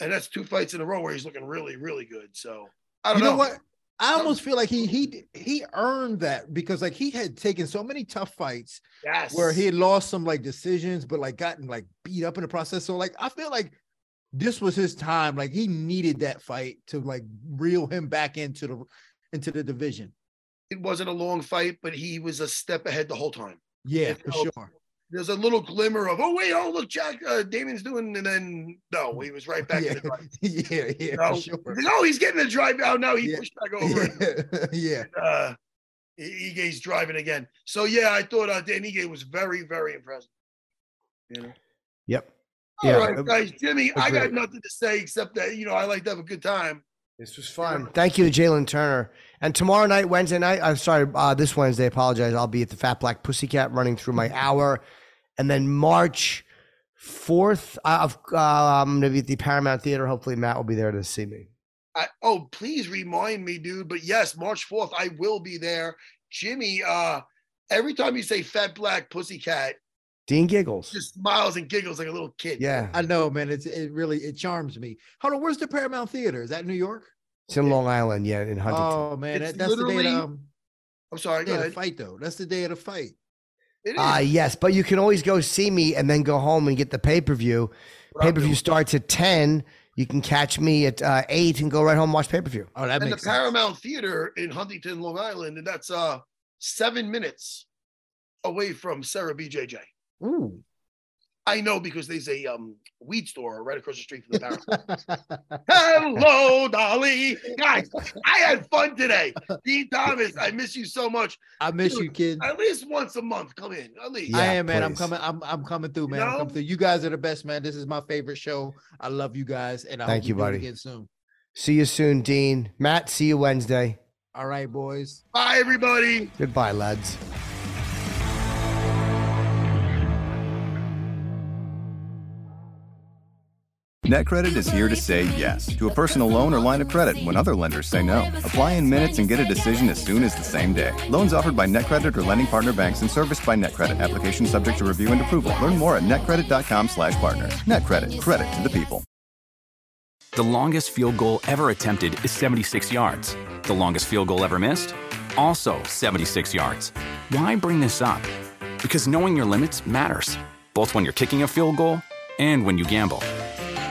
and 0.01 0.13
that's 0.13 0.29
two 0.29 0.45
fights 0.45 0.75
in 0.75 0.81
a 0.81 0.85
row 0.85 1.01
where 1.01 1.13
he's 1.15 1.25
looking 1.25 1.45
really, 1.47 1.77
really 1.77 2.05
good. 2.05 2.29
So 2.33 2.67
I 3.05 3.13
don't 3.13 3.19
You 3.21 3.25
know. 3.25 3.31
know 3.33 3.37
what? 3.39 3.53
I 3.99 4.15
almost 4.15 4.43
feel 4.43 4.57
like 4.57 4.69
he 4.69 4.87
he 4.87 5.25
he 5.33 5.65
earned 5.75 6.21
that 6.21 6.53
because 6.53 6.83
like 6.83 6.93
he 6.93 7.11
had 7.11 7.37
taken 7.37 7.67
so 7.67 7.85
many 7.85 8.05
tough 8.05 8.35
fights 8.35 8.81
Yes. 9.05 9.35
where 9.35 9.53
he 9.53 9.65
had 9.65 9.75
lost 9.75 10.11
some 10.11 10.25
like 10.25 10.43
decisions, 10.43 11.05
but 11.05 11.21
like 11.21 11.37
gotten 11.37 11.67
like 11.69 11.87
beat 12.05 12.25
up 12.25 12.37
in 12.37 12.43
the 12.43 12.49
process. 12.49 12.85
So 12.85 12.97
like 12.97 13.15
I 13.21 13.29
feel 13.29 13.51
like 13.51 13.73
this 14.33 14.61
was 14.61 14.75
his 14.75 14.95
time. 14.95 15.37
Like 15.37 15.53
he 15.53 15.69
needed 15.69 16.21
that 16.21 16.43
fight 16.43 16.79
to 16.89 16.99
like 17.01 17.23
reel 17.49 17.87
him 17.87 18.09
back 18.09 18.37
into 18.39 18.67
the 18.67 18.85
into 19.33 19.51
the 19.53 19.63
division. 19.63 20.13
it 20.71 20.81
wasn't 20.81 21.09
a 21.09 21.13
long 21.13 21.41
fight, 21.43 21.79
but 21.83 21.95
he 21.95 22.19
was 22.19 22.41
a 22.41 22.49
step 22.49 22.87
ahead 22.87 23.09
the 23.09 23.15
whole 23.15 23.31
time. 23.31 23.59
Yeah, 23.85 24.09
It 24.09 24.25
for 24.25 24.33
sure. 24.33 24.73
There's 25.13 25.29
a 25.29 25.35
little 25.35 25.61
glimmer 25.61 26.09
of, 26.09 26.21
oh 26.21 26.35
wait, 26.35 26.53
oh 26.55 26.71
look, 26.71 26.89
Jack, 26.89 27.21
uh, 27.29 27.43
Damien's 27.43 27.83
doing, 27.83 28.17
and 28.17 28.25
then 28.25 28.79
no, 28.93 29.21
he 29.21 29.31
was 29.31 29.47
right 29.47 29.69
back 29.69 29.85
Yeah, 29.85 29.91
in 29.91 29.95
the 29.97 30.01
drive. 30.01 30.29
yeah, 30.41 30.93
yeah, 30.99 31.15
No, 31.17 31.39
sure. 31.39 31.59
He's 31.77 31.85
like, 31.85 31.95
oh, 31.95 32.03
he's 32.03 32.19
getting 32.19 32.39
the 32.39 32.49
drive 32.49 32.81
out 32.81 32.99
now. 32.99 33.15
He 33.15 33.31
Yeah. 33.31 33.39
pushed 33.39 33.55
back 33.57 33.75
over. 33.75 34.01
and, 34.63 34.69
Yeah, 34.73 35.05
yeah. 35.15 35.23
uh, 35.23 35.55
Ige's 36.19 36.81
driving 36.81 37.17
again. 37.17 37.47
So 37.67 37.85
yeah, 37.85 38.13
I 38.13 38.23
thought 38.23 38.49
uh, 38.49 38.63
Dan 38.63 38.85
Ige 38.85 39.09
was 39.09 39.23
very, 39.23 39.63
very 39.63 39.95
impressive. 39.95 40.31
You 41.29 41.43
know? 41.43 41.53
Yep. 42.07 42.31
All 42.83 42.91
Yeah, 42.91 42.97
right, 42.97 43.25
guys. 43.25 43.53
Jimmy, 43.53 43.93
I 43.97 44.11
got 44.11 44.33
nothing 44.33 44.61
to 44.63 44.71
say 44.71 44.99
except 44.99 45.35
that 45.37 45.57
you 45.57 45.67
know 45.67 45.73
I 45.75 45.85
like 45.85 46.05
to 46.05 46.11
have 46.11 46.19
a 46.19 46.23
good 46.25 46.43
time. 46.43 46.85
This 47.19 47.37
was 47.37 47.49
fun. 47.49 47.89
Thank 47.93 48.17
you 48.19 48.29
to 48.29 48.41
Jalen 48.41 48.67
Turner. 48.67 49.13
And 49.43 49.55
tomorrow 49.55 49.87
night, 49.87 50.09
Wednesday 50.09 50.39
night, 50.39 50.61
I'm 50.63 50.77
sorry, 50.77 51.07
uh, 51.15 51.35
this 51.35 51.57
Wednesday, 51.57 51.85
I 51.85 51.89
apologize. 51.89 52.33
I'll 52.35 52.47
be 52.47 52.63
at 52.63 52.71
the 52.71 52.77
Fat 52.77 52.99
Black 52.99 53.23
Pussycat 53.23 53.71
running 53.73 53.97
through 53.97 54.15
my 54.15 54.31
hour. 54.35 54.81
And 55.39 55.51
then 55.51 55.69
March 55.69 56.45
4th, 57.01 57.79
uh, 57.85 58.09
uh, 58.33 58.37
I'm 58.37 59.01
going 59.01 59.03
to 59.03 59.11
be 59.11 59.19
at 59.21 59.27
the 59.27 59.37
Paramount 59.37 59.83
Theater. 59.83 60.07
Hopefully, 60.07 60.37
Matt 60.37 60.57
will 60.57 60.65
be 60.65 60.75
there 60.75 60.93
to 60.93 61.03
see 61.03 61.27
me. 61.27 61.49
I, 61.95 62.07
oh, 62.23 62.49
please 62.53 62.89
remind 62.89 63.45
me, 63.45 63.59
dude. 63.59 63.89
But 63.89 64.03
yes, 64.03 64.37
March 64.37 64.69
4th, 64.69 64.93
I 64.97 65.11
will 65.19 65.41
be 65.41 65.59
there. 65.59 65.97
Jimmy, 66.31 66.83
uh, 66.87 67.21
every 67.71 67.95
time 67.95 68.17
you 68.17 68.23
say 68.23 68.43
fat 68.43 68.75
black 68.75 69.11
pussycat, 69.11 69.75
Dean 70.27 70.47
Giggles. 70.47 70.91
just 70.91 71.15
smiles 71.15 71.57
and 71.57 71.69
giggles 71.69 71.99
like 71.99 72.09
a 72.09 72.13
little 72.13 72.35
kid. 72.39 72.61
Yeah. 72.61 72.89
I 72.95 73.03
know, 73.03 73.29
man. 73.29 73.51
It's 73.51 73.67
it 73.67 73.93
really 73.93 74.19
it 74.19 74.37
charms 74.37 74.79
me. 74.79 74.97
Hold 75.21 75.35
on, 75.35 75.43
where's 75.43 75.57
the 75.57 75.67
Paramount 75.67 76.11
Theater? 76.11 76.43
Is 76.43 76.51
that 76.51 76.61
in 76.61 76.69
New 76.69 76.75
York? 76.75 77.05
It's 77.49 77.57
in 77.57 77.69
Long 77.69 77.89
Island, 77.89 78.27
yeah, 78.27 78.43
in 78.43 78.57
Huntington. 78.57 78.93
Oh 78.93 79.17
man, 79.17 79.41
that, 79.41 79.59
that's 79.59 79.75
the 79.75 79.77
day 79.77 79.83
of 79.83 79.89
literally- 79.89 80.05
the, 80.05 80.23
um, 80.23 80.41
I'm 81.11 81.19
sorry, 81.19 81.45
day 81.45 81.53
go 81.53 81.59
of 81.59 81.65
the 81.65 81.71
fight 81.73 81.97
though. 81.97 82.19
That's 82.21 82.37
the 82.37 82.47
day 82.47 82.65
of 82.65 82.71
the 82.71 82.77
fight. 82.77 83.11
It 83.85 83.97
is. 83.97 83.99
Uh, 83.99 84.21
yes, 84.25 84.55
but 84.55 84.73
you 84.75 84.85
can 84.85 84.99
always 84.99 85.23
go 85.23 85.41
see 85.41 85.71
me 85.71 85.95
and 85.95 86.09
then 86.09 86.23
go 86.23 86.39
home 86.39 86.69
and 86.69 86.77
get 86.77 86.91
the 86.91 86.99
pay 86.99 87.21
per 87.21 87.35
view. 87.35 87.71
What 88.13 88.23
Pay 88.23 88.33
per 88.33 88.41
view 88.41 88.55
starts 88.55 88.95
at 88.95 89.09
10. 89.09 89.65
You 89.97 90.07
can 90.07 90.21
catch 90.21 90.59
me 90.61 90.87
at 90.87 91.03
uh, 91.03 91.23
8 91.29 91.61
and 91.61 91.71
go 91.71 91.83
right 91.83 91.97
home 91.97 92.05
and 92.05 92.13
watch 92.15 92.29
pay 92.29 92.41
per 92.41 92.49
view. 92.51 92.67
Oh, 92.77 92.87
that 92.87 93.03
and 93.03 93.13
the 93.13 93.19
sense. 93.19 93.25
Paramount 93.25 93.79
Theater 93.79 94.33
in 94.37 94.51
Huntington, 94.51 95.01
Long 95.01 95.19
Island, 95.19 95.59
and 95.59 95.67
that's 95.67 95.91
uh 95.91 96.19
seven 96.59 97.11
minutes 97.11 97.67
away 98.45 98.73
from 98.73 99.03
Serra 99.03 99.35
BJJ. 99.35 99.79
Ooh. 100.25 100.63
I 101.47 101.61
know 101.61 101.81
because 101.81 102.07
there's 102.07 102.29
a 102.29 102.47
um 102.47 102.77
weed 103.01 103.27
store 103.27 103.65
right 103.65 103.77
across 103.77 103.97
the 103.97 104.03
street 104.03 104.25
from 104.25 104.39
the 104.39 104.41
Paramount. 104.41 105.65
Hello, 105.69 106.69
Dolly. 106.69 107.37
Guys, 107.59 107.91
I 108.25 108.39
had 108.39 108.69
fun 108.71 108.95
today. 108.95 109.35
Dean 109.65 109.89
Thomas, 109.91 110.33
I 110.41 110.53
miss 110.53 110.77
you 110.77 110.85
so 110.85 111.11
much. 111.11 111.39
I 111.61 111.73
miss 111.73 111.99
you, 111.99 112.11
kid. 112.11 112.39
At 112.45 112.59
least 112.59 112.89
once 112.89 113.17
a 113.17 113.23
month, 113.23 113.57
come 113.57 113.73
in. 113.73 113.91
At 114.05 114.13
least. 114.13 114.35
I 114.37 114.45
Yeah, 114.45 114.53
am, 114.53 114.67
man. 114.67 114.83
I'm 114.85 114.95
coming. 114.95 115.19
I'm 115.21 115.43
I'm 115.45 115.65
coming 115.65 115.93
through, 115.93 116.09
man. 116.09 116.23
I'm 116.23 116.39
coming 116.39 116.53
through. 116.53 116.63
You 116.63 116.77
guys 116.77 117.05
are 117.05 117.11
the 117.11 117.19
best, 117.19 117.45
man. 117.45 117.63
This 117.63 117.75
is 117.75 117.87
my 117.87 118.01
favorite 118.03 118.39
show. 118.39 118.73
I 119.01 119.09
love 119.09 119.37
you 119.37 119.45
guys, 119.45 119.85
and 119.85 120.01
I 120.03 120.07
Thank 120.07 120.27
you, 120.29 120.37
we 120.37 120.41
do 120.41 120.45
it 120.45 120.47
buddy. 120.47 120.57
Again 120.59 120.77
soon. 120.77 121.09
See 121.55 121.75
you 121.75 121.85
soon, 121.85 122.23
Dean. 122.23 122.71
Matt, 122.79 123.11
see 123.11 123.27
you 123.27 123.37
Wednesday. 123.37 123.99
All 124.35 124.47
right, 124.47 124.71
boys. 124.71 125.25
Bye, 125.35 125.57
everybody. 125.59 126.31
Goodbye, 126.39 126.73
lads. 126.73 127.19
NetCredit 134.13 134.57
is 134.57 134.69
here 134.69 134.91
to 134.91 134.95
say 134.95 135.23
yes 135.39 135.75
to 135.75 135.89
a 135.89 135.95
personal 135.95 136.29
loan 136.29 136.53
or 136.53 136.61
line 136.61 136.83
of 136.83 136.89
credit 136.89 137.17
when 137.25 137.35
other 137.35 137.57
lenders 137.57 137.87
say 137.87 138.03
no. 138.03 138.31
Apply 138.45 138.73
in 138.73 138.87
minutes 138.87 139.19
and 139.19 139.27
get 139.27 139.41
a 139.41 139.45
decision 139.47 139.89
as 139.89 140.05
soon 140.05 140.23
as 140.23 140.35
the 140.35 140.45
same 140.45 140.75
day. 140.75 140.93
Loans 141.09 141.33
offered 141.33 141.57
by 141.57 141.65
NetCredit 141.65 142.15
or 142.15 142.23
lending 142.23 142.47
partner 142.47 142.75
banks 142.75 143.01
and 143.01 143.11
serviced 143.11 143.47
by 143.47 143.57
NetCredit. 143.57 144.01
Application 144.01 144.45
subject 144.45 144.77
to 144.77 144.85
review 144.85 145.13
and 145.13 145.23
approval. 145.23 145.55
Learn 145.63 145.79
more 145.79 145.97
at 145.97 146.03
netcredit.com/partner. 146.03 147.49
NetCredit. 147.65 148.21
Credit 148.21 148.53
to 148.53 148.63
the 148.63 148.69
people. 148.69 149.03
The 150.37 150.43
longest 150.43 150.91
field 150.91 151.17
goal 151.17 151.41
ever 151.49 151.71
attempted 151.71 152.23
is 152.23 152.33
76 152.33 152.93
yards. 152.93 153.35
The 153.63 153.73
longest 153.73 154.09
field 154.09 154.29
goal 154.29 154.45
ever 154.45 154.59
missed? 154.59 154.95
Also 155.39 155.83
76 155.85 156.53
yards. 156.53 156.93
Why 157.31 157.57
bring 157.57 157.81
this 157.81 158.03
up? 158.03 158.21
Because 158.83 159.09
knowing 159.09 159.35
your 159.35 159.47
limits 159.47 159.87
matters, 159.87 160.37
both 160.75 160.95
when 160.95 161.03
you're 161.03 161.15
kicking 161.15 161.45
a 161.45 161.49
field 161.49 161.79
goal 161.79 162.03
and 162.39 162.67
when 162.67 162.77
you 162.77 162.85
gamble. 162.85 163.23